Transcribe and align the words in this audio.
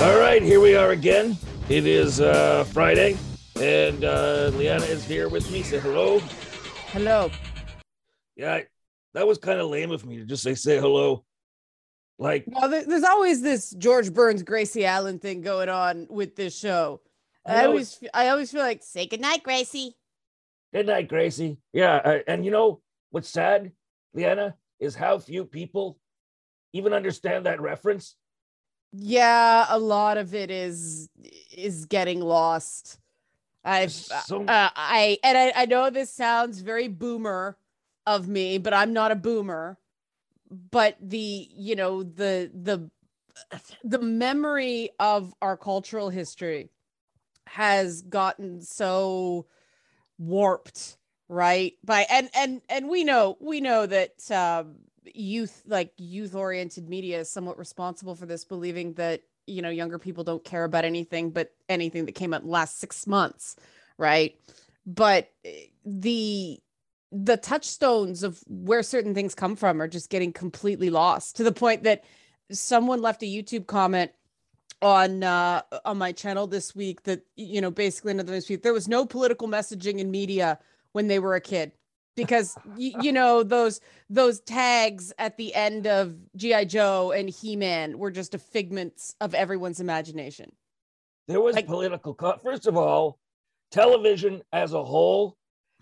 All 0.00 0.18
right, 0.18 0.40
here 0.42 0.60
we 0.60 0.74
are 0.74 0.90
again. 0.90 1.36
It 1.68 1.86
is 1.86 2.20
uh, 2.20 2.64
Friday, 2.64 3.18
and 3.60 4.02
uh, 4.04 4.50
Liana 4.54 4.84
is 4.86 5.04
here 5.04 5.28
with 5.28 5.50
me. 5.50 5.62
Say 5.62 5.78
hello. 5.78 6.20
Hello. 6.88 7.30
Yeah, 8.34 8.62
that 9.12 9.26
was 9.26 9.36
kind 9.38 9.60
of 9.60 9.68
lame 9.68 9.90
of 9.90 10.06
me 10.06 10.16
to 10.16 10.24
just 10.24 10.42
say 10.42 10.54
say 10.54 10.78
hello. 10.80 11.24
Like, 12.18 12.44
Well, 12.46 12.68
there's 12.70 13.04
always 13.04 13.42
this 13.42 13.70
George 13.70 14.12
Burns, 14.12 14.42
Gracie 14.42 14.86
Allen 14.86 15.18
thing 15.18 15.42
going 15.42 15.68
on 15.68 16.06
with 16.08 16.34
this 16.34 16.58
show. 16.58 17.00
I 17.44 17.62
I, 17.62 17.66
always, 17.66 18.02
I 18.14 18.28
always 18.28 18.50
feel 18.50 18.62
like 18.62 18.82
say 18.82 19.06
good 19.06 19.20
night, 19.20 19.42
Gracie. 19.42 19.94
good 20.72 20.86
night, 20.86 21.08
Gracie. 21.08 21.58
Yeah, 21.74 21.96
uh, 21.96 22.18
and 22.26 22.44
you 22.44 22.50
know 22.50 22.80
what's 23.10 23.28
sad, 23.28 23.72
Liana, 24.14 24.54
is 24.80 24.94
how 24.94 25.18
few 25.18 25.44
people 25.44 25.98
even 26.72 26.92
understand 26.92 27.46
that 27.46 27.60
reference. 27.60 28.16
Yeah, 28.92 29.66
a 29.68 29.78
lot 29.78 30.18
of 30.18 30.34
it 30.34 30.50
is 30.50 31.08
is 31.56 31.86
getting 31.86 32.20
lost. 32.20 32.98
I've 33.64 33.92
So- 33.92 34.44
uh, 34.44 34.70
I 34.74 35.18
and 35.22 35.38
I, 35.38 35.52
I 35.56 35.66
know 35.66 35.88
this 35.88 36.12
sounds 36.12 36.60
very 36.60 36.88
boomer 36.88 37.56
of 38.06 38.28
me, 38.28 38.58
but 38.58 38.74
I'm 38.74 38.92
not 38.92 39.12
a 39.12 39.16
boomer. 39.16 39.78
But 40.70 40.96
the 41.00 41.48
you 41.50 41.76
know 41.76 42.02
the 42.02 42.50
the 42.52 42.90
the 43.82 43.98
memory 43.98 44.90
of 44.98 45.34
our 45.40 45.56
cultural 45.56 46.10
history 46.10 46.68
has 47.46 48.02
gotten 48.02 48.60
so 48.60 49.46
warped 50.18 50.98
right? 51.32 51.74
By 51.84 52.06
and 52.10 52.28
and 52.34 52.60
and 52.68 52.88
we 52.88 53.04
know 53.04 53.36
we 53.40 53.60
know 53.60 53.86
that 53.86 54.30
um 54.30 54.76
youth 55.14 55.62
like 55.66 55.92
youth 55.96 56.34
oriented 56.34 56.88
media 56.88 57.20
is 57.20 57.30
somewhat 57.30 57.58
responsible 57.58 58.14
for 58.14 58.26
this 58.26 58.44
believing 58.44 58.92
that 58.94 59.22
you 59.46 59.62
know 59.62 59.70
younger 59.70 59.98
people 59.98 60.24
don't 60.24 60.44
care 60.44 60.64
about 60.64 60.84
anything 60.84 61.30
but 61.30 61.52
anything 61.68 62.06
that 62.06 62.12
came 62.12 62.30
the 62.30 62.40
last 62.44 62.78
six 62.78 63.06
months 63.06 63.56
right? 63.98 64.36
But 64.86 65.30
eh, 65.44 65.66
the 65.84 66.60
the 67.10 67.36
touchstones 67.36 68.22
of 68.22 68.42
where 68.48 68.82
certain 68.82 69.14
things 69.14 69.34
come 69.34 69.54
from 69.54 69.80
are 69.82 69.88
just 69.88 70.10
getting 70.10 70.32
completely 70.32 70.90
lost 70.90 71.36
to 71.36 71.44
the 71.44 71.52
point 71.52 71.82
that 71.82 72.04
someone 72.50 73.02
left 73.02 73.22
a 73.22 73.26
youtube 73.26 73.66
comment 73.66 74.10
on 74.80 75.22
uh 75.22 75.60
on 75.84 75.98
my 75.98 76.10
channel 76.10 76.46
this 76.46 76.74
week 76.74 77.02
that 77.02 77.20
you 77.36 77.60
know 77.60 77.70
basically 77.70 78.12
another 78.12 78.32
this 78.32 78.50
there 78.62 78.72
was 78.72 78.88
no 78.88 79.04
political 79.04 79.46
messaging 79.46 79.98
in 79.98 80.10
media 80.10 80.58
when 80.92 81.08
they 81.08 81.18
were 81.18 81.34
a 81.34 81.40
kid 81.40 81.72
because 82.16 82.56
y- 82.76 82.92
you 83.00 83.12
know 83.12 83.42
those 83.42 83.80
those 84.10 84.40
tags 84.40 85.12
at 85.18 85.36
the 85.36 85.54
end 85.54 85.86
of 85.86 86.14
GI 86.36 86.66
Joe 86.66 87.12
and 87.12 87.28
He-Man 87.28 87.98
were 87.98 88.10
just 88.10 88.34
a 88.34 88.38
figments 88.38 89.14
of 89.20 89.34
everyone's 89.34 89.80
imagination. 89.80 90.52
There 91.28 91.40
was 91.40 91.56
Like- 91.56 91.66
political. 91.66 92.14
Co- 92.14 92.38
First 92.42 92.66
of 92.66 92.76
all, 92.76 93.18
television 93.70 94.42
as 94.52 94.74
a 94.74 94.84
whole 94.84 95.36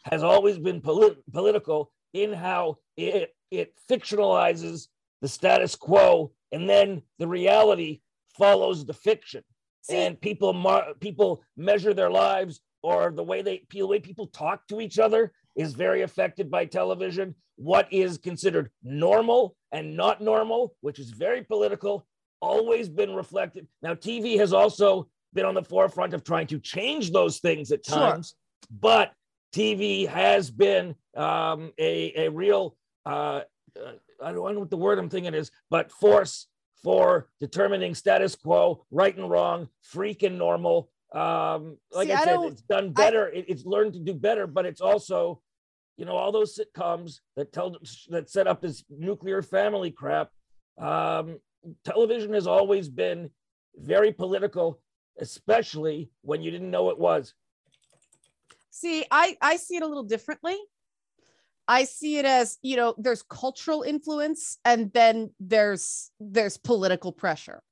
has 0.05 0.23
always 0.23 0.59
been 0.59 0.81
polit- 0.81 1.23
political 1.33 1.91
in 2.13 2.33
how 2.33 2.77
it 2.97 3.35
it 3.51 3.75
fictionalizes 3.91 4.87
the 5.23 5.29
status 5.29 5.75
quo, 5.75 6.33
and 6.53 6.69
then 6.71 7.03
the 7.19 7.27
reality 7.27 8.01
follows 8.39 8.87
the 8.87 8.95
fiction. 8.95 9.43
See, 9.83 9.97
and 9.97 10.21
people 10.21 10.53
mar- 10.53 10.95
people 11.01 11.43
measure 11.57 11.93
their 11.93 12.11
lives 12.11 12.61
or 12.83 13.11
the 13.11 13.23
way 13.23 13.43
they 13.43 13.63
the 13.71 13.83
way 13.83 14.01
people 14.01 14.27
talk 14.29 14.67
to 14.69 14.81
each 14.81 14.99
other 14.99 15.33
is 15.57 15.75
very 15.75 16.03
affected 16.03 16.51
by 16.51 16.65
television. 16.65 17.35
What 17.57 17.93
is 17.93 18.19
considered 18.19 18.71
normal 18.83 19.57
and 19.73 19.97
not 19.97 20.21
normal, 20.21 20.75
which 20.81 20.99
is 20.99 21.11
very 21.11 21.43
political, 21.43 22.07
always 22.41 22.89
been 22.89 23.15
reflected. 23.15 23.67
Now, 23.83 23.95
TV 23.95 24.39
has 24.39 24.53
also 24.53 25.09
been 25.33 25.45
on 25.45 25.55
the 25.55 25.63
forefront 25.63 26.15
of 26.15 26.25
trying 26.25 26.47
to 26.49 26.59
change 26.59 27.13
those 27.13 27.39
things 27.39 27.71
at 27.71 27.85
Sure. 27.85 27.99
times, 27.99 28.35
but 28.71 29.13
TV 29.55 30.07
has 30.09 30.51
been 30.51 30.95
um, 31.17 31.73
a, 31.79 32.27
a 32.27 32.31
real, 32.31 32.77
uh, 33.07 33.43
uh, 33.77 33.93
I 34.23 34.33
don't 34.33 34.55
know 34.55 34.61
what 34.61 34.71
the 34.71 34.77
word 34.77 34.99
I'm 34.99 35.09
thinking 35.09 35.35
is, 35.35 35.51
but 35.71 35.91
force 35.93 36.47
for 36.83 37.29
determining 37.41 37.95
status 37.95 38.35
quo, 38.35 38.85
right 38.91 39.17
and 39.17 39.31
wrong, 39.31 39.69
freak 39.83 40.23
and 40.23 40.39
normal. 40.39 40.91
Um, 41.13 41.77
like 41.93 42.07
See, 42.09 42.13
I 42.13 42.21
I 42.21 42.25
said, 42.25 42.41
it's 42.45 42.63
done 42.63 42.93
better. 42.93 43.29
It- 43.29 43.47
it's 43.49 43.65
learned 43.65 43.95
to 43.95 43.99
do 44.01 44.15
better, 44.15 44.47
but 44.47 44.65
it's 44.67 44.81
also, 44.81 45.43
you 45.97 46.05
know, 46.05 46.17
all 46.17 46.31
those 46.33 46.57
sitcoms 46.59 47.21
that 47.37 47.53
tell 47.53 47.77
that 48.09 48.31
set 48.31 48.47
up 48.47 48.61
this 48.61 48.85
nuclear 48.89 49.43
family 49.43 49.91
crap. 49.91 50.31
Um, 50.79 51.41
television 51.85 52.33
has 52.33 52.47
always 52.47 52.89
been 52.89 53.31
very 53.77 54.13
political, 54.13 54.81
especially 55.19 56.11
when 56.23 56.43
you 56.43 56.51
didn't 56.51 56.71
know 56.71 56.91
it 56.91 56.99
was. 56.99 57.35
see, 58.71 59.05
I 59.11 59.37
I 59.43 59.57
see 59.57 59.77
it 59.77 59.83
a 59.83 59.87
little 59.87 60.05
differently. 60.05 60.59
I 61.69 61.85
see 61.85 62.19
it 62.19 62.25
as, 62.25 62.59
you 62.63 62.77
know, 62.77 62.95
there's 62.99 63.23
cultural 63.23 63.83
influence 63.83 64.59
and 64.65 64.93
then 64.93 65.31
there's 65.39 66.11
there's 66.19 66.57
political 66.57 67.13
pressure, 67.13 67.63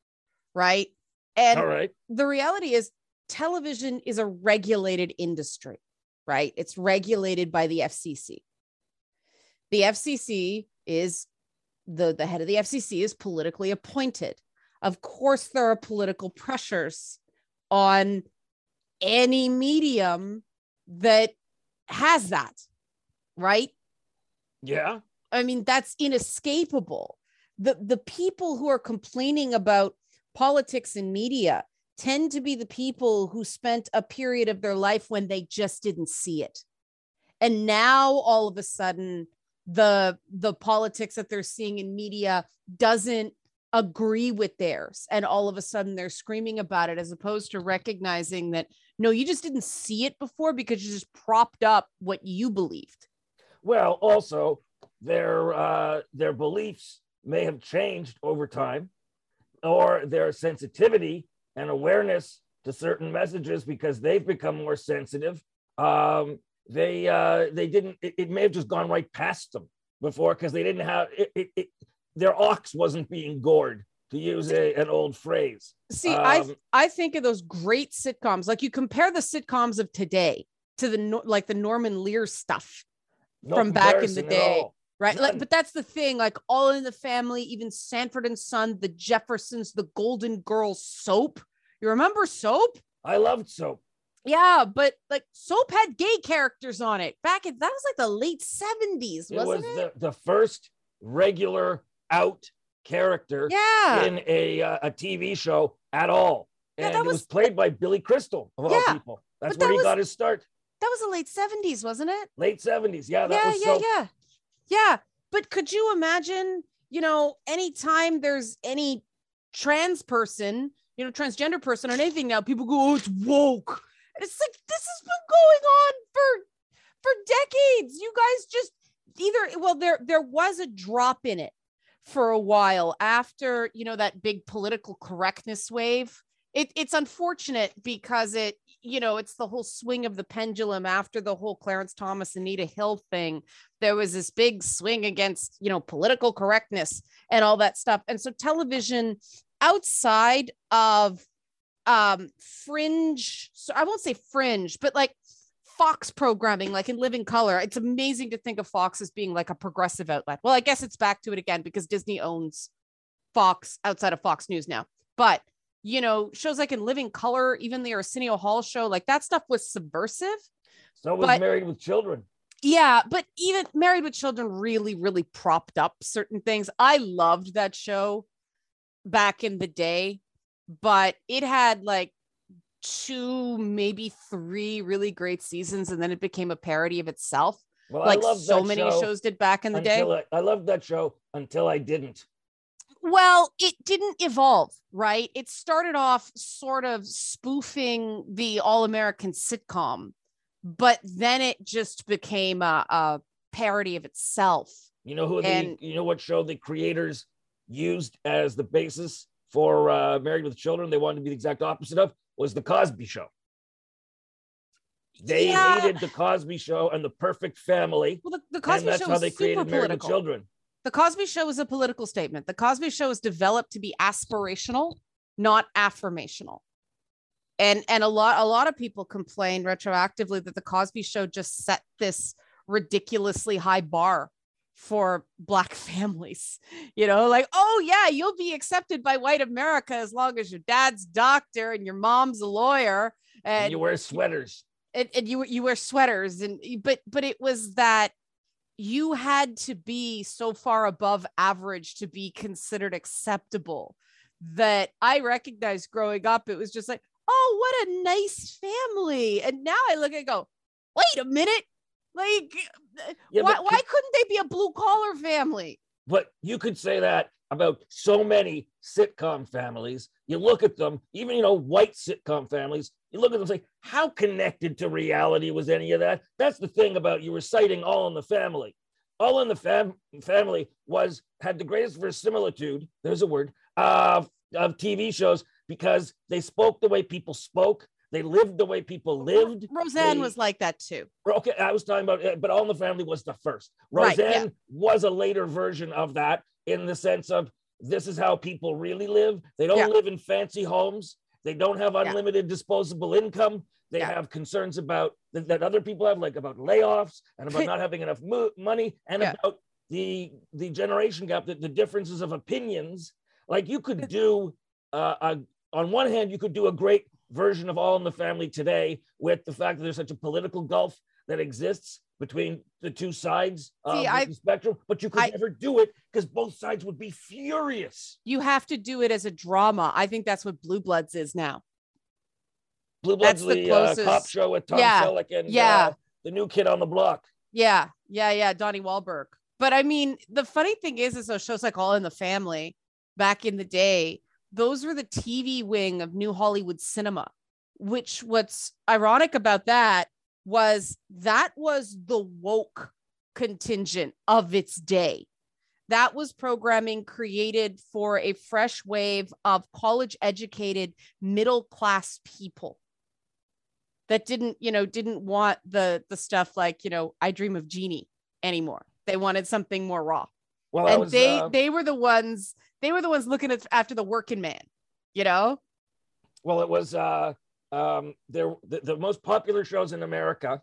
right? 0.55 0.89
And 1.37 1.59
all 1.59 1.67
right. 1.67 1.91
the 2.09 2.27
reality 2.27 2.75
is 2.75 2.91
television 3.29 4.01
is 4.07 4.19
a 4.19 4.27
regulated 4.27 5.15
industry, 5.19 5.79
right? 6.27 6.53
It's 6.57 6.79
regulated 6.79 7.53
by 7.53 7.67
the 7.67 7.81
FCC. 7.81 8.39
The 9.71 9.83
FCC 9.83 10.67
is 10.87 11.27
the 11.87 12.15
the 12.15 12.27
head 12.27 12.41
of 12.41 12.47
the 12.47 12.57
FCC 12.57 13.03
is 13.03 13.15
politically 13.15 13.71
appointed. 13.71 14.37
Of 14.83 15.01
course 15.01 15.49
there 15.49 15.67
are 15.71 15.77
political 15.77 16.31
pressures 16.31 17.19
on 17.71 18.23
any 19.01 19.49
medium 19.49 20.43
that 20.87 21.31
has 21.89 22.31
that, 22.31 22.55
right? 23.37 23.71
Yeah. 24.63 25.01
I 25.31 25.43
mean, 25.43 25.65
that's 25.65 25.95
inescapable. 25.99 27.19
The 27.59 27.77
the 27.81 27.97
people 27.97 28.57
who 28.57 28.69
are 28.69 28.79
complaining 28.79 29.55
about 29.55 29.95
politics 30.35 30.97
and 30.97 31.13
media 31.13 31.65
tend 31.99 32.33
to 32.33 32.41
be 32.41 32.55
the 32.55 32.67
people 32.67 33.27
who 33.29 33.45
spent 33.45 33.89
a 33.93 34.03
period 34.03 34.49
of 34.49 34.61
their 34.61 34.75
life 34.75 35.07
when 35.09 35.29
they 35.29 35.43
just 35.43 35.83
didn't 35.83 36.09
see 36.09 36.43
it. 36.43 36.61
And 37.41 37.67
now 37.67 38.13
all 38.13 38.49
of 38.49 38.57
a 38.57 38.63
sudden 38.63 39.27
the 39.67 40.19
the 40.31 40.55
politics 40.55 41.17
that 41.17 41.29
they're 41.29 41.43
seeing 41.43 41.79
in 41.79 41.95
media 41.95 42.47
doesn't 42.75 43.35
agree 43.75 44.31
with 44.33 44.57
theirs 44.57 45.07
and 45.11 45.27
all 45.27 45.47
of 45.51 45.59
a 45.59 45.63
sudden 45.63 45.95
they're 45.95 46.09
screaming 46.09 46.59
about 46.59 46.89
it 46.89 46.97
as 46.97 47.13
opposed 47.13 47.51
to 47.51 47.61
recognizing 47.61 48.53
that 48.53 48.67
no 48.99 49.11
you 49.11 49.27
just 49.27 49.43
didn't 49.43 49.63
see 49.63 50.07
it 50.07 50.19
before 50.19 50.55
because 50.55 50.83
you 50.83 50.91
just 50.91 51.13
propped 51.13 51.63
up 51.63 51.87
what 51.99 52.25
you 52.25 52.51
believed 52.51 53.09
Well, 53.63 53.99
also 54.01 54.61
their 55.01 55.53
uh, 55.55 56.01
their 56.15 56.33
beliefs 56.33 57.01
may 57.25 57.45
have 57.45 57.61
changed 57.61 58.19
over 58.23 58.47
time, 58.47 58.91
or 59.63 60.03
their 60.07 60.33
sensitivity 60.33 61.27
and 61.59 61.71
awareness 61.71 62.41
to 62.65 62.73
certain 62.73 63.11
messages 63.13 63.65
because 63.65 64.01
they've 64.01 64.27
become 64.27 64.57
more 64.57 64.77
sensitive. 64.77 65.43
Um, 65.77 66.39
they 66.69 67.09
uh, 67.09 67.47
they 67.53 67.67
didn't. 67.67 67.97
It, 68.03 68.15
it 68.19 68.31
may 68.31 68.43
have 68.43 68.53
just 68.53 68.69
gone 68.69 68.89
right 68.89 69.11
past 69.13 69.53
them 69.53 69.69
before 70.01 70.35
because 70.35 70.53
they 70.53 70.63
didn't 70.63 70.87
have 70.87 71.09
it, 71.17 71.33
it, 71.35 71.49
it. 71.57 71.69
Their 72.17 72.41
ox 72.41 72.75
wasn't 72.75 73.09
being 73.09 73.41
gored, 73.41 73.85
to 74.11 74.19
use 74.19 74.51
a, 74.51 74.75
an 74.75 74.89
old 74.89 75.17
phrase. 75.17 75.75
See, 75.93 76.15
I 76.15 76.41
Um, 76.41 76.57
I 76.73 76.89
think 76.89 77.15
of 77.15 77.23
those 77.23 77.43
great 77.43 77.93
sitcoms. 77.93 78.47
Like 78.47 78.63
you 78.63 78.71
compare 78.71 79.11
the 79.11 79.21
sitcoms 79.21 79.79
of 79.79 79.93
today 79.93 80.47
to 80.79 80.89
the 80.89 81.23
like 81.25 81.47
the 81.47 81.55
Norman 81.55 82.03
Lear 82.03 82.27
stuff, 82.27 82.85
No 83.43 83.57
From 83.57 83.73
back 83.73 84.03
in 84.03 84.15
the 84.15 84.23
day. 84.23 84.65
right? 85.01 85.19
Like, 85.19 85.39
but 85.39 85.51
that's 85.51 85.73
the 85.73 85.83
thing. 85.83 86.17
Like 86.17 86.39
All 86.49 86.71
in 86.71 86.85
the 86.85 86.93
Family, 86.93 87.43
even 87.43 87.71
Sanford 87.71 88.27
and 88.27 88.39
Son, 88.39 88.79
The 88.81 88.89
Jeffersons, 88.89 89.73
The 89.73 89.89
Golden 89.95 90.41
Girls, 90.41 90.83
Soap. 90.83 91.41
You 91.81 91.91
remember 91.91 92.27
Soap? 92.27 92.79
I 93.05 93.17
loved 93.19 93.49
soap. 93.49 93.81
Yeah, 94.25 94.65
but 94.73 94.95
like 95.09 95.25
Soap 95.33 95.71
had 95.71 95.97
gay 95.97 96.17
characters 96.25 96.81
on 96.81 97.01
it 97.01 97.17
back 97.23 97.47
in 97.47 97.59
that 97.59 97.71
was 97.71 97.83
like 97.89 97.97
the 97.97 98.09
late 98.13 98.43
seventies, 98.43 99.31
wasn't 99.31 99.65
was 99.67 99.79
it? 99.79 99.95
the, 99.95 100.07
the 100.09 100.13
first 100.13 100.71
regular 101.01 101.83
out 102.11 102.51
character 102.85 103.49
yeah, 103.51 104.03
in 104.05 104.21
a 104.27 104.61
uh, 104.63 104.79
a 104.83 104.91
TV 104.91 105.37
show 105.39 105.77
at 105.93 106.11
all. 106.11 106.49
Yeah, 106.77 106.87
And 106.87 106.95
that 106.97 107.01
it 107.01 107.07
was 107.07 107.15
was- 107.15 107.27
played 107.27 107.55
by 107.57 107.71
Billy 107.71 108.01
Crystal 108.01 108.53
of 108.59 108.65
all 108.67 108.71
Yeah, 108.73 108.93
people. 108.95 109.23
That's 109.41 109.57
where 109.57 109.69
that 109.69 109.73
he 109.73 109.77
was- 109.79 109.85
got 109.85 109.99
his 109.99 110.11
start. 110.11 110.45
that 110.81 110.89
was 110.91 111.01
the 111.01 111.09
late 111.11 111.29
seventies, 111.29 111.85
wasn't 111.85 112.11
it? 112.11 112.29
Late 112.37 112.61
70s. 112.61 113.09
Yeah, 113.09 113.29
that 113.29 113.45
yeah, 113.45 113.53
yeah, 113.55 113.79
so 113.79 113.81
yeah, 113.83 114.07
yeah. 114.69 114.97
But 115.31 115.49
could 115.51 115.71
you 115.73 115.93
imagine, 115.95 116.63
you 116.91 117.01
know, 117.01 117.35
anytime 117.47 118.21
there's 118.21 118.59
any 118.65 119.05
trans 119.53 120.03
person, 120.03 120.73
you 120.99 121.05
know, 121.05 121.13
transgender 121.13 121.63
person 121.63 121.91
on 121.91 122.01
anything 122.01 122.27
now, 122.27 122.43
people 122.43 122.67
go, 122.67 122.91
oh, 122.91 122.97
it's 122.97 123.09
woke. 123.09 123.83
It's 124.21 124.39
like 124.41 124.51
this 124.69 124.85
has 124.85 125.01
been 125.05 125.25
going 125.31 125.65
on 125.65 125.93
for 126.13 126.45
for 127.03 127.13
decades. 127.27 127.95
You 128.01 128.13
guys 128.15 128.47
just 128.53 128.73
either 129.17 129.61
well 129.61 129.77
there 129.77 129.99
there 130.05 130.21
was 130.21 130.59
a 130.59 130.67
drop 130.67 131.21
in 131.25 131.39
it 131.39 131.53
for 132.05 132.31
a 132.31 132.39
while 132.39 132.97
after 133.01 133.71
you 133.75 133.85
know 133.85 133.97
that 133.97 134.23
big 134.23 134.45
political 134.47 134.97
correctness 135.01 135.71
wave 135.71 136.23
it, 136.55 136.73
it's 136.75 136.95
unfortunate 136.95 137.73
because 137.83 138.35
it 138.35 138.57
you 138.81 138.99
know 138.99 139.19
it's 139.19 139.35
the 139.35 139.47
whole 139.47 139.63
swing 139.63 140.07
of 140.07 140.17
the 140.17 140.25
pendulum 140.25 140.87
after 140.87 141.21
the 141.21 141.35
whole 141.35 141.57
clarence 141.57 141.93
thomas 141.93 142.37
anita 142.37 142.65
hill 142.65 143.03
thing 143.11 143.43
there 143.81 143.95
was 143.95 144.13
this 144.13 144.31
big 144.31 144.63
swing 144.63 145.05
against 145.05 145.57
you 145.61 145.69
know 145.69 145.81
political 145.81 146.33
correctness 146.33 147.03
and 147.31 147.45
all 147.45 147.59
that 147.59 147.77
stuff 147.77 148.01
and 148.09 148.21
so 148.21 148.31
television 148.31 149.17
outside 149.61 150.51
of 150.71 151.25
um 151.87 152.29
fringe 152.65 153.51
so 153.53 153.73
i 153.75 153.85
won't 153.85 154.01
say 154.01 154.15
fringe 154.31 154.79
but 154.81 154.95
like 154.95 155.13
Fox 155.79 156.11
programming, 156.11 156.73
like 156.73 156.89
in 156.89 156.99
Living 156.99 157.25
Color. 157.25 157.61
It's 157.61 157.77
amazing 157.77 158.31
to 158.31 158.37
think 158.37 158.59
of 158.59 158.67
Fox 158.67 159.01
as 159.01 159.13
being 159.13 159.33
like 159.33 159.49
a 159.49 159.55
progressive 159.55 160.11
outlet. 160.11 160.41
Well, 160.43 160.53
I 160.53 160.59
guess 160.59 160.83
it's 160.83 160.97
back 160.97 161.23
to 161.23 161.33
it 161.33 161.39
again 161.39 161.63
because 161.63 161.87
Disney 161.87 162.21
owns 162.21 162.69
Fox 163.33 163.79
outside 163.85 164.13
of 164.13 164.21
Fox 164.21 164.49
News 164.49 164.67
now. 164.67 164.87
But 165.17 165.41
you 165.85 166.01
know, 166.01 166.31
shows 166.35 166.59
like 166.59 166.73
in 166.73 166.85
Living 166.85 167.11
Color, 167.11 167.55
even 167.57 167.85
the 167.85 167.95
Arsenio 167.95 168.37
Hall 168.37 168.61
show, 168.61 168.89
like 168.89 169.07
that 169.07 169.23
stuff 169.23 169.45
was 169.49 169.71
subversive. 169.71 170.29
So 170.97 171.15
was 171.15 171.29
but, 171.29 171.41
Married 171.41 171.65
with 171.65 171.79
Children. 171.79 172.25
Yeah, 172.61 173.03
but 173.09 173.25
even 173.39 173.65
Married 173.73 174.03
with 174.03 174.15
Children 174.15 174.51
really, 174.51 174.97
really 174.97 175.23
propped 175.23 175.79
up 175.79 175.95
certain 176.03 176.41
things. 176.41 176.69
I 176.77 176.97
loved 176.97 177.55
that 177.55 177.77
show 177.77 178.27
back 179.11 179.45
in 179.45 179.59
the 179.59 179.67
day, 179.67 180.21
but 180.83 181.17
it 181.29 181.43
had 181.43 181.83
like 181.83 182.13
two, 182.83 183.59
maybe 183.59 184.13
three 184.31 184.81
really 184.83 185.11
great 185.11 185.43
seasons, 185.43 185.91
and 185.91 186.01
then 186.01 186.11
it 186.11 186.21
became 186.21 186.51
a 186.51 186.57
parody 186.57 187.01
of 187.01 187.09
itself. 187.09 187.63
Well, 187.91 188.05
like 188.05 188.23
so 188.37 188.63
many 188.63 188.83
show 188.83 189.01
shows 189.01 189.21
did 189.21 189.39
back 189.39 189.65
in 189.65 189.73
the 189.73 189.81
day. 189.81 190.03
I, 190.03 190.25
I 190.37 190.41
loved 190.41 190.67
that 190.67 190.85
show 190.85 191.15
until 191.33 191.69
I 191.69 191.79
didn't. 191.79 192.27
Well, 193.03 193.53
it 193.59 193.75
didn't 193.85 194.17
evolve, 194.21 194.73
right? 194.93 195.31
It 195.35 195.49
started 195.49 195.95
off 195.95 196.31
sort 196.37 196.85
of 196.85 197.07
spoofing 197.07 198.25
the 198.29 198.61
all 198.61 198.85
American 198.85 199.33
sitcom, 199.33 200.13
but 200.63 200.99
then 201.03 201.41
it 201.41 201.65
just 201.65 202.07
became 202.07 202.61
a, 202.61 202.85
a 202.91 203.21
parody 203.53 203.97
of 203.97 204.05
itself. 204.05 204.71
You 205.05 205.15
know 205.15 205.27
who 205.27 205.41
and, 205.41 205.79
the, 205.79 205.87
you 205.87 205.95
know 205.95 206.05
what 206.05 206.21
show 206.21 206.43
the 206.43 206.57
creators 206.57 207.25
used 207.69 208.19
as 208.25 208.57
the 208.57 208.65
basis 208.65 209.27
for 209.53 209.91
uh, 209.91 210.19
Married 210.19 210.45
with 210.45 210.57
Children? 210.57 210.91
They 210.91 210.99
wanted 210.99 211.17
to 211.17 211.23
be 211.23 211.31
the 211.31 211.35
exact 211.35 211.63
opposite 211.63 211.99
of 211.99 212.13
was 212.37 212.55
the 212.55 212.63
Cosby 212.63 213.05
Show. 213.05 213.27
They 215.23 215.49
yeah. 215.49 215.81
hated 215.81 216.01
the 216.01 216.09
Cosby 216.09 216.59
Show 216.59 216.91
and 216.91 217.05
the 217.05 217.11
Perfect 217.11 217.59
Family. 217.59 218.21
Well, 218.23 218.39
the, 218.39 218.43
the 218.53 218.61
Cosby 218.61 218.79
and 218.79 218.89
that's 218.89 219.03
Show 219.03 219.11
how 219.11 219.19
they 219.19 219.31
created 219.31 219.69
Married 219.69 219.91
with 219.91 220.03
Children. 220.03 220.45
The 220.85 220.93
Cosby 220.93 221.27
Show 221.27 221.49
is 221.49 221.59
a 221.59 221.67
political 221.67 222.07
statement. 222.07 222.47
The 222.47 222.55
Cosby 222.55 222.91
Show 222.91 223.11
is 223.11 223.21
developed 223.21 223.73
to 223.73 223.81
be 223.81 223.95
aspirational, 224.01 224.95
not 225.37 225.67
affirmational. 225.77 226.61
And 227.59 227.83
and 227.89 228.05
a 228.05 228.09
lot 228.09 228.39
a 228.39 228.45
lot 228.45 228.69
of 228.69 228.77
people 228.77 229.05
complain 229.05 229.65
retroactively 229.65 230.43
that 230.45 230.55
the 230.55 230.63
Cosby 230.63 231.03
Show 231.03 231.27
just 231.27 231.65
set 231.65 231.83
this 231.99 232.35
ridiculously 232.69 233.57
high 233.57 233.81
bar 233.81 234.31
for 234.79 235.25
black 235.41 235.75
families 235.75 236.61
you 236.95 237.07
know 237.07 237.27
like 237.29 237.47
oh 237.53 237.83
yeah 237.85 238.09
you'll 238.09 238.37
be 238.37 238.55
accepted 238.55 239.03
by 239.03 239.17
white 239.17 239.41
america 239.41 239.95
as 239.95 240.13
long 240.13 240.39
as 240.39 240.53
your 240.53 240.61
dad's 240.69 241.05
doctor 241.05 241.73
and 241.73 241.85
your 241.85 241.97
mom's 241.97 242.41
a 242.41 242.47
lawyer 242.47 243.13
and, 243.45 243.65
and 243.65 243.73
you 243.73 243.79
wear 243.79 243.97
sweaters. 243.97 244.65
and, 244.95 245.09
and 245.17 245.29
you 245.29 245.45
you 245.45 245.65
wear 245.65 245.75
sweaters 245.75 246.41
and 246.43 246.61
but 246.83 247.01
but 247.09 247.25
it 247.25 247.41
was 247.41 247.75
that 247.75 248.13
you 248.77 249.15
had 249.15 249.57
to 249.57 249.75
be 249.75 250.23
so 250.23 250.55
far 250.55 250.87
above 250.87 251.27
average 251.37 251.97
to 251.97 252.07
be 252.07 252.31
considered 252.31 252.95
acceptable 252.95 253.97
that 254.55 254.91
i 255.03 255.19
recognized 255.19 255.91
growing 255.91 256.25
up 256.25 256.49
it 256.49 256.57
was 256.57 256.71
just 256.71 256.89
like 256.89 257.03
oh 257.29 257.57
what 257.59 257.89
a 257.89 258.03
nice 258.05 258.59
family. 258.61 259.43
And 259.43 259.65
now 259.65 259.77
i 259.91 259.97
look 259.97 260.13
and 260.13 260.27
go 260.27 260.47
wait 260.95 261.21
a 261.21 261.25
minute 261.25 261.65
like, 262.19 262.55
yeah, 263.31 263.43
why, 263.43 263.57
why 263.61 263.81
couldn't 263.89 264.15
they 264.15 264.25
be 264.29 264.37
a 264.39 264.45
blue 264.45 264.73
collar 264.73 265.15
family? 265.15 265.81
But 266.07 266.29
you 266.43 266.59
could 266.59 266.77
say 266.77 267.01
that 267.01 267.31
about 267.51 267.83
so 267.89 268.23
many 268.23 268.67
sitcom 268.83 269.49
families. 269.49 270.09
You 270.27 270.39
look 270.39 270.63
at 270.63 270.77
them, 270.77 271.01
even 271.13 271.37
you 271.37 271.43
know, 271.43 271.55
white 271.55 271.95
sitcom 271.95 272.49
families. 272.51 272.91
You 273.11 273.21
look 273.21 273.31
at 273.31 273.33
them 273.33 273.43
and 273.43 273.49
say, 273.49 273.63
how 273.81 274.09
connected 274.09 274.79
to 274.79 274.89
reality 274.89 275.51
was 275.51 275.69
any 275.69 275.93
of 275.93 276.01
that? 276.01 276.23
That's 276.39 276.59
the 276.59 276.69
thing 276.69 276.97
about 276.97 277.23
you 277.23 277.33
reciting 277.33 277.83
All 277.83 278.07
in 278.09 278.15
the 278.15 278.23
Family. 278.23 278.75
All 279.21 279.41
in 279.41 279.49
the 279.49 279.57
fam- 279.57 279.95
Family 280.23 280.69
was 280.87 281.23
had 281.41 281.59
the 281.59 281.65
greatest 281.65 281.99
verisimilitude. 281.99 282.87
There's 283.03 283.23
a 283.23 283.27
word 283.27 283.53
of 283.77 284.29
of 284.55 284.77
TV 284.77 285.13
shows 285.15 285.45
because 285.69 286.15
they 286.29 286.41
spoke 286.41 286.81
the 286.81 286.89
way 286.89 287.03
people 287.03 287.35
spoke. 287.35 287.87
They 288.11 288.23
lived 288.23 288.57
the 288.57 288.65
way 288.65 288.81
people 288.81 289.23
lived. 289.23 289.67
Roseanne 289.71 290.17
they, 290.17 290.23
was 290.23 290.37
like 290.37 290.59
that 290.61 290.79
too. 290.79 291.07
Okay, 291.29 291.53
I 291.59 291.73
was 291.73 291.85
talking 291.85 292.05
about, 292.05 292.25
uh, 292.25 292.37
but 292.37 292.51
All 292.51 292.63
in 292.63 292.69
the 292.69 292.75
Family 292.75 293.05
was 293.05 293.23
the 293.23 293.35
first. 293.43 293.71
Roseanne 293.91 294.27
right, 294.27 294.43
yeah. 294.45 294.47
was 294.71 295.05
a 295.05 295.11
later 295.11 295.47
version 295.47 295.93
of 295.93 296.15
that 296.15 296.43
in 296.67 296.87
the 296.87 296.95
sense 296.95 297.31
of 297.31 297.51
this 297.81 298.07
is 298.07 298.17
how 298.17 298.37
people 298.37 298.77
really 298.77 299.07
live. 299.07 299.41
They 299.59 299.67
don't 299.67 299.79
yeah. 299.79 299.87
live 299.87 300.07
in 300.07 300.19
fancy 300.19 300.65
homes. 300.65 301.17
They 301.45 301.55
don't 301.55 301.79
have 301.79 301.95
unlimited 301.95 302.47
yeah. 302.47 302.49
disposable 302.49 303.15
income. 303.15 303.65
They 303.91 304.01
have 304.01 304.29
concerns 304.29 304.77
about 304.77 305.13
that, 305.33 305.49
that, 305.49 305.63
other 305.63 305.81
people 305.81 306.07
have, 306.07 306.19
like 306.19 306.37
about 306.37 306.59
layoffs 306.59 307.21
and 307.39 307.49
about 307.49 307.65
not 307.65 307.79
having 307.79 308.03
enough 308.03 308.21
mo- 308.23 308.51
money 308.59 308.99
and 309.09 309.23
about 309.23 309.57
the 309.89 310.33
the 310.53 310.69
generation 310.69 311.27
gap, 311.27 311.47
the, 311.47 311.55
the 311.55 311.69
differences 311.69 312.21
of 312.21 312.33
opinions. 312.33 313.13
Like 313.49 313.67
you 313.67 313.81
could 313.81 314.09
do 314.09 314.55
uh, 314.93 315.15
a, 315.21 315.39
on 315.73 315.91
one 315.91 316.09
hand, 316.09 316.31
you 316.31 316.39
could 316.39 316.53
do 316.53 316.67
a 316.67 316.73
great 316.73 317.07
version 317.31 317.69
of 317.69 317.79
All 317.79 317.97
in 317.97 318.05
the 318.05 318.13
Family 318.13 318.49
today 318.49 319.01
with 319.19 319.45
the 319.45 319.53
fact 319.53 319.79
that 319.79 319.85
there's 319.85 319.97
such 319.97 320.11
a 320.11 320.15
political 320.15 320.63
gulf 320.63 320.99
that 321.27 321.41
exists 321.41 322.01
between 322.19 322.61
the 322.81 322.91
two 322.91 323.13
sides 323.13 323.73
of 323.85 324.03
the 324.03 324.35
spectrum, 324.35 324.77
but 324.89 325.03
you 325.03 325.11
could 325.11 325.23
I, 325.23 325.29
never 325.29 325.49
do 325.49 325.79
it 325.79 325.93
because 326.13 326.27
both 326.27 326.55
sides 326.55 326.85
would 326.85 326.99
be 326.99 327.11
furious. 327.11 328.19
You 328.25 328.41
have 328.41 328.67
to 328.67 328.77
do 328.77 329.03
it 329.03 329.13
as 329.13 329.25
a 329.25 329.31
drama. 329.31 329.93
I 329.95 330.07
think 330.07 330.27
that's 330.27 330.45
what 330.45 330.61
Blue 330.61 330.81
Bloods 330.81 331.15
is 331.15 331.35
now. 331.35 331.63
Blue 333.03 333.17
Bloods, 333.17 333.45
that's 333.45 333.55
the, 333.55 333.65
the 333.65 333.71
uh, 333.71 333.95
cop 333.95 334.27
show 334.27 334.51
with 334.51 334.67
Tom 334.67 334.79
yeah, 334.79 335.05
Selleck 335.05 335.27
and 335.31 335.49
yeah. 335.49 335.89
Uh, 335.89 335.93
the 336.25 336.33
new 336.33 336.49
kid 336.49 336.67
on 336.67 336.81
the 336.81 336.87
block. 336.87 337.25
Yeah, 337.53 337.89
yeah, 338.09 338.33
yeah, 338.33 338.53
Donnie 338.53 338.81
Wahlberg. 338.81 339.27
But 339.61 339.73
I 339.73 339.83
mean, 339.83 340.17
the 340.29 340.45
funny 340.45 340.75
thing 340.77 340.99
is, 340.99 341.17
is 341.17 341.27
those 341.27 341.45
shows 341.45 341.63
like 341.63 341.79
All 341.79 341.95
in 341.95 342.03
the 342.03 342.11
Family 342.11 342.77
back 343.17 343.45
in 343.45 343.57
the 343.57 343.65
day, 343.65 344.21
those 344.53 344.85
were 344.85 344.95
the 344.95 345.05
TV 345.05 345.63
wing 345.63 346.03
of 346.03 346.15
New 346.15 346.33
Hollywood 346.33 346.81
cinema, 346.81 347.31
which 347.79 348.23
what's 348.23 348.73
ironic 348.89 349.35
about 349.35 349.67
that 349.67 350.09
was 350.45 350.97
that 351.11 351.53
was 351.57 351.97
the 352.07 352.19
woke 352.19 352.93
contingent 353.35 354.15
of 354.27 354.55
its 354.55 354.77
day. 354.77 355.27
That 355.91 356.15
was 356.15 356.33
programming 356.33 357.05
created 357.05 357.81
for 357.93 358.19
a 358.19 358.35
fresh 358.35 358.85
wave 358.85 359.33
of 359.45 359.71
college 359.73 360.17
educated 360.21 360.95
middle 361.21 361.63
class 361.65 362.21
people 362.25 362.79
that 364.09 364.27
didn't, 364.27 364.57
you 364.61 364.73
know, 364.73 364.87
didn't 364.87 365.23
want 365.23 365.59
the 365.67 366.03
the 366.09 366.17
stuff 366.17 366.57
like, 366.57 366.85
you 366.85 366.91
know, 366.91 367.15
I 367.21 367.31
dream 367.31 367.57
of 367.57 367.69
Jeannie 367.69 368.09
anymore. 368.43 368.85
They 369.07 369.17
wanted 369.17 369.47
something 369.47 369.87
more 369.87 370.03
raw. 370.03 370.27
Well, 370.73 370.87
and 370.87 371.01
was, 371.01 371.13
they 371.13 371.39
uh... 371.39 371.49
they 371.49 371.71
were 371.71 371.85
the 371.85 371.95
ones 371.95 372.55
they 372.83 372.93
were 372.93 373.03
the 373.03 373.09
ones 373.09 373.27
looking 373.27 373.51
at, 373.51 373.67
after 373.73 373.95
the 373.95 374.03
working 374.03 374.41
man, 374.41 374.61
you 375.15 375.25
know? 375.25 375.59
Well, 376.45 376.61
it 376.61 376.69
was 376.69 376.95
uh 376.95 377.35
um 377.73 378.15
there 378.29 378.55
the, 378.67 378.81
the 378.83 378.97
most 378.97 379.23
popular 379.23 379.65
shows 379.65 379.93
in 379.93 380.03
America 380.03 380.63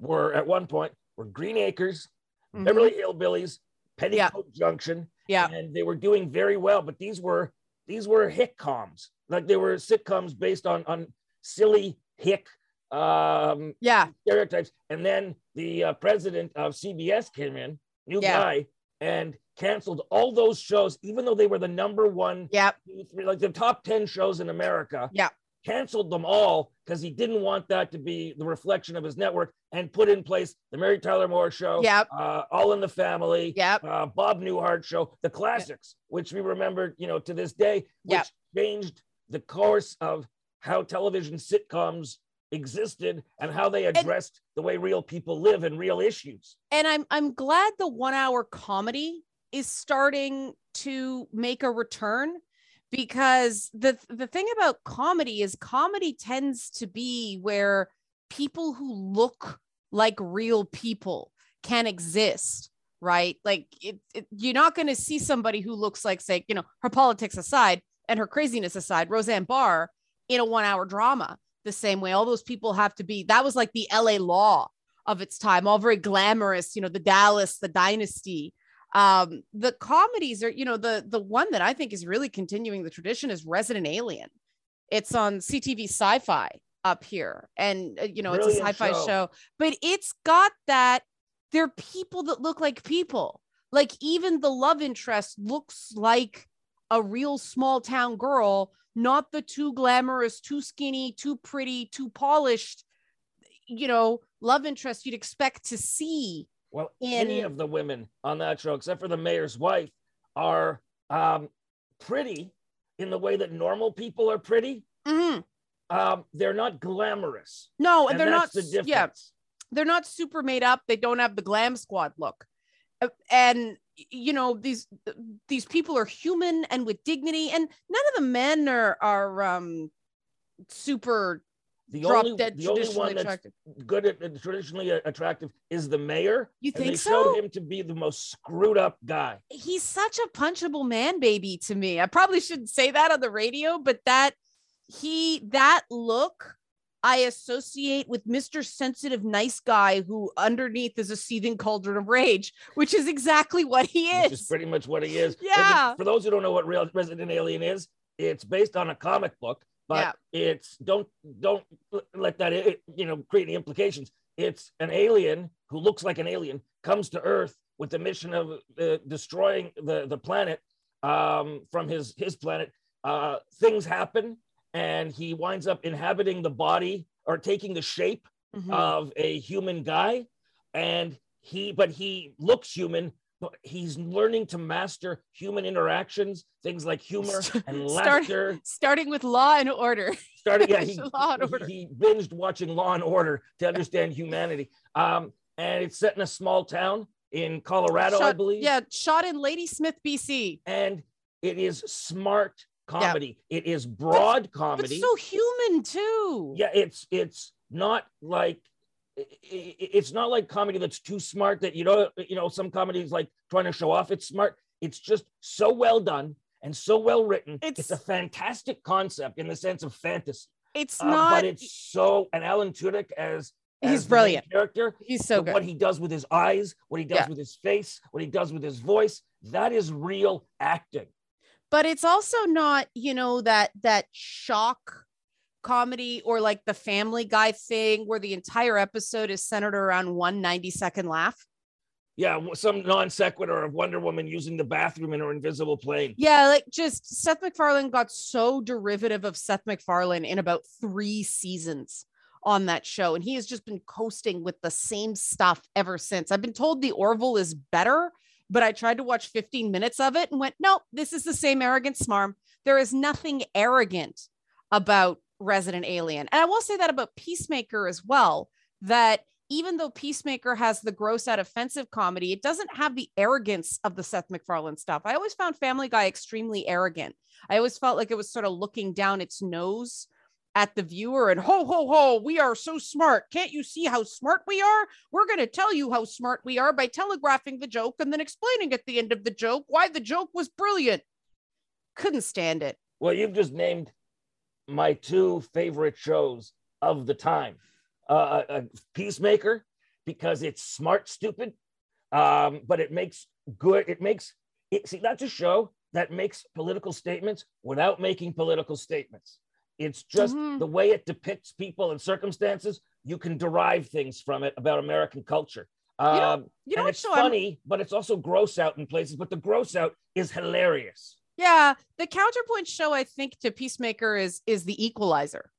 were 0.00 0.32
at 0.32 0.46
one 0.46 0.66
point 0.66 0.92
were 1.16 1.24
Green 1.24 1.56
Acres, 1.56 2.08
mm-hmm. 2.54 2.64
Beverly 2.64 2.92
Hillbillies, 2.92 3.58
Petticoat 3.96 4.46
yeah. 4.52 4.58
Junction. 4.58 5.08
Yeah. 5.28 5.48
And 5.48 5.74
they 5.74 5.82
were 5.82 5.96
doing 5.96 6.30
very 6.30 6.56
well, 6.56 6.82
but 6.82 6.98
these 6.98 7.20
were 7.20 7.52
these 7.86 8.06
were 8.06 8.30
hitcoms. 8.30 9.08
Like 9.28 9.46
they 9.46 9.56
were 9.56 9.74
sitcoms 9.76 10.38
based 10.38 10.66
on 10.66 10.84
on 10.86 11.12
silly 11.42 11.98
hick 12.16 12.46
um 12.92 13.74
yeah 13.80 14.06
stereotypes. 14.26 14.70
And 14.90 15.04
then 15.04 15.34
the 15.54 15.84
uh, 15.84 15.92
president 15.94 16.52
of 16.54 16.74
CBS 16.74 17.32
came 17.32 17.56
in, 17.56 17.78
new 18.06 18.20
yeah. 18.22 18.40
guy, 18.40 18.66
and 19.00 19.36
canceled 19.56 20.02
all 20.10 20.32
those 20.32 20.60
shows, 20.60 20.98
even 21.02 21.24
though 21.24 21.34
they 21.34 21.46
were 21.46 21.58
the 21.58 21.68
number 21.68 22.06
one, 22.06 22.48
yep. 22.52 22.76
like 23.12 23.38
the 23.38 23.48
top 23.48 23.84
10 23.84 24.06
shows 24.06 24.40
in 24.40 24.50
America. 24.50 25.10
Yeah. 25.12 25.28
Canceled 25.64 26.10
them 26.10 26.24
all 26.24 26.70
because 26.84 27.00
he 27.00 27.10
didn't 27.10 27.40
want 27.40 27.66
that 27.68 27.90
to 27.90 27.98
be 27.98 28.34
the 28.38 28.44
reflection 28.44 28.94
of 28.96 29.02
his 29.02 29.16
network 29.16 29.52
and 29.72 29.92
put 29.92 30.08
in 30.08 30.22
place 30.22 30.54
the 30.70 30.78
Mary 30.78 31.00
Tyler 31.00 31.26
Moore 31.26 31.50
show, 31.50 31.80
yep. 31.82 32.06
uh, 32.16 32.42
All 32.52 32.72
in 32.72 32.80
the 32.80 32.88
Family, 32.88 33.52
yep. 33.56 33.82
uh, 33.82 34.06
Bob 34.06 34.40
Newhart 34.40 34.84
show, 34.84 35.16
the 35.22 35.30
classics, 35.30 35.96
yep. 35.96 36.06
which 36.08 36.32
we 36.32 36.40
remember, 36.40 36.94
you 36.98 37.08
know, 37.08 37.18
to 37.18 37.34
this 37.34 37.52
day, 37.52 37.84
which 38.04 38.18
yep. 38.18 38.26
changed 38.56 39.02
the 39.28 39.40
course 39.40 39.96
of 40.00 40.28
how 40.60 40.82
television 40.82 41.34
sitcoms 41.36 42.18
existed 42.52 43.24
and 43.40 43.50
how 43.50 43.68
they 43.68 43.86
addressed 43.86 44.40
the 44.54 44.62
way 44.62 44.76
real 44.76 45.02
people 45.02 45.40
live 45.40 45.64
and 45.64 45.78
real 45.78 46.00
issues. 46.00 46.56
And 46.70 46.86
I'm 46.86 47.04
I'm 47.10 47.34
glad 47.34 47.72
the 47.78 47.88
one 47.88 48.14
hour 48.14 48.44
comedy 48.44 49.24
is 49.52 49.66
starting 49.66 50.52
to 50.74 51.28
make 51.32 51.62
a 51.62 51.70
return 51.70 52.34
because 52.90 53.70
the 53.74 53.98
the 54.08 54.26
thing 54.26 54.46
about 54.56 54.84
comedy 54.84 55.42
is 55.42 55.56
comedy 55.56 56.12
tends 56.12 56.70
to 56.70 56.86
be 56.86 57.38
where 57.40 57.88
people 58.30 58.74
who 58.74 58.92
look 58.92 59.58
like 59.90 60.16
real 60.18 60.64
people 60.64 61.32
can 61.62 61.86
exist 61.86 62.70
right? 63.00 63.36
Like 63.44 63.66
it, 63.82 63.98
it, 64.14 64.26
you're 64.30 64.54
not 64.54 64.74
going 64.74 64.88
to 64.88 64.96
see 64.96 65.18
somebody 65.18 65.60
who 65.60 65.74
looks 65.74 66.04
like 66.04 66.20
say 66.20 66.44
you 66.48 66.54
know 66.54 66.64
her 66.80 66.90
politics 66.90 67.36
aside 67.36 67.82
and 68.08 68.18
her 68.18 68.26
craziness 68.26 68.76
aside 68.76 69.10
roseanne 69.10 69.44
barr 69.44 69.90
in 70.28 70.40
a 70.40 70.44
one 70.44 70.64
hour 70.64 70.84
drama 70.84 71.38
the 71.64 71.72
same 71.72 72.00
way. 72.00 72.12
All 72.12 72.24
those 72.24 72.42
people 72.42 72.72
have 72.72 72.94
to 72.96 73.04
be 73.04 73.24
that 73.24 73.44
was 73.44 73.56
like 73.56 73.72
the 73.72 73.86
la 73.92 74.16
law 74.18 74.68
of 75.06 75.20
its 75.20 75.38
time 75.38 75.68
all 75.68 75.78
very 75.78 75.96
glamorous 75.96 76.74
you 76.74 76.82
know 76.82 76.88
the 76.88 76.98
dallas 76.98 77.58
the 77.58 77.68
dynasty 77.68 78.52
um 78.96 79.42
the 79.52 79.72
comedies 79.72 80.42
are 80.42 80.48
you 80.48 80.64
know 80.64 80.78
the 80.78 81.04
the 81.06 81.20
one 81.20 81.46
that 81.52 81.60
i 81.60 81.72
think 81.72 81.92
is 81.92 82.06
really 82.06 82.30
continuing 82.30 82.82
the 82.82 82.90
tradition 82.90 83.30
is 83.30 83.44
resident 83.44 83.86
alien 83.86 84.28
it's 84.90 85.14
on 85.14 85.36
ctv 85.38 85.84
sci-fi 85.84 86.48
up 86.82 87.04
here 87.04 87.48
and 87.56 87.98
uh, 88.00 88.04
you 88.04 88.22
know 88.22 88.32
Brilliant 88.32 88.68
it's 88.68 88.80
a 88.80 88.84
sci-fi 88.84 88.92
show. 88.92 89.06
show 89.06 89.30
but 89.58 89.76
it's 89.82 90.14
got 90.24 90.52
that 90.66 91.02
they're 91.52 91.68
people 91.68 92.24
that 92.24 92.40
look 92.40 92.60
like 92.60 92.82
people 92.84 93.42
like 93.70 93.92
even 94.00 94.40
the 94.40 94.48
love 94.48 94.80
interest 94.80 95.38
looks 95.38 95.92
like 95.94 96.48
a 96.90 97.02
real 97.02 97.36
small 97.36 97.80
town 97.80 98.16
girl 98.16 98.72
not 98.94 99.30
the 99.30 99.42
too 99.42 99.74
glamorous 99.74 100.40
too 100.40 100.62
skinny 100.62 101.12
too 101.12 101.36
pretty 101.36 101.86
too 101.86 102.08
polished 102.08 102.84
you 103.66 103.88
know 103.88 104.20
love 104.40 104.64
interest 104.64 105.04
you'd 105.04 105.14
expect 105.14 105.66
to 105.66 105.76
see 105.76 106.46
well, 106.76 106.92
in... 107.00 107.14
any 107.14 107.40
of 107.40 107.56
the 107.56 107.66
women 107.66 108.06
on 108.22 108.36
that 108.38 108.60
show, 108.60 108.74
except 108.74 109.00
for 109.00 109.08
the 109.08 109.16
mayor's 109.16 109.58
wife, 109.58 109.88
are 110.36 110.82
um, 111.08 111.48
pretty 112.00 112.52
in 112.98 113.08
the 113.08 113.16
way 113.16 113.36
that 113.36 113.50
normal 113.50 113.90
people 113.90 114.30
are 114.30 114.36
pretty. 114.36 114.84
Mm-hmm. 115.08 115.40
Um, 115.88 116.26
they're 116.34 116.52
not 116.52 116.78
glamorous. 116.78 117.70
No, 117.78 118.10
and 118.10 118.20
they're 118.20 118.28
not. 118.28 118.52
The 118.52 118.82
yeah, 118.84 119.06
they're 119.72 119.86
not 119.86 120.06
super 120.06 120.42
made 120.42 120.62
up. 120.62 120.82
They 120.86 120.96
don't 120.96 121.18
have 121.18 121.34
the 121.34 121.40
glam 121.40 121.76
squad 121.76 122.12
look, 122.18 122.44
uh, 123.00 123.08
and 123.30 123.78
you 124.10 124.34
know 124.34 124.52
these 124.52 124.86
these 125.48 125.64
people 125.64 125.96
are 125.96 126.04
human 126.04 126.66
and 126.66 126.84
with 126.84 127.02
dignity, 127.04 127.52
and 127.52 127.66
none 127.88 128.02
of 128.08 128.16
the 128.16 128.28
men 128.28 128.68
are 128.68 128.98
are 129.00 129.42
um 129.42 129.90
super 130.68 131.42
the 131.90 132.04
only, 132.04 132.32
the 132.36 132.68
only 132.68 132.88
one 132.88 133.14
that's 133.14 133.22
attractive. 133.22 133.52
good 133.86 134.06
at, 134.06 134.20
at 134.20 134.42
traditionally 134.42 134.90
attractive 134.90 135.50
is 135.70 135.88
the 135.88 135.98
mayor. 135.98 136.50
You 136.60 136.72
think 136.72 136.90
they 136.90 136.96
so? 136.96 137.10
Showed 137.10 137.44
him 137.44 137.50
to 137.50 137.60
be 137.60 137.82
the 137.82 137.94
most 137.94 138.30
screwed 138.30 138.76
up 138.76 138.98
guy. 139.04 139.38
He's 139.50 139.84
such 139.84 140.18
a 140.18 140.28
punchable 140.36 140.86
man, 140.86 141.20
baby. 141.20 141.58
To 141.66 141.74
me, 141.74 142.00
I 142.00 142.06
probably 142.06 142.40
shouldn't 142.40 142.70
say 142.70 142.90
that 142.90 143.12
on 143.12 143.20
the 143.20 143.30
radio, 143.30 143.78
but 143.78 144.00
that 144.04 144.32
he 144.88 145.42
that 145.50 145.82
look 145.90 146.56
I 147.06 147.18
associate 147.18 148.08
with 148.08 148.26
Mr. 148.26 148.64
Sensitive 148.64 149.22
Nice 149.22 149.60
Guy 149.60 150.00
who 150.00 150.32
underneath 150.36 150.98
is 150.98 151.12
a 151.12 151.16
seething 151.16 151.56
cauldron 151.56 151.96
of 151.96 152.08
rage, 152.08 152.52
which 152.74 152.94
is 152.94 153.06
exactly 153.06 153.64
what 153.64 153.86
he 153.86 154.08
is. 154.08 154.24
Which 154.30 154.40
is 154.40 154.46
pretty 154.48 154.64
much 154.64 154.88
what 154.88 155.04
he 155.04 155.18
is. 155.18 155.36
Yeah. 155.40 155.94
For 155.94 156.02
those 156.02 156.24
who 156.24 156.30
don't 156.30 156.42
know 156.42 156.50
what 156.50 156.66
Real 156.66 156.88
Resident 156.92 157.30
Alien 157.30 157.62
is, 157.62 157.86
it's 158.18 158.42
based 158.42 158.76
on 158.76 158.90
a 158.90 158.94
comic 158.96 159.38
book 159.38 159.64
but 159.88 160.16
yeah. 160.32 160.40
it's 160.40 160.76
don't 160.78 161.06
don't 161.40 161.64
let 162.14 162.38
that 162.38 162.52
you 162.94 163.06
know 163.06 163.18
create 163.28 163.44
any 163.44 163.54
implications 163.54 164.10
it's 164.36 164.72
an 164.80 164.90
alien 164.90 165.50
who 165.68 165.78
looks 165.78 166.02
like 166.02 166.18
an 166.18 166.26
alien 166.26 166.60
comes 166.82 167.08
to 167.08 167.20
earth 167.22 167.56
with 167.78 167.90
the 167.90 167.98
mission 167.98 168.34
of 168.34 168.50
uh, 168.80 168.96
destroying 169.06 169.70
the 169.84 170.06
the 170.06 170.18
planet 170.18 170.60
um, 171.02 171.62
from 171.70 171.88
his 171.88 172.14
his 172.16 172.36
planet 172.36 172.72
uh, 173.04 173.36
things 173.60 173.84
happen 173.84 174.36
and 174.74 175.12
he 175.12 175.34
winds 175.34 175.66
up 175.66 175.84
inhabiting 175.84 176.42
the 176.42 176.50
body 176.50 177.06
or 177.24 177.38
taking 177.38 177.72
the 177.74 177.82
shape 177.82 178.28
mm-hmm. 178.54 178.72
of 178.72 179.12
a 179.16 179.38
human 179.38 179.82
guy 179.82 180.26
and 180.74 181.16
he 181.40 181.72
but 181.72 181.90
he 181.90 182.34
looks 182.38 182.72
human 182.72 183.12
he's 183.62 183.98
learning 183.98 184.46
to 184.46 184.58
master 184.58 185.22
human 185.32 185.64
interactions, 185.64 186.44
things 186.62 186.84
like 186.84 187.00
humor 187.00 187.40
and 187.66 187.86
laughter. 187.86 188.58
starting 188.64 189.10
with 189.10 189.24
Law 189.24 189.56
and 189.58 189.70
Order. 189.70 190.14
Starting, 190.36 190.68
yeah, 190.68 190.80
he, 190.84 191.00
Law 191.00 191.34
and 191.34 191.42
Order. 191.42 191.66
He, 191.66 191.80
he, 191.80 191.86
binged 191.86 192.32
watching 192.32 192.68
Law 192.68 192.94
and 192.94 193.02
Order 193.02 193.42
to 193.58 193.68
understand 193.68 194.12
humanity. 194.12 194.70
Um, 194.94 195.32
and 195.58 195.84
it's 195.84 195.98
set 195.98 196.16
in 196.16 196.22
a 196.22 196.26
small 196.26 196.64
town 196.64 197.06
in 197.32 197.60
Colorado, 197.60 198.18
shot, 198.18 198.28
I 198.28 198.32
believe. 198.32 198.62
Yeah, 198.62 198.80
shot 198.90 199.24
in 199.24 199.40
Ladysmith, 199.40 199.96
BC. 200.06 200.60
And 200.66 201.02
it 201.42 201.58
is 201.58 201.80
smart 201.86 202.64
comedy. 202.86 203.38
Yeah. 203.48 203.58
It 203.58 203.66
is 203.66 203.86
broad 203.86 204.44
but, 204.44 204.52
comedy. 204.52 205.00
But 205.00 205.08
so 205.08 205.16
human 205.16 205.82
too. 205.82 206.54
Yeah, 206.56 206.70
it's 206.74 207.06
it's 207.10 207.52
not 207.70 208.04
like 208.22 208.60
it's 209.16 210.12
not 210.12 210.30
like 210.30 210.48
comedy 210.48 210.78
that's 210.78 211.00
too 211.00 211.18
smart 211.18 211.60
that 211.60 211.74
you 211.74 211.84
know 211.84 212.10
you 212.16 212.36
know 212.36 212.48
some 212.48 212.70
comedies 212.70 213.10
like 213.10 213.28
trying 213.50 213.64
to 213.64 213.72
show 213.72 213.90
off 213.90 214.10
it's 214.10 214.28
smart. 214.28 214.56
It's 214.80 214.98
just 214.98 215.24
so 215.40 215.72
well 215.72 216.00
done 216.00 216.36
and 216.62 216.76
so 216.76 216.98
well 216.98 217.24
written. 217.24 217.58
It's, 217.62 217.80
it's 217.80 217.90
a 217.90 217.96
fantastic 217.96 218.82
concept 218.82 219.38
in 219.38 219.48
the 219.48 219.56
sense 219.56 219.82
of 219.82 219.94
fantasy. 219.94 220.46
It's 220.74 221.00
uh, 221.00 221.06
not 221.06 221.30
but 221.30 221.44
it's 221.44 221.72
so 221.72 222.28
and 222.32 222.44
alan 222.44 222.72
tudyk 222.72 223.10
as 223.12 223.52
he's 223.80 223.92
as 223.92 224.06
brilliant. 224.06 224.50
character 224.50 224.94
he's 225.02 225.24
so 225.24 225.42
good. 225.42 225.54
what 225.54 225.62
he 225.62 225.74
does 225.74 225.98
with 225.98 226.10
his 226.10 226.26
eyes 226.30 226.74
what 226.88 226.98
he 226.98 227.06
does 227.06 227.20
yeah. 227.20 227.28
with 227.28 227.38
his 227.38 227.58
face 227.62 228.00
what 228.10 228.22
he 228.22 228.28
does 228.28 228.52
with 228.52 228.62
his 228.62 228.78
voice 228.78 229.22
that 229.42 229.72
is 229.72 229.92
real 229.92 230.46
acting. 230.60 231.06
But 231.70 231.86
it's 231.86 232.04
also 232.04 232.44
not 232.44 232.88
you 232.94 233.14
know 233.14 233.40
that 233.40 233.70
that 233.82 234.06
shock 234.12 235.05
comedy 235.66 236.22
or 236.24 236.40
like 236.40 236.64
the 236.64 236.74
family 236.74 237.24
guy 237.24 237.50
thing 237.50 238.06
where 238.06 238.20
the 238.20 238.32
entire 238.32 238.78
episode 238.78 239.30
is 239.30 239.42
centered 239.42 239.74
around 239.74 240.14
one 240.14 240.40
90 240.40 240.70
second 240.70 241.08
laugh? 241.08 241.44
Yeah 242.16 242.40
some 242.54 242.82
non 242.82 243.10
sequitur 243.10 243.64
of 243.64 243.74
wonder 243.74 243.98
woman 244.00 244.26
using 244.26 244.56
the 244.56 244.64
bathroom 244.64 245.12
in 245.12 245.20
her 245.20 245.32
invisible 245.32 245.76
plane. 245.76 246.14
Yeah 246.16 246.46
like 246.46 246.64
just 246.72 247.04
seth 247.04 247.42
macfarlane 247.42 247.90
got 247.90 248.12
so 248.12 248.60
derivative 248.60 249.24
of 249.24 249.36
seth 249.36 249.62
macfarlane 249.66 250.24
in 250.24 250.38
about 250.38 250.62
three 250.80 251.24
seasons 251.24 252.06
on 252.44 252.66
that 252.66 252.86
show 252.86 253.16
and 253.16 253.24
he 253.24 253.34
has 253.34 253.44
just 253.44 253.66
been 253.66 253.80
coasting 253.86 254.44
with 254.44 254.60
the 254.62 254.70
same 254.70 255.16
stuff 255.16 255.60
ever 255.74 255.98
since. 255.98 256.30
I've 256.30 256.40
been 256.42 256.52
told 256.52 256.80
the 256.80 256.92
orville 256.92 257.36
is 257.36 257.54
better 257.54 258.12
but 258.48 258.62
i 258.62 258.70
tried 258.70 258.98
to 258.98 259.02
watch 259.02 259.26
15 259.26 259.72
minutes 259.72 259.98
of 259.98 260.14
it 260.14 260.30
and 260.30 260.38
went 260.38 260.54
no 260.60 260.78
this 260.92 261.12
is 261.12 261.24
the 261.24 261.34
same 261.34 261.60
arrogant 261.60 261.96
smarm. 261.96 262.34
There 262.64 262.78
is 262.78 262.94
nothing 262.94 263.42
arrogant 263.54 264.20
about 264.70 265.18
Resident 265.38 265.84
Alien. 265.86 266.28
And 266.32 266.40
I 266.40 266.44
will 266.44 266.60
say 266.60 266.76
that 266.76 266.90
about 266.90 267.16
Peacemaker 267.16 267.88
as 267.88 268.04
well, 268.04 268.48
that 268.82 269.20
even 269.48 269.76
though 269.76 269.90
Peacemaker 269.90 270.54
has 270.56 270.80
the 270.80 270.92
gross 270.92 271.28
out 271.28 271.38
offensive 271.38 271.90
comedy, 271.90 272.32
it 272.32 272.42
doesn't 272.42 272.76
have 272.76 272.96
the 272.96 273.08
arrogance 273.16 273.78
of 273.84 273.94
the 273.94 274.02
Seth 274.02 274.30
MacFarlane 274.30 274.76
stuff. 274.76 275.02
I 275.04 275.14
always 275.14 275.34
found 275.34 275.56
Family 275.56 275.88
Guy 275.88 276.06
extremely 276.06 276.66
arrogant. 276.66 277.14
I 277.48 277.56
always 277.56 277.78
felt 277.78 277.96
like 277.96 278.10
it 278.10 278.16
was 278.16 278.30
sort 278.30 278.44
of 278.44 278.52
looking 278.52 278.92
down 278.92 279.20
its 279.20 279.42
nose 279.42 280.08
at 280.56 280.74
the 280.74 280.82
viewer 280.82 281.28
and 281.28 281.38
ho 281.38 281.66
ho 281.66 281.86
ho 281.86 282.20
we 282.24 282.40
are 282.40 282.54
so 282.54 282.78
smart 282.78 283.24
can't 283.30 283.52
you 283.52 283.62
see 283.62 283.84
how 283.84 284.02
smart 284.02 284.40
we 284.46 284.62
are 284.62 284.86
we're 285.12 285.26
going 285.26 285.38
to 285.38 285.46
tell 285.46 285.72
you 285.74 285.92
how 285.92 286.02
smart 286.02 286.40
we 286.46 286.58
are 286.58 286.72
by 286.72 286.86
telegraphing 286.86 287.58
the 287.58 287.66
joke 287.66 287.96
and 288.00 288.10
then 288.10 288.22
explaining 288.22 288.72
at 288.72 288.80
the 288.86 288.98
end 288.98 289.12
of 289.12 289.22
the 289.22 289.30
joke 289.30 289.64
why 289.68 289.86
the 289.86 290.00
joke 290.00 290.30
was 290.32 290.48
brilliant 290.48 291.02
couldn't 291.94 292.22
stand 292.22 292.62
it 292.62 292.78
well 293.00 293.12
you've 293.12 293.34
just 293.34 293.52
named 293.52 293.92
my 294.68 294.94
two 294.94 295.42
favorite 295.52 295.96
shows 295.96 296.52
of 296.82 297.06
the 297.06 297.14
time. 297.14 297.56
Uh, 298.08 298.12
uh, 298.12 298.44
uh, 298.48 298.60
Peacemaker, 298.94 299.64
because 300.04 300.42
it's 300.42 300.62
smart, 300.62 301.08
stupid, 301.08 301.52
um, 302.12 302.60
but 302.66 302.80
it 302.80 302.92
makes 302.92 303.26
good. 303.58 303.84
It 303.88 304.00
makes 304.00 304.32
it. 304.70 304.88
See, 304.88 304.98
that's 304.98 305.22
a 305.22 305.28
show 305.28 305.72
that 305.92 306.12
makes 306.12 306.44
political 306.54 306.92
statements 306.92 307.44
without 307.62 308.00
making 308.00 308.34
political 308.34 308.76
statements. 308.76 309.38
It's 309.78 310.04
just 310.04 310.34
mm-hmm. 310.34 310.58
the 310.58 310.66
way 310.66 310.90
it 310.90 311.04
depicts 311.04 311.52
people 311.52 311.90
and 311.90 312.00
circumstances. 312.00 312.80
You 313.04 313.18
can 313.18 313.36
derive 313.36 313.88
things 313.88 314.20
from 314.20 314.42
it 314.42 314.54
about 314.56 314.78
American 314.78 315.22
culture. 315.22 315.68
Um, 315.98 316.14
you 316.14 316.20
know, 316.20 316.44
you 316.66 316.76
know 316.76 316.82
and 316.82 316.88
it's 316.90 317.00
funny, 317.02 317.48
I'm... 317.48 317.56
but 317.66 317.80
it's 317.80 317.92
also 317.92 318.16
gross 318.16 318.58
out 318.58 318.78
in 318.78 318.86
places. 318.86 319.16
But 319.16 319.30
the 319.30 319.36
gross 319.36 319.74
out 319.74 319.94
is 320.14 320.30
hilarious. 320.30 321.16
Yeah, 321.36 321.74
the 321.98 322.06
counterpoint 322.06 322.66
show 322.66 322.92
I 322.92 323.04
think 323.04 323.38
to 323.40 323.50
Peacemaker 323.50 324.16
is 324.16 324.40
is 324.46 324.64
the 324.64 324.84
Equalizer. 324.84 325.50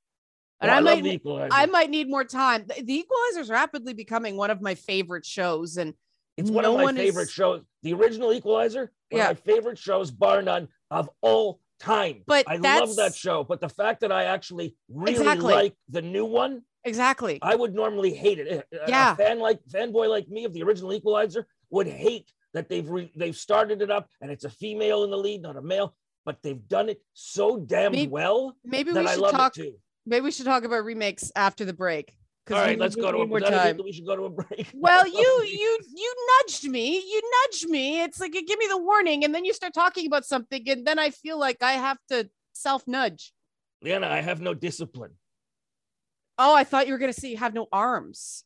And 0.60 0.72
oh, 0.72 0.74
I, 0.74 0.77
I 0.77 1.01
might 1.01 1.22
I 1.51 1.65
might 1.67 1.89
need 1.89 2.10
more 2.10 2.24
time. 2.24 2.65
The, 2.67 2.84
the 2.84 2.93
Equalizer 2.93 3.41
is 3.41 3.50
rapidly 3.50 3.93
becoming 3.93 4.38
one 4.38 4.50
of 4.50 4.62
my 4.62 4.75
favorite 4.75 5.25
shows, 5.25 5.77
and 5.77 5.93
it's 6.36 6.50
one 6.50 6.63
no 6.63 6.77
of 6.77 6.84
my 6.84 6.93
favorite 6.93 7.24
is... 7.24 7.31
shows. 7.31 7.62
The 7.84 7.93
original 7.93 8.34
Equalizer, 8.34 8.91
one 9.10 9.19
yeah. 9.19 9.29
of 9.29 9.38
my 9.38 9.53
favorite 9.53 9.77
shows, 9.77 10.10
bar 10.10 10.41
none, 10.41 10.67
of 10.89 11.10
all 11.22 11.60
time. 11.79 12.24
But 12.25 12.50
I 12.50 12.57
that's... 12.57 12.88
love 12.88 12.96
that 12.96 13.15
show. 13.15 13.43
But 13.43 13.62
the 13.62 13.69
fact 13.69 14.01
that 14.01 14.12
I 14.12 14.24
actually 14.24 14.75
really 14.89 15.19
exactly. 15.19 15.53
like 15.53 15.75
the 15.89 16.01
new 16.01 16.25
one 16.25 16.63
exactly. 16.84 17.38
I 17.41 17.55
would 17.55 17.75
normally 17.75 18.13
hate 18.13 18.39
it. 18.39 18.65
Yeah. 18.88 19.13
A 19.13 19.15
fan 19.15 19.39
like 19.39 19.60
fanboy 19.72 20.10
like 20.10 20.27
me 20.27 20.46
of 20.46 20.53
the 20.53 20.63
original 20.63 20.91
Equalizer 20.93 21.46
would 21.69 21.88
hate 21.88 22.31
that 22.53 22.69
they've 22.69 22.87
re, 22.89 23.11
they've 23.15 23.35
started 23.35 23.81
it 23.81 23.91
up 23.91 24.09
and 24.21 24.31
it's 24.31 24.45
a 24.45 24.49
female 24.49 25.03
in 25.03 25.11
the 25.11 25.17
lead, 25.17 25.41
not 25.41 25.57
a 25.57 25.61
male, 25.61 25.95
but 26.25 26.37
they've 26.43 26.67
done 26.67 26.89
it 26.89 27.01
so 27.13 27.57
damn 27.57 27.91
Maybe- 27.91 28.07
well 28.07 28.55
Maybe 28.63 28.91
that 28.91 29.03
we 29.03 29.07
I 29.09 29.13
should 29.13 29.21
love 29.21 29.31
talk. 29.31 29.57
it 29.57 29.61
too. 29.63 29.73
Maybe 30.05 30.23
we 30.23 30.31
should 30.31 30.45
talk 30.45 30.63
about 30.63 30.85
remakes 30.85 31.31
after 31.35 31.65
the 31.65 31.73
break. 31.73 32.13
All 32.49 32.55
right, 32.55 32.79
let's 32.79 32.95
go 32.95 33.11
to 33.11 33.17
a 33.17 33.27
more 33.27 33.41
does 33.41 33.49
that 33.49 33.65
mean 33.65 33.75
time. 33.75 33.83
We 33.83 33.91
should 33.91 34.05
go 34.05 34.15
to 34.15 34.23
a 34.23 34.29
break. 34.29 34.71
Well, 34.73 35.05
you 35.21 35.43
you 35.45 35.79
you 35.93 36.15
nudged 36.39 36.63
me. 36.69 36.95
You 36.95 37.21
nudged 37.43 37.67
me. 37.67 38.01
It's 38.03 38.21
like 38.21 38.33
you 38.33 38.45
give 38.45 38.57
me 38.57 38.67
the 38.69 38.77
warning, 38.77 39.25
and 39.25 39.35
then 39.35 39.43
you 39.43 39.53
start 39.53 39.73
talking 39.73 40.07
about 40.07 40.23
something, 40.23 40.63
and 40.69 40.87
then 40.87 40.97
I 40.97 41.09
feel 41.09 41.37
like 41.37 41.61
I 41.61 41.73
have 41.73 41.97
to 42.07 42.29
self 42.53 42.87
nudge. 42.87 43.33
Leanna, 43.81 44.07
I 44.07 44.21
have 44.21 44.39
no 44.39 44.53
discipline. 44.53 45.11
Oh, 46.39 46.56
I 46.56 46.63
thought 46.63 46.88
you 46.88 46.94
were 46.94 47.00
gonna 47.00 47.13
say 47.13 47.29
you 47.29 47.38
have 47.38 47.53
no 47.53 47.67
arms, 47.72 48.44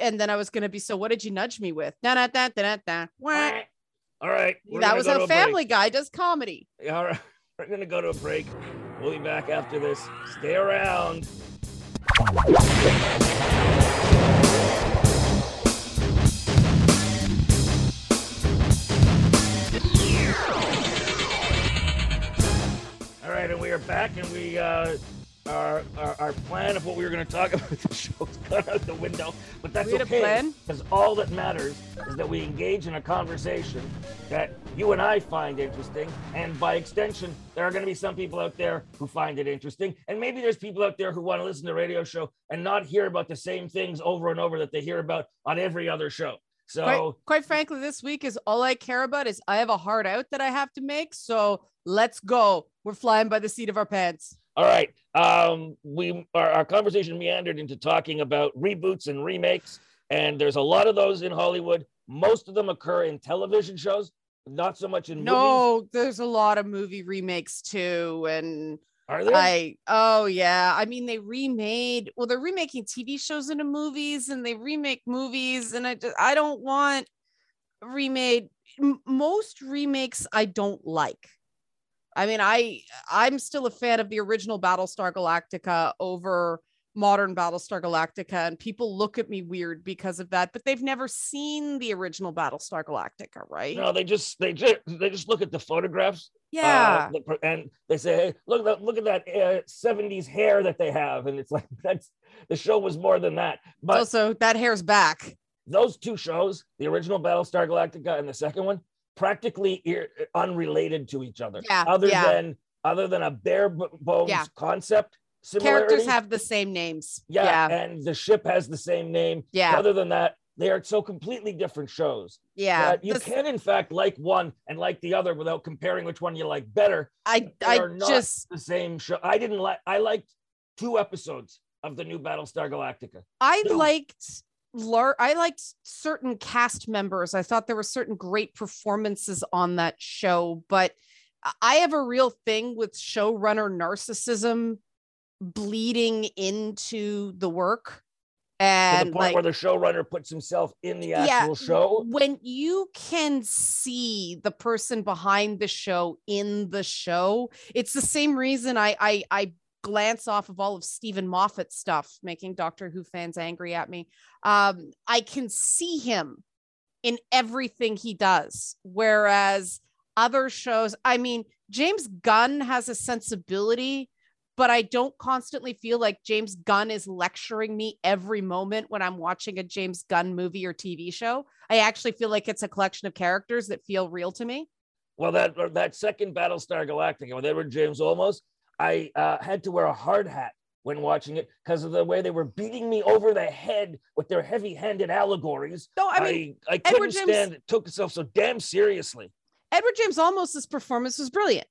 and 0.00 0.18
then 0.18 0.30
I 0.30 0.36
was 0.36 0.48
gonna 0.50 0.68
be 0.70 0.78
so. 0.78 0.96
What 0.96 1.10
did 1.10 1.22
you 1.22 1.30
nudge 1.30 1.60
me 1.60 1.72
with? 1.72 1.94
Da 2.02 2.14
da 2.14 2.26
da 2.28 2.48
da 2.48 2.76
da. 2.86 3.06
Wah. 3.18 3.60
All 4.22 4.28
right. 4.28 4.56
That 4.80 4.96
was 4.96 5.06
to 5.06 5.12
how 5.12 5.16
a 5.16 5.26
break. 5.26 5.28
Family 5.28 5.64
Guy 5.64 5.88
does 5.88 6.10
comedy. 6.10 6.68
All 6.90 7.04
right. 7.06 7.18
We're 7.58 7.66
going 7.66 7.80
to 7.80 7.86
go 7.86 8.00
to 8.00 8.08
a 8.08 8.14
break. 8.14 8.46
We'll 9.00 9.12
be 9.12 9.18
back 9.18 9.48
after 9.50 9.78
this. 9.78 10.06
Stay 10.38 10.56
around. 10.56 11.28
All 23.22 23.30
right, 23.30 23.50
and 23.50 23.60
we 23.60 23.70
are 23.70 23.78
back, 23.78 24.16
and 24.16 24.26
we 24.32 24.58
uh, 24.58 24.96
our, 25.46 25.82
our 25.96 26.16
our 26.18 26.32
plan 26.32 26.76
of 26.76 26.84
what 26.84 26.96
we 26.96 27.04
were 27.04 27.10
going 27.10 27.24
to 27.24 27.32
talk 27.32 27.52
about 27.54 27.70
the 27.70 27.94
show's 27.94 28.36
gone 28.48 28.64
out 28.68 28.80
the 28.82 28.94
window, 28.94 29.34
but 29.62 29.72
that's 29.72 29.86
We 29.86 29.92
had 29.92 30.02
a 30.02 30.04
okay 30.04 30.20
plan? 30.20 30.54
because 30.66 30.82
all 30.92 31.14
that 31.16 31.30
matters 31.30 31.80
is 32.08 32.16
that 32.16 32.28
we 32.28 32.42
engage 32.42 32.86
in 32.86 32.94
a 32.94 33.00
conversation 33.00 33.88
that 34.28 34.52
you 34.76 34.92
and 34.92 35.00
I 35.00 35.20
find 35.20 35.58
interesting, 35.58 36.12
and 36.34 36.58
by 36.60 36.74
extension, 36.74 37.34
there 37.54 37.64
are 37.64 37.70
going 37.70 37.82
to 37.82 37.86
be 37.86 37.94
some 37.94 38.14
people 38.14 38.38
out 38.38 38.56
there 38.56 38.84
who 38.98 39.06
find 39.06 39.38
it 39.38 39.48
interesting, 39.48 39.94
and 40.08 40.20
maybe 40.20 40.40
there's 40.40 40.56
people 40.56 40.82
out 40.82 40.98
there 40.98 41.12
who 41.12 41.20
want 41.20 41.40
to 41.40 41.44
listen 41.44 41.64
to 41.66 41.72
a 41.72 41.74
radio 41.74 42.04
show 42.04 42.30
and 42.50 42.62
not 42.62 42.84
hear 42.84 43.06
about 43.06 43.28
the 43.28 43.36
same 43.36 43.68
things 43.68 44.00
over 44.04 44.28
and 44.30 44.38
over 44.38 44.58
that 44.58 44.72
they 44.72 44.80
hear 44.80 44.98
about 44.98 45.26
on 45.46 45.58
every 45.58 45.88
other 45.88 46.10
show. 46.10 46.36
So. 46.70 46.84
Quite, 46.84 47.14
quite 47.26 47.44
frankly, 47.44 47.80
this 47.80 48.00
week 48.00 48.22
is 48.22 48.38
all 48.46 48.62
I 48.62 48.76
care 48.76 49.02
about 49.02 49.26
is 49.26 49.40
I 49.48 49.56
have 49.56 49.70
a 49.70 49.76
hard 49.76 50.06
out 50.06 50.26
that 50.30 50.40
I 50.40 50.50
have 50.50 50.72
to 50.74 50.80
make. 50.80 51.14
So 51.14 51.62
let's 51.84 52.20
go. 52.20 52.66
We're 52.84 52.94
flying 52.94 53.28
by 53.28 53.40
the 53.40 53.48
seat 53.48 53.68
of 53.68 53.76
our 53.76 53.86
pants. 53.86 54.36
All 54.60 54.66
right. 54.66 54.92
Um, 55.14 55.78
we 55.82 56.26
our, 56.34 56.50
our 56.50 56.64
conversation 56.66 57.18
meandered 57.18 57.58
into 57.58 57.78
talking 57.78 58.20
about 58.20 58.52
reboots 58.54 59.08
and 59.08 59.24
remakes, 59.24 59.80
and 60.10 60.38
there's 60.38 60.56
a 60.56 60.60
lot 60.60 60.86
of 60.86 60.94
those 60.94 61.22
in 61.22 61.32
Hollywood. 61.32 61.86
Most 62.06 62.46
of 62.46 62.54
them 62.54 62.68
occur 62.68 63.04
in 63.04 63.18
television 63.18 63.74
shows, 63.74 64.12
not 64.46 64.76
so 64.76 64.86
much 64.86 65.08
in 65.08 65.16
movies. 65.16 65.24
No, 65.24 65.88
there's 65.94 66.18
a 66.18 66.26
lot 66.26 66.58
of 66.58 66.66
movie 66.66 67.02
remakes 67.02 67.62
too, 67.62 68.26
and 68.28 68.78
Are 69.08 69.24
there? 69.24 69.34
I 69.34 69.76
oh 69.86 70.26
yeah, 70.26 70.74
I 70.76 70.84
mean 70.84 71.06
they 71.06 71.18
remade 71.18 72.12
well 72.14 72.26
they're 72.26 72.38
remaking 72.38 72.84
TV 72.84 73.18
shows 73.18 73.48
into 73.48 73.64
movies 73.64 74.28
and 74.28 74.44
they 74.44 74.52
remake 74.52 75.00
movies 75.06 75.72
and 75.72 75.86
I 75.86 75.94
just 75.94 76.14
I 76.20 76.34
don't 76.34 76.60
want 76.60 77.08
remade 77.80 78.50
m- 78.78 79.00
most 79.06 79.62
remakes 79.62 80.26
I 80.34 80.44
don't 80.44 80.86
like. 80.86 81.30
I 82.16 82.26
mean 82.26 82.40
I 82.40 82.82
I'm 83.10 83.38
still 83.38 83.66
a 83.66 83.70
fan 83.70 84.00
of 84.00 84.08
the 84.08 84.20
original 84.20 84.60
Battlestar 84.60 85.12
Galactica 85.12 85.92
over 86.00 86.60
modern 86.96 87.36
Battlestar 87.36 87.80
Galactica 87.80 88.48
and 88.48 88.58
people 88.58 88.98
look 88.98 89.16
at 89.16 89.30
me 89.30 89.42
weird 89.42 89.84
because 89.84 90.18
of 90.18 90.28
that 90.30 90.52
but 90.52 90.64
they've 90.64 90.82
never 90.82 91.06
seen 91.06 91.78
the 91.78 91.94
original 91.94 92.32
Battlestar 92.32 92.82
Galactica, 92.82 93.42
right? 93.48 93.76
no, 93.76 93.92
they 93.92 94.02
just 94.02 94.38
they 94.40 94.52
just 94.52 94.76
they 94.86 95.08
just 95.08 95.28
look 95.28 95.40
at 95.40 95.52
the 95.52 95.58
photographs. 95.60 96.30
uh, 96.34 96.58
yeah. 96.58 97.10
the- 97.12 97.38
and 97.44 97.70
they 97.88 97.96
say, 97.96 98.16
"Hey, 98.16 98.34
look 98.48 98.66
at 98.66 98.82
look 98.82 98.98
at 98.98 99.04
that 99.04 99.22
uh, 99.28 99.62
'70s 99.68 100.26
hair 100.26 100.64
that 100.64 100.78
they 100.78 100.90
have," 100.90 101.28
and 101.28 101.38
it's 101.38 101.52
like 101.52 101.66
that's 101.84 102.10
the 102.48 102.56
show 102.56 102.78
was 102.80 102.98
more 102.98 103.20
than 103.20 103.36
that. 103.36 103.60
But 103.84 103.98
also 103.98 104.34
that 104.34 104.56
hair's 104.56 104.82
back. 104.82 105.36
those 105.68 105.96
two 105.96 106.16
shows, 106.16 106.64
the 106.80 106.88
original 106.88 107.20
Battlestar 107.20 107.68
Galactica 107.68 108.18
and 108.18 108.28
the 108.28 108.34
second 108.34 108.64
one, 108.64 108.80
practically 109.20 109.74
ir- 109.84 110.08
unrelated 110.34 111.06
to 111.10 111.22
each 111.22 111.40
other. 111.42 111.60
Yeah, 111.68 111.84
Other 111.86 112.08
yeah. 112.08 112.24
than 112.32 112.56
other 112.82 113.06
than 113.06 113.22
a 113.22 113.30
bare 113.30 113.68
bones 113.68 114.30
Yeah. 114.30 114.46
concept 114.56 115.18
Characters 115.60 116.06
have 116.06 116.28
the 116.30 116.38
same 116.38 116.72
names. 116.72 117.22
yeah, 117.28 117.44
Yeah. 117.44 117.68
and 117.80 118.02
the 118.04 118.14
ship 118.14 118.42
has 118.46 118.66
the 118.68 118.76
same 118.90 119.12
name. 119.12 119.44
Yeah. 119.52 119.78
Other 119.78 119.92
than 119.94 120.08
that, 120.10 120.36
they 120.56 120.70
are 120.70 120.82
so 120.82 121.00
completely 121.02 121.52
different 121.52 121.90
shows. 121.90 122.38
Yeah. 122.54 122.92
that 122.92 123.04
you 123.04 123.12
This- 123.14 123.24
can 123.24 123.46
in 123.46 123.58
fact 123.58 123.92
like 123.92 124.16
one 124.16 124.52
and 124.68 124.78
like 124.78 124.98
the 125.02 125.12
other 125.14 125.32
without 125.34 125.64
comparing 125.64 126.04
which 126.06 126.20
one 126.26 126.34
you 126.36 126.46
like 126.46 126.66
better. 126.82 127.10
I 127.26 127.36
they 127.60 127.66
I 127.74 127.78
are 127.78 127.88
not 127.90 128.08
just 128.08 128.48
The 128.50 128.58
same 128.58 128.98
show. 128.98 129.18
I 129.22 129.36
didn't 129.38 129.58
like. 129.58 129.80
I 129.86 129.98
liked 129.98 130.30
two 130.78 130.98
episodes 130.98 131.60
of 131.82 131.96
the 131.98 132.04
new 132.04 132.18
Battlestar 132.18 132.66
Galactica. 132.74 133.22
I 133.40 133.62
No. 133.66 133.76
liked 133.76 134.24
lar- 134.72 135.16
I 135.18 135.34
liked 135.34 135.62
certain 135.82 136.36
cast 136.36 136.88
members. 136.88 137.34
I 137.34 137.42
thought 137.42 137.66
there 137.66 137.76
were 137.76 137.82
certain 137.82 138.14
great 138.16 138.54
performances 138.54 139.42
on 139.52 139.76
that 139.76 139.96
show, 139.98 140.64
but 140.68 140.94
I- 141.62 141.76
have 141.76 141.92
a 141.92 142.02
real 142.02 142.30
thing 142.44 142.76
with 142.76 142.92
showrunner 142.94 143.70
narcissism 143.70 144.78
bleeding 145.40 146.24
into 146.36 147.32
the 147.38 147.48
work. 147.48 148.02
To 148.60 148.66
And 148.66 149.08
the 149.08 149.12
point 149.12 149.22
like 149.24 149.34
where 149.34 149.42
the 149.42 149.50
showrunner 149.50 150.08
puts 150.08 150.28
himself 150.28 150.70
in 150.82 151.00
the 151.00 151.08
Yeah, 151.08 151.24
actual 151.24 151.54
show. 151.54 152.04
when 152.06 152.38
you 152.42 152.90
can 152.92 153.42
see 153.42 154.38
the 154.44 154.50
person 154.50 155.00
behind 155.02 155.60
the 155.60 155.66
show 155.66 156.18
in 156.26 156.68
the 156.68 156.82
show 156.82 157.48
it's 157.74 157.94
the 157.94 158.02
same 158.02 158.36
reason 158.36 158.76
i 158.76 158.94
i, 159.00 159.24
I 159.30 159.52
glance 159.82 160.28
off 160.28 160.48
of 160.48 160.60
all 160.60 160.76
of 160.76 160.84
steven 160.84 161.26
moffat 161.26 161.72
stuff 161.72 162.18
making 162.22 162.54
doctor 162.54 162.90
who 162.90 163.04
fans 163.04 163.38
angry 163.38 163.74
at 163.74 163.88
me 163.88 164.08
um 164.42 164.90
i 165.06 165.20
can 165.20 165.48
see 165.48 165.98
him 165.98 166.42
in 167.02 167.18
everything 167.32 167.96
he 167.96 168.14
does 168.14 168.76
whereas 168.82 169.80
other 170.16 170.50
shows 170.50 170.94
i 171.04 171.16
mean 171.16 171.44
james 171.70 172.06
gunn 172.06 172.60
has 172.60 172.88
a 172.88 172.94
sensibility 172.94 174.08
but 174.60 174.68
I 174.68 174.82
don't 174.82 175.16
constantly 175.16 175.72
feel 175.72 175.98
like 175.98 176.22
James 176.22 176.54
Gunn 176.54 176.90
is 176.90 177.06
lecturing 177.06 177.74
me 177.74 177.98
every 178.04 178.42
moment 178.42 178.90
when 178.90 179.00
I'm 179.00 179.16
watching 179.16 179.58
a 179.58 179.62
James 179.62 180.04
Gunn 180.10 180.34
movie 180.34 180.66
or 180.66 180.74
TV 180.74 181.14
show. 181.14 181.46
I 181.70 181.78
actually 181.78 182.12
feel 182.12 182.28
like 182.28 182.46
it's 182.46 182.62
a 182.62 182.68
collection 182.68 183.08
of 183.08 183.14
characters 183.14 183.68
that 183.68 183.82
feel 183.86 184.10
real 184.10 184.32
to 184.32 184.44
me. 184.44 184.68
Well, 185.16 185.32
that 185.32 185.54
that 185.72 185.94
second 185.94 186.34
Battlestar 186.34 186.86
Galactica 186.86 187.34
with 187.34 187.46
Edward 187.46 187.70
James 187.70 188.00
Olmos, 188.00 188.42
I 188.80 189.10
uh, 189.14 189.36
had 189.42 189.64
to 189.64 189.70
wear 189.70 189.84
a 189.84 189.92
hard 189.92 190.26
hat 190.26 190.52
when 190.84 191.02
watching 191.02 191.36
it 191.36 191.50
because 191.62 191.84
of 191.84 191.92
the 191.92 192.02
way 192.02 192.22
they 192.22 192.30
were 192.30 192.44
beating 192.44 192.88
me 192.88 193.02
over 193.02 193.34
the 193.34 193.44
head 193.44 193.98
with 194.16 194.28
their 194.28 194.42
heavy-handed 194.42 195.10
allegories. 195.10 195.90
No, 195.98 196.08
I 196.08 196.20
mean, 196.32 196.56
I, 196.66 196.74
I 196.74 196.78
couldn't 196.78 196.94
Edward 196.96 197.10
James- 197.10 197.30
stand 197.30 197.52
it. 197.52 197.62
Took 197.68 197.86
itself 197.86 198.12
so 198.12 198.22
damn 198.22 198.58
seriously. 198.58 199.30
Edward 199.70 199.92
James 199.96 200.18
Olmos's 200.18 200.66
performance 200.66 201.18
was 201.18 201.28
brilliant. 201.28 201.66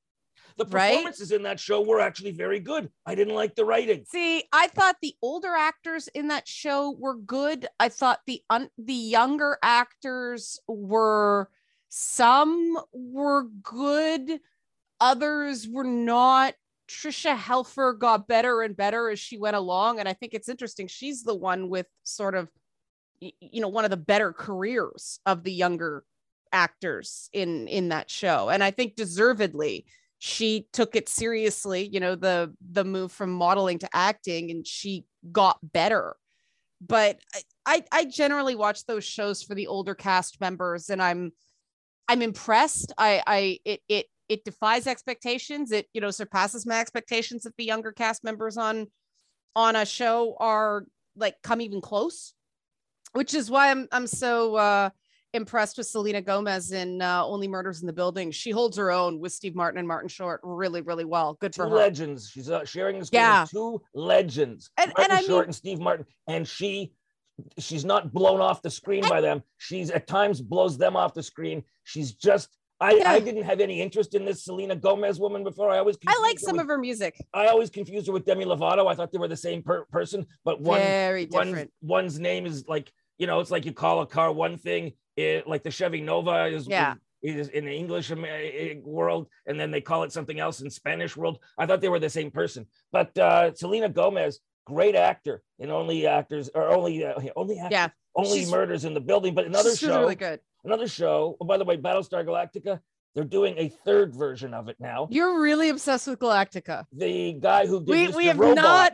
The 0.58 0.65
Right? 0.65 0.91
performances 0.91 1.32
in 1.32 1.41
that 1.43 1.60
show 1.60 1.82
were 1.82 2.00
actually 2.00 2.32
very 2.32 2.60
good. 2.60 2.91
I 3.06 3.15
didn't 3.15 3.34
like 3.34 3.56
the 3.56 3.65
writing. 3.65 4.06
See, 4.08 4.43
I 4.54 4.67
thought 4.67 4.98
the 5.02 5.15
older 5.22 5.56
actors 5.56 6.08
in 6.10 6.28
that 6.28 6.48
show 6.48 6.91
were 7.00 7.15
good. 7.15 7.65
I 7.80 7.89
thought 7.89 8.19
the 8.28 8.41
un- 8.50 8.69
the 8.78 8.93
younger 8.93 9.58
actors 9.63 10.60
were 10.67 11.50
some 11.88 12.78
were 12.93 13.45
good, 13.63 14.39
others 15.02 15.67
were 15.67 15.84
not. 15.86 16.54
Tricia 16.89 17.38
Helfer 17.38 17.97
got 17.97 18.28
better 18.28 18.62
and 18.62 18.75
better 18.75 19.10
as 19.10 19.19
she 19.19 19.38
went 19.38 19.56
along, 19.56 19.99
and 19.99 20.10
I 20.10 20.13
think 20.13 20.34
it's 20.34 20.49
interesting. 20.49 20.88
She's 20.88 21.23
the 21.23 21.36
one 21.36 21.69
with 21.69 21.88
sort 22.04 22.36
of, 22.36 22.49
you 23.19 23.62
know, 23.62 23.67
one 23.67 23.86
of 23.86 23.91
the 23.91 23.97
better 23.97 24.34
careers 24.34 25.19
of 25.25 25.43
the 25.43 25.54
younger 25.54 26.04
actors 26.52 27.30
in 27.32 27.67
in 27.67 27.89
that 27.89 28.10
show, 28.10 28.49
and 28.49 28.63
I 28.63 28.71
think 28.71 28.95
deservedly 28.95 29.86
she 30.19 30.67
took 30.73 30.95
it 30.97 31.10
seriously 31.10 31.89
you 31.91 31.99
know 31.99 32.13
the 32.13 32.54
the 32.71 32.84
move 32.84 33.12
from 33.12 33.32
modeling 33.32 33.80
to 33.80 33.89
acting 33.93 34.52
and 34.52 34.67
she 34.67 35.06
got 35.32 35.58
better 35.63 36.15
but 36.82 37.19
I, 37.65 37.84
I 37.91 38.06
generally 38.06 38.56
watch 38.56 38.86
those 38.86 39.04
shows 39.04 39.41
for 39.41 39.56
the 39.56 39.67
older 39.67 39.95
cast 39.95 40.39
members 40.39 40.89
and 40.89 41.02
i'm 41.02 41.32
i'm 42.10 42.21
impressed 42.21 42.93
i 42.97 43.23
i 43.25 43.60
it 43.63 43.82
it 43.88 44.06
it 44.30 44.46
defies 44.46 44.88
expectations 44.88 45.72
it 45.72 45.88
you 45.94 46.00
know 46.02 46.12
surpasses 46.12 46.65
my 46.65 46.80
expectations 46.80 47.44
that 47.44 47.56
the 47.58 47.65
younger 47.65 47.92
cast 47.92 48.24
members 48.24 48.56
on 48.58 48.88
on 49.56 49.76
a 49.76 49.86
show 49.86 50.36
are 50.39 50.86
like 51.15 51.36
come 51.44 51.60
even 51.62 51.82
close 51.82 52.34
which 53.13 53.34
is 53.34 53.50
why 53.52 53.72
i'm 53.72 53.88
i'm 53.92 54.08
so 54.08 54.56
uh 54.56 54.89
impressed 55.36 55.78
with 55.78 55.86
Selena 55.86 56.24
Gomez 56.24 56.72
in 56.72 57.04
uh, 57.04 57.24
Only 57.24 57.48
Murders 57.48 57.82
in 57.82 57.86
the 57.86 57.94
Building. 57.94 58.32
She 58.32 58.50
holds 58.50 58.76
her 58.78 58.92
own 58.92 59.20
with 59.20 59.32
Steve 59.32 59.54
Martin 59.56 59.78
and 59.78 59.88
Martin 59.88 60.10
Short 60.10 60.42
really, 60.44 60.82
really 60.82 61.06
well. 61.06 61.36
Good 61.39 61.54
two 61.54 61.62
for 61.62 61.70
her. 61.70 61.76
legends. 61.76 62.32
She's 62.32 62.50
uh, 62.50 62.65
sharing 62.65 62.98
the 62.98 63.06
screen 63.06 63.20
Yeah. 63.22 63.42
with 63.44 63.52
two 63.52 63.80
legends, 63.94 64.72
And- 64.78 64.92
Martin 64.98 65.04
and 65.04 65.13
I 65.13 65.22
Short 65.22 65.42
mean- 65.42 65.50
and 65.50 65.56
Steve 65.56 65.80
Martin, 65.80 66.08
and 66.26 66.48
she. 66.48 66.94
She's 67.60 67.86
not 67.86 68.12
blown 68.12 68.42
off 68.42 68.63
the 68.63 68.72
screen 68.72 69.08
by 69.08 69.22
them. 69.22 69.44
She's 69.60 69.92
at 69.92 70.08
times 70.08 70.42
blows 70.42 70.80
them 70.80 70.96
off 70.96 71.13
the 71.13 71.22
screen. 71.22 71.63
She's 71.84 72.12
just. 72.13 72.50
I, 72.82 72.94
Yeah. 72.94 73.12
I 73.12 73.20
didn't 73.20 73.44
have 73.44 73.60
any 73.60 73.82
interest 73.82 74.15
in 74.15 74.24
this 74.26 74.44
Selena 74.46 74.76
Gomez 74.76 75.20
woman 75.20 75.44
before. 75.44 75.70
I 75.70 75.80
always 75.80 75.98
I 76.08 76.18
like 76.22 76.39
some 76.39 76.54
with- 76.56 76.62
of 76.63 76.68
her 76.68 76.78
music. 76.78 77.15
I 77.34 77.48
always 77.48 77.70
confused 77.70 78.08
her 78.08 78.13
with 78.13 78.26
Demi 78.26 78.46
Lovato. 78.46 78.88
I 78.89 78.96
thought 78.96 79.12
they 79.12 79.18
were 79.18 79.28
the 79.28 79.36
same 79.38 79.62
per- 79.63 79.86
person, 79.86 80.26
but 80.46 80.62
one 80.62 80.80
Very 80.80 81.28
one's, 81.32 81.48
different. 81.50 81.72
one's 81.82 82.20
name 82.20 82.46
is 82.46 82.65
like 82.68 82.92
you 83.18 83.28
know 83.28 83.39
it's 83.42 83.52
like 83.52 83.65
you 83.65 83.74
call 83.74 84.02
a 84.02 84.06
car 84.08 84.32
one 84.32 84.58
thing 84.58 84.94
it, 85.18 85.46
like 85.46 85.62
the 85.63 85.72
chevy 85.72 86.00
nova 86.00 86.46
is, 86.46 86.65
Yeah. 86.68 86.94
is 87.22 87.50
in 87.50 87.65
the 87.65 87.74
english 87.74 88.10
eh, 88.12 88.76
world 88.82 89.28
and 89.46 89.60
then 89.60 89.72
they 89.72 89.82
call 89.82 90.04
it 90.04 90.13
something 90.13 90.39
else 90.39 90.62
in 90.62 90.70
spanish 90.70 91.18
world 91.18 91.38
i 91.58 91.65
thought 91.65 91.82
they 91.82 91.89
were 91.89 92.00
the 92.00 92.10
same 92.10 92.32
person 92.32 92.65
but 92.94 93.18
uh 93.18 93.54
selena 93.56 93.89
gomez 93.89 94.39
great 94.65 94.96
actor 94.96 95.42
in 95.58 95.70
only 95.70 96.08
actors 96.08 96.50
or 96.56 96.70
only 96.70 97.04
uh, 97.04 97.20
only 97.36 97.58
actors, 97.60 97.72
Yeah. 97.72 97.88
only 98.15 98.39
She's- 98.39 98.52
murders 98.52 98.86
in 98.86 98.94
the 98.94 99.02
building 99.02 99.34
but 99.36 99.46
another 99.46 99.76
show 99.76 100.00
really 100.00 100.15
good. 100.15 100.39
Another 100.63 100.88
show 100.88 101.38
oh, 101.39 101.45
by 101.45 101.58
the 101.58 101.65
way 101.65 101.78
battlestar 101.78 102.26
galactica 102.26 102.80
they're 103.15 103.24
doing 103.24 103.56
a 103.58 103.69
third 103.86 104.13
version 104.15 104.54
of 104.54 104.69
it 104.69 104.76
now 104.80 105.08
You're 105.10 105.41
really 105.41 105.69
obsessed 105.69 106.08
with 106.08 106.19
Galactica. 106.19 106.86
the 106.93 107.34
guy 107.34 107.65
who 107.65 107.80
did 107.84 107.89
We 107.89 108.08
Mr. 108.08 108.15
we 108.15 108.26
have 108.28 108.38
Robot, 108.39 108.93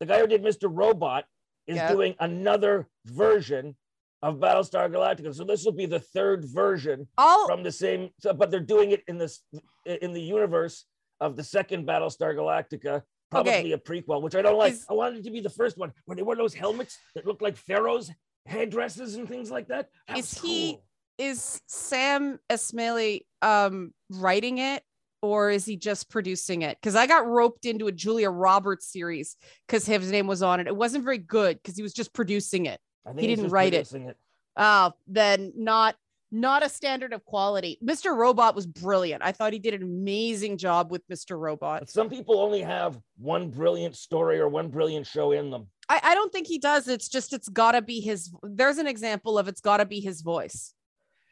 the 0.00 0.06
guy 0.06 0.20
who 0.20 0.26
did 0.28 0.42
Mr. 0.44 0.68
Robot 0.70 1.24
is 1.66 1.76
Yeah. 1.76 1.90
doing 1.90 2.14
another 2.20 2.88
version 3.06 3.76
of 4.22 4.36
Battlestar 4.36 4.90
Galactica. 4.90 5.34
So 5.34 5.44
this 5.44 5.64
will 5.64 5.72
be 5.72 5.86
the 5.86 6.00
third 6.00 6.44
version 6.44 7.06
All 7.18 7.46
from 7.48 7.62
the 7.64 7.70
same, 7.72 8.10
so, 8.20 8.32
but 8.32 8.50
they're 8.50 8.60
doing 8.60 8.92
it 8.92 9.02
in 9.08 9.18
this 9.18 9.42
in 9.84 10.12
the 10.12 10.22
universe 10.22 10.84
of 11.20 11.36
the 11.36 11.44
second 11.44 11.86
Battlestar 11.86 12.34
Galactica, 12.36 13.02
probably 13.30 13.52
Okay. 13.52 13.72
a 13.72 13.78
prequel, 13.78 14.22
which 14.22 14.34
I 14.36 14.42
don't 14.42 14.56
like. 14.56 14.72
Is- 14.74 14.86
I 14.88 14.94
wanted 14.94 15.18
it 15.18 15.24
to 15.24 15.30
be 15.32 15.40
the 15.40 15.50
first 15.50 15.76
one 15.76 15.92
where 16.06 16.14
they 16.16 16.22
wore 16.22 16.36
those 16.36 16.54
helmets 16.54 16.96
that 17.16 17.26
looked 17.26 17.42
like 17.42 17.56
pharaohs 17.56 18.10
headdresses 18.46 19.16
and 19.16 19.28
things 19.28 19.50
like 19.50 19.68
that. 19.68 19.88
That 20.08 20.18
Is 20.18 20.32
was 20.34 20.42
he- 20.42 20.72
cool. 20.74 20.84
Is 21.18 21.60
Sam 21.66 22.38
Esmaili 22.50 23.22
um 23.42 23.92
writing 24.10 24.58
it 24.58 24.82
or 25.20 25.50
is 25.50 25.64
he 25.64 25.76
just 25.76 26.08
producing 26.08 26.62
it? 26.62 26.78
Because 26.80 26.94
I 26.94 27.06
got 27.06 27.26
roped 27.26 27.66
into 27.66 27.88
a 27.88 27.92
Julia 27.92 28.30
Roberts 28.30 28.86
series 28.86 29.36
because 29.66 29.84
his 29.84 30.12
name 30.12 30.26
was 30.26 30.42
on 30.42 30.60
it. 30.60 30.66
It 30.66 30.76
wasn't 30.76 31.04
very 31.04 31.18
good 31.18 31.58
because 31.60 31.76
he 31.76 31.82
was 31.82 31.92
just 31.92 32.12
producing 32.12 32.66
it. 32.66 32.80
He 33.16 33.26
didn't 33.26 33.48
write 33.48 33.74
it. 33.74 33.92
it. 33.92 34.16
Uh, 34.56 34.90
then 35.06 35.52
not 35.56 35.96
not 36.30 36.62
a 36.62 36.68
standard 36.68 37.14
of 37.14 37.24
quality. 37.24 37.78
Mr. 37.82 38.14
Robot 38.14 38.54
was 38.54 38.66
brilliant. 38.66 39.22
I 39.24 39.32
thought 39.32 39.54
he 39.54 39.58
did 39.58 39.72
an 39.72 39.82
amazing 39.82 40.58
job 40.58 40.90
with 40.90 41.06
Mr. 41.08 41.38
Robot. 41.38 41.80
But 41.80 41.90
some 41.90 42.10
people 42.10 42.38
only 42.38 42.60
have 42.60 42.98
one 43.16 43.48
brilliant 43.48 43.96
story 43.96 44.38
or 44.38 44.48
one 44.48 44.68
brilliant 44.68 45.06
show 45.06 45.32
in 45.32 45.50
them. 45.50 45.68
I, 45.88 46.00
I 46.02 46.14
don't 46.14 46.30
think 46.30 46.46
he 46.46 46.58
does. 46.58 46.86
It's 46.86 47.08
just 47.08 47.32
it's 47.32 47.48
gotta 47.48 47.80
be 47.80 48.00
his 48.00 48.30
there's 48.42 48.78
an 48.78 48.86
example 48.86 49.38
of 49.38 49.48
it's 49.48 49.60
gotta 49.60 49.86
be 49.86 50.00
his 50.00 50.20
voice. 50.20 50.74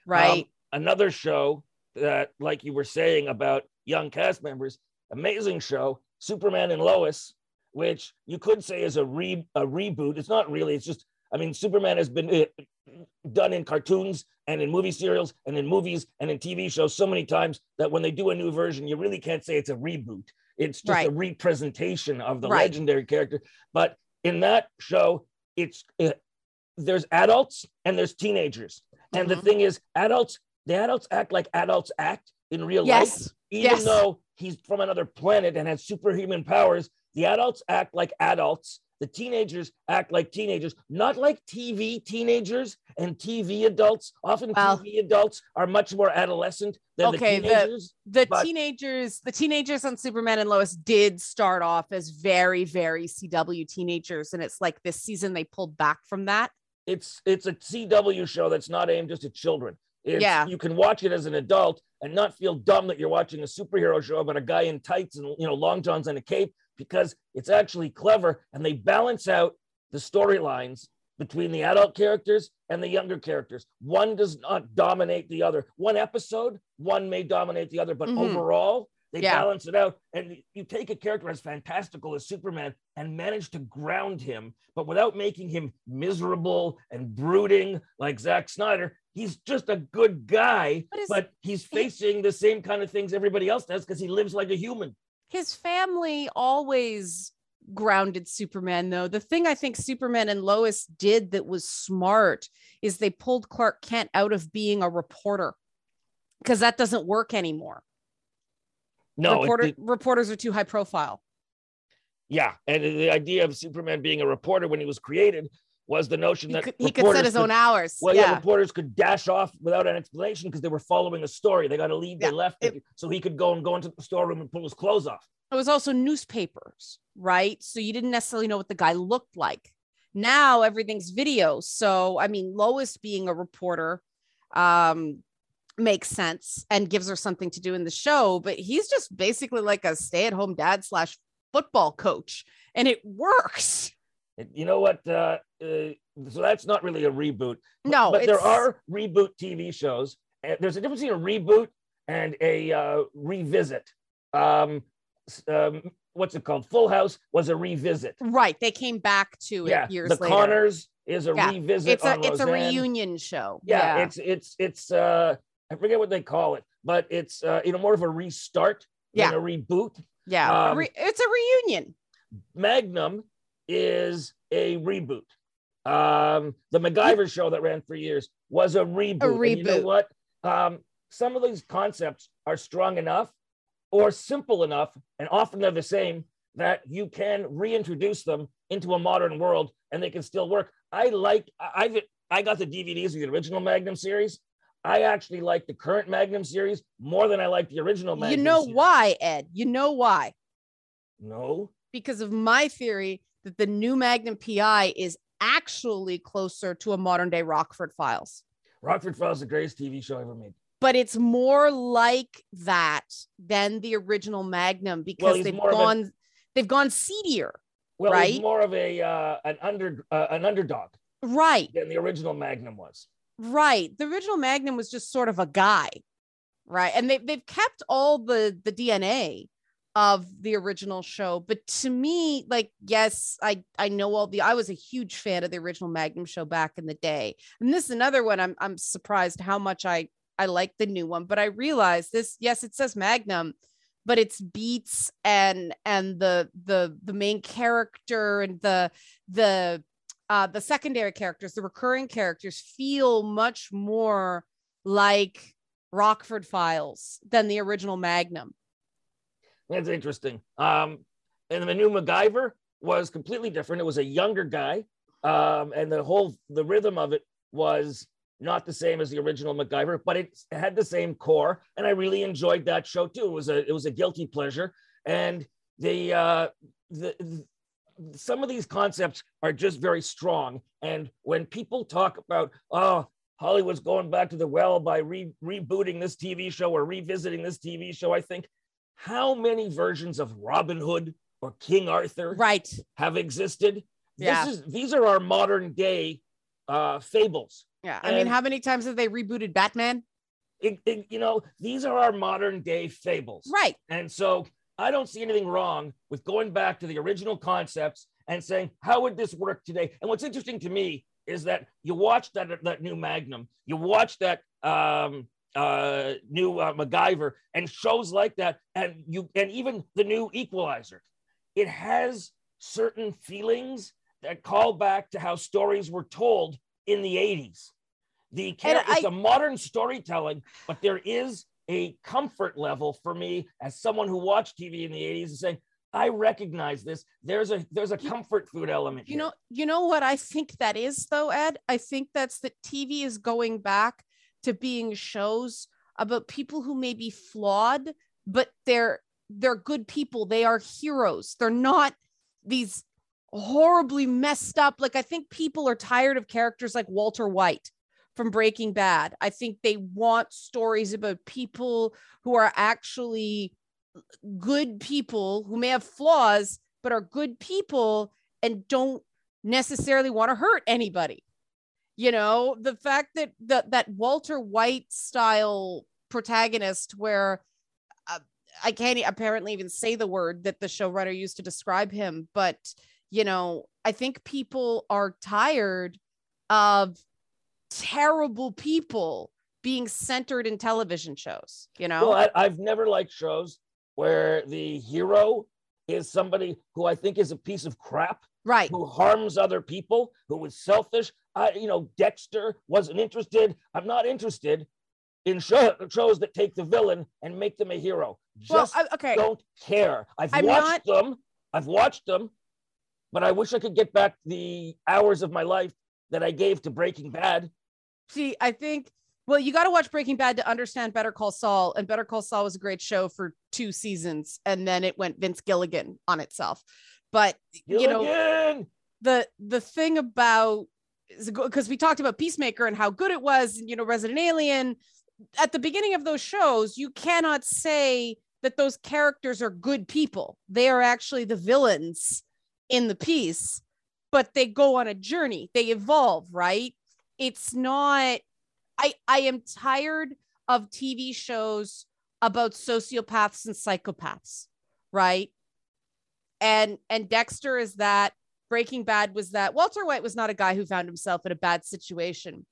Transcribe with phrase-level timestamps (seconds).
[0.07, 0.43] Right.
[0.43, 1.65] Um, another show
[1.97, 4.79] that, like you were saying about young cast members,
[5.13, 7.35] amazing show, Superman and Lois,
[7.73, 10.17] which you could say is a re a reboot.
[10.17, 10.75] It's not really.
[10.75, 12.93] It's just, I mean, Superman has been uh,
[13.33, 17.07] done in cartoons and in movie serials and in movies and in TV shows so
[17.07, 19.75] many times that when they do a new version, you really can't say it's a
[19.75, 20.25] reboot.
[20.57, 22.63] It's just a representation of the Right.
[22.63, 23.43] legendary character.
[23.75, 26.13] But in that show, it's uh,
[26.79, 28.83] there's adults and there's teenagers.
[29.15, 29.43] And the Mhm.
[29.45, 32.89] thing is, adults, the adults act like adults act in real life.
[33.09, 33.31] yes.
[33.51, 33.85] Even yes.
[33.85, 38.81] though he's from another planet and has superhuman powers, the adults act like adults.
[38.99, 44.15] The teenagers act like teenagers, not like TV teenagers and TV adults.
[44.25, 47.95] Often Well- TV adults are much more adolescent than Okay, the the- teenagers.
[48.07, 53.07] the but- teenagers the teenagers on superman and lois did start off as very very
[53.07, 56.51] cw teenagers and it's like this season they pulled back from that
[56.87, 59.77] it's it's a CW show that's not aimed just at children.
[60.05, 60.47] It's, Yeah.
[60.47, 63.47] you can watch it as an adult and not feel dumb that you're watching a
[63.47, 66.55] superhero show about a guy in tights and you know long johns and a cape
[66.77, 69.55] because it's actually clever and they balance out
[69.93, 70.87] the storylines
[71.19, 73.65] between the adult characters and the younger characters.
[73.81, 75.67] One does not dominate the other.
[75.77, 78.19] One episode, one may dominate the other, but Mhm.
[78.19, 79.41] overall, they Yeah.
[79.41, 79.99] balance it out.
[80.13, 84.87] And you take a character as fantastical as Superman and manage to ground him, but
[84.87, 88.99] without making him miserable and brooding like Zack Snyder.
[89.15, 93.13] He's just a good guy, But is- but he's facing the same kind of things
[93.15, 94.95] everybody else does because he lives like a human.
[95.29, 97.33] his family always
[97.75, 102.49] grounded superman though the thing i think superman and lois did that was smart
[102.81, 105.53] is they pulled clark kent out of being a reporter
[106.41, 107.83] because that doesn't work anymore
[109.17, 111.23] No, Reporter, it- reporters are too high profile
[112.29, 115.49] yeah, and the idea of Superman being a reporter when he was created
[115.87, 118.23] was the notion he that could, he could set his own hours Well, yeah.
[118.23, 121.69] yeah reporters could dash off without an explanation because they were following a story.
[121.69, 122.19] They got to leave.
[122.19, 124.75] They left, it- so he could go and go into the storeroom and pull his
[124.75, 125.25] clothes off.
[125.53, 127.63] it was also newspapers, right?
[127.63, 129.73] So you didn't necessarily know what the guy looked like.
[130.13, 131.61] Now everything's video.
[131.61, 134.03] So I mean, Lois being a reporter
[134.55, 135.23] um
[135.79, 139.61] makes sense and gives her something to do in the show, but he's just basically
[139.61, 141.19] like a stay-at-home dad slash
[141.53, 143.93] football coach, and it works.
[144.53, 145.07] You know what?
[145.07, 145.93] Uh, uh,
[146.29, 147.57] so that's not really a reboot.
[147.85, 150.17] No, but there are reboot TV shows.
[150.43, 151.69] And there's a difference between a reboot
[152.09, 153.89] and a uh, revisit.
[154.35, 154.83] Um,
[155.49, 156.69] um, what's it called?
[156.69, 158.17] Full House was a revisit.
[158.21, 158.59] Right.
[158.61, 160.35] They came back to it Yeah, years the later.
[160.35, 161.93] Connors is a Yeah, revisit.
[161.95, 163.61] it's a it's a reunion show.
[163.65, 165.37] yeah, it's it's it's uh
[165.71, 168.87] I forget what they call it, but it's uh you know more of a restart
[169.13, 169.31] Yeah.
[169.31, 170.01] than a reboot.
[170.27, 170.71] yeah.
[170.71, 171.95] um, it's a reunion.
[172.55, 173.25] Magnum
[173.69, 175.23] is a reboot.
[175.85, 179.23] Um, the MacGyver show that ran for years was a reboot.
[179.23, 180.09] A And you know what?
[180.43, 180.79] Um,
[181.11, 183.31] some of these concepts are strong enough
[183.93, 186.25] or simple enough, and often they're the same,
[186.57, 190.73] that you can reintroduce them into a modern world and they can still work.
[190.91, 191.97] I like, I've
[192.31, 194.41] I got the DVDs of the original Magnum series.
[194.87, 198.39] I actually like the current Magnum series more than I like the original Magnum.
[198.39, 198.75] you know series.
[198.77, 199.49] why, Ed?
[199.53, 200.33] You know why?
[201.21, 201.71] No.
[201.93, 207.31] Because of my theory that the new Magnum PI is actually closer to a modern
[207.31, 208.43] day Rockford Files.
[208.83, 210.55] Rockford Files is the greatest TV show ever made.
[210.81, 213.07] But it's more like that
[213.39, 216.13] than the original Magnum because he's they've of a- gone
[216.55, 217.59] they've gone seedier.
[217.99, 218.35] Well, Right?
[218.35, 220.91] he's more of a uh, an under uh, an underdog
[221.23, 221.71] Right.
[221.75, 223.09] than the original Magnum was.
[223.39, 223.97] Right.
[223.97, 225.89] The original Magnum was just sort of a guy.
[226.67, 226.93] Right.
[226.95, 229.49] And they they've kept all the the DNA
[229.95, 231.41] of the original show.
[231.41, 235.45] But to me, like, yes, I I know all the I was a huge fan
[235.45, 237.37] of the original Magnum show back in the day.
[237.61, 241.07] And this is another one I'm I'm surprised how much I I like the new
[241.07, 243.55] one, but I realized this, yes, it says Magnum,
[244.05, 248.91] but it's beats and and the the the main character and the
[249.31, 249.83] the
[250.29, 254.45] uh, the secondary characters, the recurring characters feel much more
[254.85, 255.55] like
[255.93, 258.55] Rockford Files than the original Magnum.
[259.69, 260.41] That's interesting.
[260.59, 260.99] Um,
[261.51, 263.81] and the new MacGyver was completely different.
[263.81, 264.85] It was a younger guy,
[265.23, 268.07] um, and the whole the rhythm of it was
[268.39, 271.91] not the same as the original MacGyver, but it had the same core, and I
[271.91, 273.25] really enjoyed that show too.
[273.25, 274.73] It was a it was a guilty pleasure,
[275.05, 275.47] and
[275.79, 276.49] the uh,
[276.91, 277.45] the, the
[278.15, 280.61] some of these concepts are just very strong.
[280.83, 283.07] And when people talk about oh
[283.39, 287.59] Hollywood's going back to the well by re- rebooting this TV show or revisiting this
[287.59, 288.47] TV show, I think
[288.95, 292.69] how many versions of Robin Hood or King Arthur Right.
[292.97, 293.83] have existed?
[294.17, 294.47] Yeah.
[294.47, 296.21] This is these are our modern day
[296.69, 297.67] uh, fables.
[297.85, 298.01] Yeah.
[298.03, 300.03] I mean, how many times have they rebooted Batman?
[300.61, 303.51] It- it- you know, these are our modern day fables.
[303.53, 303.77] Right.
[303.91, 304.47] And so
[304.79, 309.01] I don't see anything wrong with going back to the original concepts and saying, how
[309.03, 309.93] would this work today?
[310.01, 314.19] And what's interesting to me is that you watch that, that new Magnum, you watch
[314.19, 320.05] that um, uh, new uh, MacGyver and shows like that, and you and even the
[320.05, 321.03] new Equalizer,
[321.55, 327.71] it has certain feelings that call back to how stories were told in the 80s.
[328.33, 328.55] The
[328.87, 334.09] I- it's a modern storytelling, but there is a comfort level for me as someone
[334.09, 335.59] who watched TV in the 80s and saying,
[335.93, 337.05] I recognize this.
[337.23, 339.09] There's a there's a You- comfort food element.
[339.09, 339.19] You here.
[339.25, 341.59] know, you know what I think that is though, Ed?
[341.69, 344.05] I think that's that TV is going back
[344.43, 347.93] to being shows about people who may be flawed,
[348.27, 349.01] but they're
[349.31, 350.27] they're good people.
[350.27, 351.35] They are heroes.
[351.39, 351.95] They're not
[352.45, 352.85] these
[353.33, 354.77] horribly messed up.
[354.81, 357.71] Like I think people are tired of characters like Walter White
[358.17, 359.15] from Breaking Bad.
[359.21, 363.53] I think they want stories about people who are actually
[364.39, 369.03] good people who may have flaws but are good people and don't
[369.43, 371.25] necessarily want to hurt anybody.
[371.97, 377.43] You know, the fact that that that Walter White style protagonist where
[378.09, 378.19] uh,
[378.63, 382.59] I can't apparently even say the word that the showrunner used to describe him, but
[383.11, 385.99] you know, I think people are tired
[386.51, 386.99] of
[387.71, 389.31] terrible people
[389.63, 392.09] being centered in television shows, you know?
[392.09, 393.59] Well, I, I've never liked shows
[393.97, 395.47] where the hero
[395.89, 398.71] is somebody who I think is a piece of crap, right.
[398.71, 401.13] who harms other people, who is selfish.
[401.35, 403.57] I, you know, Dexter wasn't interested.
[403.75, 404.67] I'm not interested
[405.25, 408.19] in show, shows that take the villain and make them a hero.
[408.49, 409.17] Well, Just I- okay.
[409.17, 410.07] don't care.
[410.19, 411.17] I've I'm watched them.
[411.53, 412.31] I've watched them,
[413.13, 415.73] but I wish I could get back the hours of my life
[416.11, 417.51] that I gave to Breaking Bad.
[418.11, 418.91] See, I think
[419.27, 422.23] well, you got to watch Breaking Bad to understand Better Call Saul, and Better Call
[422.23, 426.21] Saul was a great show for two seasons, and then it went Vince Gilligan on
[426.21, 426.63] itself.
[427.13, 428.67] But you know,
[429.03, 430.67] the the thing about
[431.25, 434.77] because we talked about Peacemaker and how good it was, and you know, Resident Alien.
[435.41, 440.37] At the beginning of those shows, you cannot say that those characters are good people.
[440.49, 442.23] They are actually the villains
[442.69, 443.63] in the piece,
[444.17, 445.51] but they go on a journey.
[445.53, 446.75] They evolve, right?
[447.19, 448.19] It's not.
[448.79, 450.15] I I am tired
[450.49, 451.85] of TV shows
[452.23, 454.47] about sociopaths and psychopaths,
[454.91, 455.31] right?
[456.41, 458.15] And and Dexter is that
[458.49, 461.37] Breaking Bad was that Walter White was not a guy who found himself in a
[461.37, 462.47] bad situation.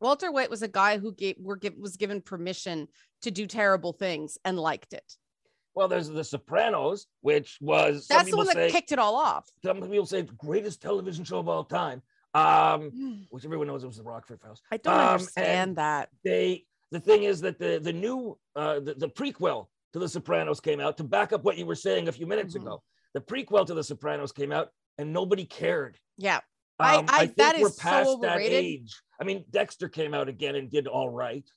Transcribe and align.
Walter 0.00 0.30
White 0.30 0.50
was 0.50 0.62
a 0.62 0.68
guy 0.68 0.98
who 0.98 1.12
gave, 1.12 1.34
were 1.40 1.58
was 1.80 1.96
given 1.96 2.20
permission 2.20 2.86
to 3.22 3.32
do 3.32 3.48
terrible 3.48 3.92
things 3.92 4.38
and 4.44 4.56
liked 4.56 4.92
it. 4.92 5.16
Well, 5.78 5.86
there's 5.86 6.08
The 6.08 6.24
Sopranos, 6.24 7.06
which 7.20 7.56
was 7.60 8.08
That's 8.08 8.28
the 8.32 8.36
one 8.36 8.46
that 8.46 8.54
say 8.56 8.68
kicked 8.68 8.90
it 8.90 8.98
all 8.98 9.14
off. 9.14 9.48
some 9.64 9.80
people 9.80 10.06
say 10.06 10.22
the 10.22 10.32
greatest 10.32 10.82
television 10.82 11.22
show 11.24 11.38
of 11.38 11.48
all 11.48 11.62
time. 11.62 12.02
Um, 12.34 13.26
which 13.30 13.44
everyone 13.44 13.68
knows 13.68 13.84
it 13.84 13.86
was 13.86 13.96
the 13.98 14.02
Rockford 14.02 14.40
Files. 14.40 14.60
I 14.72 14.78
don't 14.78 14.92
Um, 14.92 15.08
understand 15.10 15.76
that. 15.76 16.08
They 16.24 16.66
the 16.90 16.98
thing 16.98 17.22
is 17.22 17.40
that 17.42 17.60
the 17.60 17.78
the 17.80 17.92
new 17.92 18.36
uh 18.56 18.80
the, 18.80 18.94
the 18.94 19.08
prequel 19.08 19.68
to 19.92 20.00
The 20.00 20.08
Sopranos 20.08 20.58
came 20.60 20.80
out 20.80 20.96
to 20.96 21.04
back 21.04 21.32
up 21.32 21.44
what 21.44 21.56
you 21.56 21.64
were 21.64 21.76
saying 21.76 22.08
a 22.08 22.12
few 22.12 22.26
minutes 22.26 22.54
Mhm. 22.56 22.62
ago. 22.62 22.82
The 23.14 23.20
prequel 23.20 23.64
to 23.64 23.72
The 23.74 23.84
Sopranos 23.84 24.32
came 24.32 24.50
out 24.50 24.70
and 24.98 25.12
nobody 25.12 25.44
cared. 25.44 25.96
Yeah. 26.16 26.40
I- 26.80 26.96
Um, 26.96 27.06
I- 27.08 27.26
think 27.26 27.36
that 27.36 27.56
we're 27.60 27.68
is 27.68 27.76
so 27.76 27.82
past 27.82 28.20
that 28.22 28.40
age. 28.40 29.00
I 29.20 29.24
mean, 29.24 29.44
Dexter 29.50 29.88
came 29.88 30.12
out 30.12 30.28
again 30.28 30.56
and 30.56 30.68
did 30.70 30.88
all 30.88 31.08
right. 31.08 31.48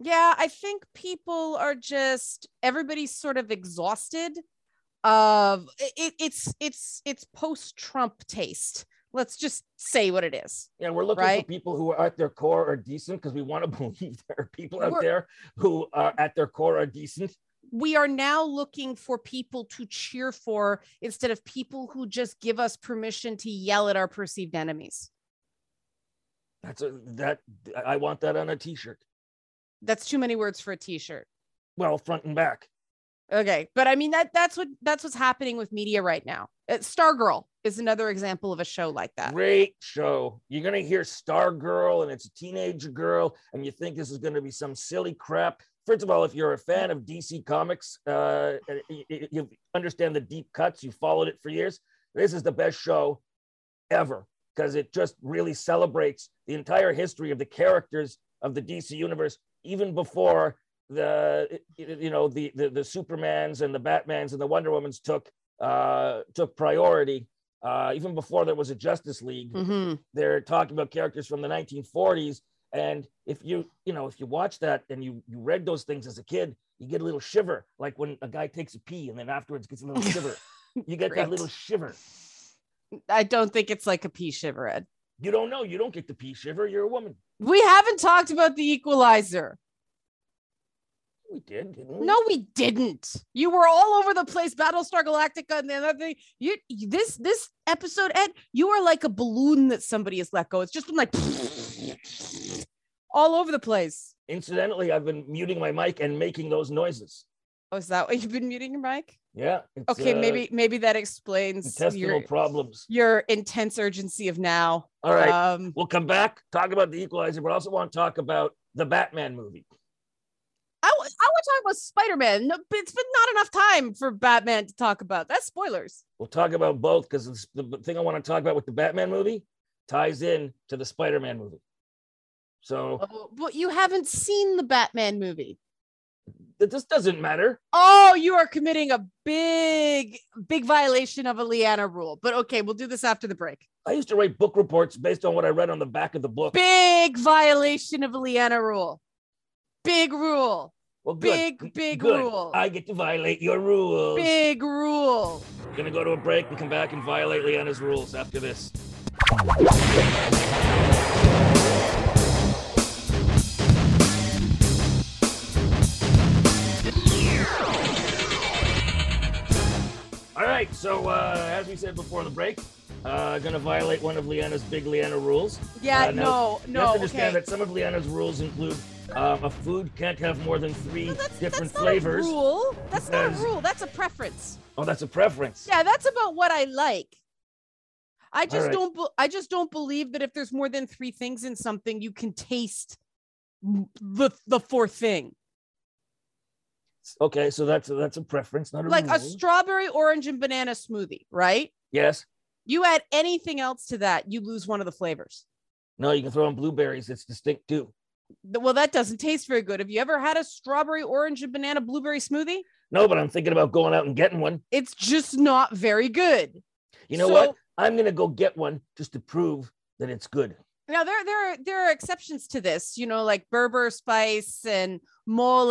Yeah, 0.00 0.34
I 0.38 0.48
think 0.48 0.84
people 0.94 1.56
are 1.56 1.74
just 1.74 2.48
everybody's 2.62 3.14
sort 3.14 3.36
of 3.36 3.50
exhausted 3.50 4.38
of 5.04 5.68
it, 5.78 6.14
it's 6.18 6.54
it's 6.60 7.02
it's 7.04 7.24
post 7.24 7.76
Trump 7.76 8.26
taste. 8.26 8.84
Let's 9.12 9.36
just 9.36 9.64
say 9.76 10.10
what 10.10 10.22
it 10.22 10.34
is. 10.34 10.68
Yeah, 10.78 10.90
we're 10.90 11.04
looking 11.04 11.24
Right. 11.24 11.40
for 11.40 11.48
people 11.48 11.76
who 11.76 11.92
are 11.92 12.06
at 12.06 12.16
their 12.16 12.28
core 12.28 12.68
are 12.68 12.76
decent 12.76 13.20
because 13.22 13.32
we 13.32 13.42
want 13.42 13.64
to 13.64 13.68
believe 13.78 14.22
there 14.28 14.36
are 14.38 14.50
people 14.52 14.82
out 14.82 14.92
We're- 14.92 15.04
there 15.04 15.26
who 15.56 15.86
are 15.92 16.14
at 16.18 16.34
their 16.34 16.46
core 16.46 16.78
are 16.78 16.86
decent. 16.86 17.34
We 17.72 17.96
are 17.96 18.08
now 18.08 18.44
looking 18.44 18.96
for 18.96 19.18
people 19.18 19.64
to 19.76 19.84
cheer 19.86 20.30
for 20.32 20.82
instead 21.02 21.30
of 21.30 21.44
people 21.44 21.88
who 21.92 22.06
just 22.06 22.40
give 22.40 22.58
us 22.58 22.76
permission 22.76 23.36
to 23.38 23.50
yell 23.50 23.88
at 23.88 23.96
our 23.96 24.08
perceived 24.08 24.54
enemies. 24.54 25.10
That's 26.62 26.82
a 26.82 26.92
that 27.14 27.40
I 27.86 27.96
want 27.96 28.20
that 28.20 28.36
on 28.36 28.48
a 28.50 28.56
t-shirt. 28.56 28.98
That's 29.82 30.08
too 30.08 30.18
many 30.18 30.36
words 30.36 30.60
for 30.60 30.72
a 30.72 30.76
t-shirt. 30.76 31.26
Well, 31.76 31.98
front 31.98 32.24
and 32.24 32.34
back. 32.34 32.66
Okay, 33.30 33.68
but 33.74 33.86
I 33.86 33.94
mean 33.94 34.12
that 34.12 34.30
that's 34.32 34.56
what 34.56 34.68
that's 34.80 35.04
what's 35.04 35.14
happening 35.14 35.58
with 35.58 35.70
media 35.70 36.02
right 36.02 36.24
now. 36.24 36.48
Uh, 36.68 36.78
Stargirl 36.78 37.44
is 37.62 37.78
another 37.78 38.08
example 38.08 38.52
of 38.54 38.60
a 38.60 38.64
show 38.64 38.88
like 38.88 39.10
that. 39.18 39.34
Great 39.34 39.74
show. 39.80 40.40
You're 40.48 40.64
gonna 40.64 40.80
hear 40.80 41.04
Star 41.04 41.52
Girl 41.52 42.02
and 42.02 42.10
it's 42.10 42.24
a 42.26 42.32
teenage 42.32 42.90
girl, 42.94 43.36
and 43.52 43.66
you 43.66 43.70
think 43.70 43.96
this 43.96 44.10
is 44.10 44.16
gonna 44.18 44.40
be 44.40 44.50
some 44.50 44.74
silly 44.74 45.12
crap. 45.12 45.60
First 45.86 46.02
of 46.02 46.10
all, 46.10 46.24
if 46.24 46.34
you're 46.34 46.54
a 46.54 46.58
fan 46.58 46.90
of 46.90 47.00
DC 47.04 47.44
Comics, 47.44 47.98
uh, 48.06 48.54
y- 48.68 49.04
y- 49.10 49.28
you 49.30 49.48
understand 49.74 50.16
the 50.16 50.20
deep 50.22 50.46
cuts. 50.54 50.82
You 50.82 50.90
followed 50.90 51.28
it 51.28 51.38
for 51.42 51.50
years. 51.50 51.80
This 52.14 52.32
is 52.32 52.42
the 52.42 52.52
best 52.52 52.80
show 52.80 53.20
ever 53.90 54.26
because 54.56 54.74
it 54.74 54.92
just 54.92 55.14
really 55.22 55.54
celebrates 55.54 56.30
the 56.46 56.54
entire 56.54 56.92
history 56.94 57.30
of 57.30 57.38
the 57.38 57.44
characters 57.44 58.18
of 58.42 58.54
the 58.54 58.62
DC 58.62 58.92
universe, 58.96 59.38
even 59.64 59.94
before 59.94 60.56
the 60.90 61.60
you 61.76 62.10
know 62.10 62.28
the 62.28 62.52
the, 62.54 62.70
the 62.70 62.80
Supermans 62.80 63.60
and 63.60 63.74
the 63.74 63.80
Batmans 63.80 64.32
and 64.32 64.40
the 64.40 64.46
Wonder 64.46 64.70
Womans 64.70 65.02
took 65.02 65.30
uh, 65.60 66.22
took 66.34 66.56
priority. 66.56 67.26
Uh, 67.62 67.92
even 67.94 68.14
before 68.14 68.44
there 68.44 68.54
was 68.54 68.70
a 68.70 68.74
Justice 68.74 69.20
League, 69.20 69.52
Mhm. 69.52 69.98
they're 70.14 70.40
talking 70.40 70.74
about 70.76 70.92
characters 70.92 71.26
from 71.26 71.42
the 71.42 71.48
1940s. 71.48 72.40
And 72.72 73.06
if 73.26 73.44
you 73.44 73.68
you 73.84 73.92
know 73.92 74.06
if 74.06 74.20
you 74.20 74.26
watch 74.26 74.58
that 74.60 74.84
and 74.90 75.02
you 75.02 75.22
you 75.26 75.38
read 75.40 75.66
those 75.66 75.84
things 75.84 76.06
as 76.06 76.18
a 76.18 76.24
kid, 76.24 76.54
you 76.78 76.86
get 76.86 77.00
a 77.00 77.04
little 77.04 77.20
shiver, 77.20 77.66
like 77.78 77.98
when 77.98 78.16
a 78.22 78.28
guy 78.28 78.46
takes 78.46 78.74
a 78.74 78.80
pee 78.80 79.08
and 79.10 79.18
then 79.18 79.28
afterwards 79.28 79.66
gets 79.66 79.82
a 79.82 79.86
little 79.86 80.02
shiver. 80.12 80.36
You 80.86 80.96
get 80.96 81.14
that 81.16 81.28
little 81.30 81.48
shiver. 81.48 81.94
I 83.08 83.24
don't 83.24 83.52
think 83.52 83.70
it's 83.70 83.86
like 83.86 84.04
a 84.04 84.08
pee 84.08 84.30
shiver, 84.30 84.68
Ed. 84.68 84.86
You 85.20 85.30
don't 85.32 85.50
know. 85.50 85.62
You 85.64 85.76
don't 85.78 85.92
get 85.92 86.06
the 86.06 86.14
pee 86.14 86.32
shiver. 86.34 86.66
You're 86.66 86.84
a 86.84 86.88
woman. 86.88 87.16
We 87.38 87.60
haven't 87.60 88.00
talked 88.00 88.30
about 88.30 88.56
the 88.56 88.68
equalizer. 88.68 89.58
We 91.30 91.40
did, 91.40 91.76
didn't 91.76 91.98
we? 91.98 92.06
No, 92.06 92.22
we 92.26 92.46
didn't. 92.54 93.14
You 93.34 93.50
were 93.50 93.66
all 93.68 93.94
over 93.94 94.14
the 94.14 94.24
place, 94.24 94.54
Battlestar 94.54 95.04
Galactica 95.04 95.58
and 95.58 95.68
the 95.68 95.74
other 95.74 95.92
thing. 95.98 96.16
You 96.38 96.56
this 96.88 97.16
this 97.16 97.50
episode, 97.66 98.12
Ed, 98.14 98.30
you 98.52 98.70
are 98.70 98.82
like 98.82 99.04
a 99.04 99.10
balloon 99.10 99.68
that 99.68 99.82
somebody 99.82 100.18
has 100.18 100.32
let 100.32 100.48
go. 100.48 100.62
It's 100.62 100.72
just 100.72 100.86
been 100.86 100.96
like 100.96 101.14
all 103.12 103.34
over 103.34 103.52
the 103.52 103.58
place. 103.58 104.14
Incidentally, 104.28 104.90
I've 104.90 105.04
been 105.04 105.24
muting 105.28 105.60
my 105.60 105.70
mic 105.70 106.00
and 106.00 106.18
making 106.18 106.48
those 106.48 106.70
noises. 106.70 107.24
Oh, 107.72 107.76
is 107.76 107.88
that 107.88 108.08
why 108.08 108.14
you've 108.14 108.32
been 108.32 108.48
muting 108.48 108.72
your 108.72 108.80
mic? 108.80 109.18
Yeah. 109.38 109.60
Okay, 109.88 110.14
uh, 110.14 110.16
maybe 110.16 110.48
maybe 110.50 110.78
that 110.78 110.96
explains 110.96 111.64
intestinal 111.64 112.10
your 112.18 112.22
problems. 112.22 112.84
your 112.88 113.20
intense 113.28 113.78
urgency 113.78 114.26
of 114.26 114.36
now. 114.36 114.88
All 115.04 115.14
right. 115.14 115.30
Um, 115.54 115.72
we'll 115.76 115.86
come 115.86 116.06
back, 116.08 116.40
talk 116.50 116.72
about 116.72 116.90
the 116.90 117.00
equalizer, 117.00 117.40
but 117.40 117.50
I 117.50 117.54
also 117.54 117.70
want 117.70 117.92
to 117.92 117.96
talk 117.96 118.18
about 118.18 118.56
the 118.74 118.84
Batman 118.84 119.36
movie. 119.36 119.64
I, 120.82 120.88
w- 120.88 121.10
I 121.20 121.24
want 121.24 121.44
to 121.44 121.50
talk 121.50 121.60
about 121.64 121.76
Spider 121.76 122.16
Man. 122.16 122.48
No, 122.48 122.56
but 122.68 122.78
it's 122.80 122.90
been 122.90 123.04
not 123.12 123.30
enough 123.30 123.50
time 123.52 123.94
for 123.94 124.10
Batman 124.10 124.66
to 124.66 124.74
talk 124.74 125.02
about. 125.02 125.28
That's 125.28 125.46
spoilers. 125.46 126.02
We'll 126.18 126.26
talk 126.26 126.52
about 126.52 126.80
both 126.80 127.08
because 127.08 127.46
the 127.54 127.78
thing 127.84 127.96
I 127.96 128.00
want 128.00 128.16
to 128.22 128.28
talk 128.28 128.40
about 128.40 128.56
with 128.56 128.66
the 128.66 128.72
Batman 128.72 129.08
movie 129.08 129.44
ties 129.86 130.22
in 130.22 130.52
to 130.68 130.76
the 130.76 130.84
Spider-Man 130.84 131.38
movie. 131.38 131.60
So 132.60 132.98
Oh, 133.08 133.30
but 133.36 133.54
you 133.54 133.68
haven't 133.68 134.08
seen 134.08 134.56
the 134.56 134.64
Batman 134.64 135.20
movie. 135.20 135.58
Th- 136.58 136.70
this 136.70 136.84
doesn't 136.84 137.20
matter. 137.20 137.60
Oh, 137.72 138.14
you 138.14 138.34
are 138.34 138.46
committing 138.46 138.90
a 138.90 139.06
big, 139.24 140.18
big 140.46 140.64
violation 140.64 141.26
of 141.26 141.38
a 141.38 141.44
Leanna 141.44 141.86
rule. 141.86 142.18
But 142.22 142.34
okay, 142.34 142.62
we'll 142.62 142.74
do 142.74 142.86
this 142.86 143.04
after 143.04 143.26
the 143.26 143.34
break. 143.34 143.66
I 143.86 143.92
used 143.92 144.08
to 144.08 144.16
write 144.16 144.38
book 144.38 144.56
reports 144.56 144.96
based 144.96 145.24
on 145.24 145.34
what 145.34 145.44
I 145.44 145.48
read 145.48 145.70
on 145.70 145.78
the 145.78 145.86
back 145.86 146.14
of 146.14 146.22
the 146.22 146.28
book. 146.28 146.54
Big 146.54 147.16
violation 147.16 148.02
of 148.02 148.14
a 148.14 148.18
Leanna 148.18 148.62
rule. 148.62 149.00
Big 149.84 150.12
rule. 150.12 150.72
Well, 151.04 151.14
good. 151.14 151.58
Big, 151.58 151.72
big 151.72 152.00
good. 152.00 152.20
rule. 152.20 152.50
I 152.54 152.68
get 152.68 152.86
to 152.88 152.94
violate 152.94 153.40
your 153.40 153.58
rules. 153.58 154.18
Big 154.18 154.62
rule. 154.62 155.42
We're 155.64 155.76
Gonna 155.76 155.90
go 155.90 156.04
to 156.04 156.10
a 156.10 156.16
break 156.16 156.48
and 156.50 156.58
come 156.58 156.68
back 156.68 156.92
and 156.92 157.02
violate 157.02 157.44
Leanna's 157.44 157.80
rules 157.80 158.14
after 158.14 158.40
this. 158.40 158.72
Right, 170.58 170.74
so 170.74 171.06
uh, 171.06 171.36
as 171.52 171.68
we 171.68 171.76
said 171.76 171.94
before 171.94 172.24
the 172.24 172.30
break, 172.30 172.58
uh, 173.04 173.38
gonna 173.38 173.60
violate 173.60 174.02
one 174.02 174.16
of 174.16 174.24
Leanna's 174.24 174.62
big 174.64 174.86
Leanna 174.86 175.16
rules. 175.16 175.60
Yeah, 175.80 176.06
Uh, 176.06 176.10
now, 176.10 176.22
no, 176.22 176.60
You 176.66 176.72
no. 176.72 176.80
have 176.80 176.88
to 176.88 176.94
understand 176.94 177.36
okay. 177.36 177.44
that 177.44 177.48
some 177.48 177.60
of 177.60 177.68
Leanna's 177.70 178.08
rules 178.08 178.40
include 178.40 178.76
um, 179.12 179.44
a 179.44 179.50
food 179.50 179.90
can't 179.94 180.18
have 180.18 180.44
more 180.44 180.58
than 180.58 180.74
three 180.74 181.06
No, 181.06 181.14
that's, 181.14 181.38
different 181.38 181.72
that's 181.72 181.80
flavors. 181.84 182.26
Not 182.26 182.32
a 182.32 182.34
rule. 182.34 182.76
That's 182.90 183.08
not 183.08 183.26
a 183.26 183.30
rule. 183.44 183.60
That's 183.60 183.82
a 183.82 183.86
preference. 183.86 184.58
Oh, 184.76 184.84
that's 184.84 185.02
a 185.02 185.06
preference. 185.06 185.66
Yeah, 185.68 185.84
that's 185.84 186.06
about 186.08 186.34
what 186.34 186.50
I 186.50 186.64
like. 186.64 187.16
I 188.32 188.44
just 188.44 188.66
right. 188.66 188.72
don't. 188.72 188.94
be- 188.94 189.14
I 189.16 189.28
just 189.28 189.48
don't 189.48 189.70
believe 189.70 190.12
that 190.12 190.22
if 190.22 190.34
there's 190.34 190.52
more 190.52 190.68
than 190.68 190.86
three 190.86 191.12
things 191.12 191.44
in 191.44 191.54
something, 191.56 192.02
you 192.02 192.12
can 192.12 192.32
taste 192.32 192.98
the 193.62 194.30
the 194.46 194.60
fourth 194.60 194.92
thing. 194.92 195.34
Okay, 197.20 197.50
so 197.50 197.64
that's 197.66 197.88
that's 197.88 198.16
a 198.16 198.22
preference, 198.22 198.72
not 198.72 198.84
a 198.84 198.88
Like 198.88 199.06
a 199.08 199.18
strawberry, 199.18 199.88
orange, 199.88 200.26
and 200.26 200.40
banana 200.40 200.72
smoothie, 200.72 201.26
right? 201.30 201.72
yes. 201.92 202.24
You 202.66 202.84
add 202.84 203.02
anything 203.12 203.60
else 203.60 203.86
to 203.86 203.98
that, 203.98 204.30
you 204.30 204.40
lose 204.42 204.66
one 204.66 204.80
of 204.80 204.84
the 204.84 204.92
flavors. 204.92 205.46
No, 205.98 206.12
you 206.12 206.22
can 206.22 206.30
throw 206.30 206.48
in 206.48 206.54
blueberries. 206.54 207.08
It's 207.08 207.24
distinct 207.24 207.66
too. 207.66 207.94
Well, 208.44 208.74
that 208.74 208.92
doesn't 208.92 209.16
taste 209.18 209.48
very 209.48 209.62
good. 209.62 209.80
Have 209.80 209.88
you 209.90 210.00
ever 210.00 210.18
had 210.18 210.36
a 210.36 210.44
strawberry, 210.44 211.02
orange, 211.02 211.42
and 211.42 211.50
banana 211.50 211.80
blueberry 211.80 212.18
smoothie? 212.20 212.60
No, 212.90 213.08
but 213.08 213.16
I'm 213.16 213.30
thinking 213.30 213.52
about 213.52 213.72
going 213.72 213.94
out 213.94 214.04
and 214.04 214.14
getting 214.14 214.40
one. 214.40 214.60
It's 214.70 214.94
just 214.94 215.38
not 215.38 215.74
very 215.74 216.10
good. 216.10 216.62
You 217.08 217.16
know 217.16 217.28
So- 217.28 217.32
what? 217.32 217.54
I'm 217.78 217.96
gonna 217.96 218.12
go 218.12 218.28
get 218.28 218.56
one 218.56 218.80
just 218.98 219.12
to 219.12 219.20
prove 219.20 219.72
that 219.98 220.10
it's 220.10 220.26
good. 220.26 220.56
Now 220.88 221.04
there 221.04 221.24
there 221.24 221.52
are 221.52 221.56
there 221.64 221.86
are 221.86 221.90
exceptions 221.90 222.48
to 222.48 222.60
this, 222.60 222.98
you 222.98 223.06
know, 223.06 223.22
like 223.24 223.46
Berber 223.50 223.88
spice 223.90 224.64
and 224.66 225.00
mole, 225.26 225.68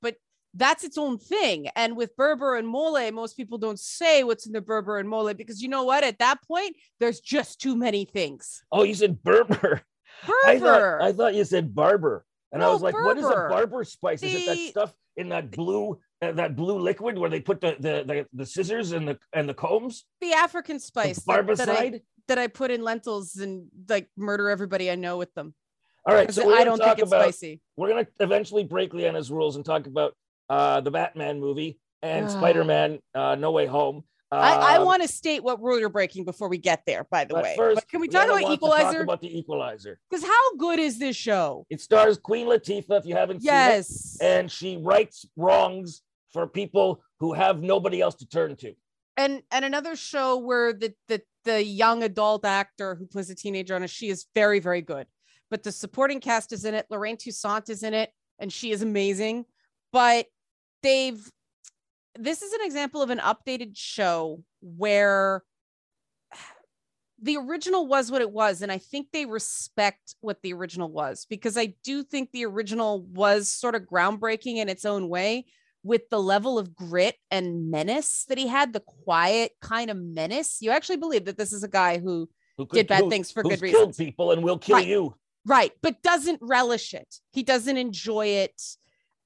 but 0.00 0.16
that's 0.58 0.84
its 0.84 0.98
own 0.98 1.18
thing. 1.18 1.68
And 1.76 1.96
with 1.96 2.16
Berber 2.16 2.56
and 2.56 2.66
mole, 2.66 3.10
most 3.12 3.36
people 3.36 3.58
don't 3.58 3.78
say 3.78 4.24
what's 4.24 4.46
in 4.46 4.52
the 4.52 4.60
Berber 4.60 4.98
and 4.98 5.08
mole 5.08 5.32
because 5.32 5.62
you 5.62 5.68
know 5.68 5.84
what? 5.84 6.04
At 6.04 6.18
that 6.18 6.42
point, 6.42 6.76
there's 7.00 7.20
just 7.20 7.60
too 7.60 7.76
many 7.76 8.04
things. 8.04 8.62
Oh, 8.70 8.82
you 8.82 8.94
said 8.94 9.22
Berber. 9.22 9.82
I 10.44 10.58
thought 10.58 10.80
Berber. 10.80 11.02
I 11.02 11.12
thought 11.12 11.34
you 11.34 11.44
said 11.44 11.74
barber, 11.74 12.24
and 12.52 12.62
I 12.62 12.68
was 12.70 12.82
like, 12.82 12.94
what 12.94 13.16
is 13.16 13.24
a 13.24 13.46
barber 13.48 13.84
spice? 13.84 14.22
Is 14.22 14.34
it 14.34 14.46
that 14.46 14.70
stuff 14.70 14.94
in 15.16 15.28
that 15.28 15.50
blue 15.52 15.98
uh, 16.20 16.32
that 16.32 16.56
blue 16.56 16.78
liquid 16.78 17.16
where 17.16 17.30
they 17.30 17.40
put 17.40 17.60
the 17.60 17.76
the 17.78 18.04
the, 18.04 18.26
the 18.32 18.46
scissors 18.46 18.92
and 18.92 19.06
the 19.06 19.18
and 19.32 19.48
the 19.48 19.54
combs? 19.54 20.04
the 20.20 20.32
African 20.32 20.76
The 20.76 20.80
spice 20.80 21.22
that, 21.22 21.46
that 21.56 21.68
I 21.68 22.00
that 22.26 22.38
I 22.38 22.48
put 22.48 22.72
in 22.72 22.82
lentils 22.82 23.36
and 23.36 23.68
like 23.88 24.08
murder 24.16 24.50
everybody 24.50 24.90
I 24.90 24.96
know 24.96 25.18
with 25.18 25.32
them. 25.34 25.54
All 26.04 26.14
right, 26.14 26.32
so 26.32 26.52
I 26.54 26.64
don't 26.64 26.78
think 26.78 26.98
it's 26.98 27.08
about 27.08 27.22
spicy. 27.22 27.60
we're 27.76 27.88
gonna 27.88 28.06
eventually 28.18 28.64
break 28.64 28.92
Leanna's 28.92 29.30
rules 29.30 29.56
and 29.56 29.64
talk 29.64 29.86
about 29.86 30.14
uh 30.48 30.80
the 30.80 30.90
Batman 30.90 31.40
movie 31.40 31.78
and 32.02 32.26
Ah. 32.26 32.28
Spider-Man 32.28 32.98
uh 33.14 33.34
No 33.36 33.50
Way 33.52 33.66
Home. 33.66 34.04
I, 34.30 34.74
I 34.74 34.76
Um, 34.76 34.84
want 34.84 35.00
to 35.00 35.08
state 35.08 35.42
what 35.42 35.58
rule 35.62 35.78
you're 35.80 35.88
breaking 35.88 36.26
before 36.26 36.50
we 36.50 36.58
get 36.58 36.82
there, 36.86 37.06
by 37.10 37.24
the 37.24 37.34
way. 37.34 37.54
first, 37.56 37.76
But 37.76 37.88
can 37.88 37.98
we 38.00 38.08
talk 38.08 38.26
about 38.26 38.36
to 38.40 38.56
talk 38.58 38.94
about 39.00 39.20
the 39.22 39.38
Equalizer. 39.38 39.98
Because 40.10 40.22
how 40.22 40.56
good 40.56 40.78
is 40.78 40.98
this 40.98 41.16
show? 41.16 41.64
It 41.70 41.80
stars 41.80 42.18
Queen 42.18 42.46
Latifah. 42.46 42.98
If 42.98 43.06
you 43.06 43.14
haven't 43.14 43.40
seen 43.40 43.48
it, 43.48 43.52
Yes. 43.54 44.18
and 44.20 44.52
she 44.52 44.76
rights 44.76 45.24
wrongs 45.36 46.02
for 46.34 46.46
people 46.46 47.02
who 47.20 47.32
have 47.32 47.62
nobody 47.62 48.02
else 48.02 48.16
to 48.16 48.26
turn 48.28 48.54
to. 48.56 48.74
and 49.16 49.42
and 49.50 49.64
another 49.64 49.96
show 49.96 50.36
where 50.36 50.72
the 50.74 50.94
the 51.08 51.22
the 51.44 51.64
young 51.64 52.02
adult 52.02 52.44
actor 52.44 52.94
who 52.96 53.06
plays 53.06 53.30
a 53.30 53.34
teenager 53.34 53.74
on 53.74 53.82
it, 53.82 53.88
she 53.90 54.10
is 54.10 54.26
very 54.34 54.60
very 54.60 54.82
good. 54.82 55.06
But 55.50 55.62
the 55.62 55.72
supporting 55.72 56.20
cast 56.20 56.52
is 56.52 56.66
in 56.66 56.74
it. 56.74 56.84
Lorraine 56.90 57.16
Toussaint 57.16 57.70
is 57.70 57.82
in 57.82 57.94
it, 57.94 58.10
and 58.38 58.52
she 58.52 58.72
is 58.72 58.82
amazing. 58.82 59.46
But 59.90 60.26
they've 60.82 61.20
this 62.18 62.42
is 62.42 62.52
an 62.52 62.60
example 62.64 63.00
of 63.02 63.10
an 63.10 63.18
updated 63.18 63.72
show 63.74 64.42
where 64.60 65.42
the 67.20 67.36
original 67.36 67.86
was 67.86 68.10
what 68.10 68.22
it 68.22 68.30
was 68.30 68.62
and 68.62 68.70
i 68.70 68.78
think 68.78 69.08
they 69.12 69.26
respect 69.26 70.14
what 70.20 70.40
the 70.42 70.52
original 70.52 70.90
was 70.90 71.26
because 71.28 71.56
i 71.58 71.74
do 71.84 72.02
think 72.02 72.30
the 72.30 72.44
original 72.44 73.02
was 73.02 73.48
sort 73.48 73.74
of 73.74 73.82
groundbreaking 73.82 74.56
in 74.56 74.68
its 74.68 74.84
own 74.84 75.08
way 75.08 75.44
with 75.84 76.08
the 76.10 76.20
level 76.20 76.58
of 76.58 76.74
grit 76.74 77.16
and 77.30 77.70
menace 77.70 78.24
that 78.28 78.38
he 78.38 78.46
had 78.46 78.72
the 78.72 78.80
quiet 78.80 79.52
kind 79.60 79.90
of 79.90 79.96
menace 79.96 80.58
you 80.60 80.70
actually 80.70 80.96
believe 80.96 81.24
that 81.24 81.36
this 81.38 81.52
is 81.52 81.62
a 81.64 81.68
guy 81.68 81.98
who, 81.98 82.28
Who 82.56 82.66
did 82.66 82.86
bad 82.88 83.04
who- 83.04 83.10
things 83.10 83.30
for 83.30 83.42
good 83.42 83.50
killed 83.60 83.62
reasons 83.62 83.96
people 83.96 84.32
and 84.32 84.42
will 84.42 84.58
kill 84.58 84.76
Right. 84.76 84.86
you. 84.86 85.14
right 85.46 85.72
but 85.82 86.02
doesn't 86.02 86.38
relish 86.42 86.94
it 86.94 87.16
he 87.32 87.42
doesn't 87.42 87.76
enjoy 87.76 88.26
it 88.26 88.60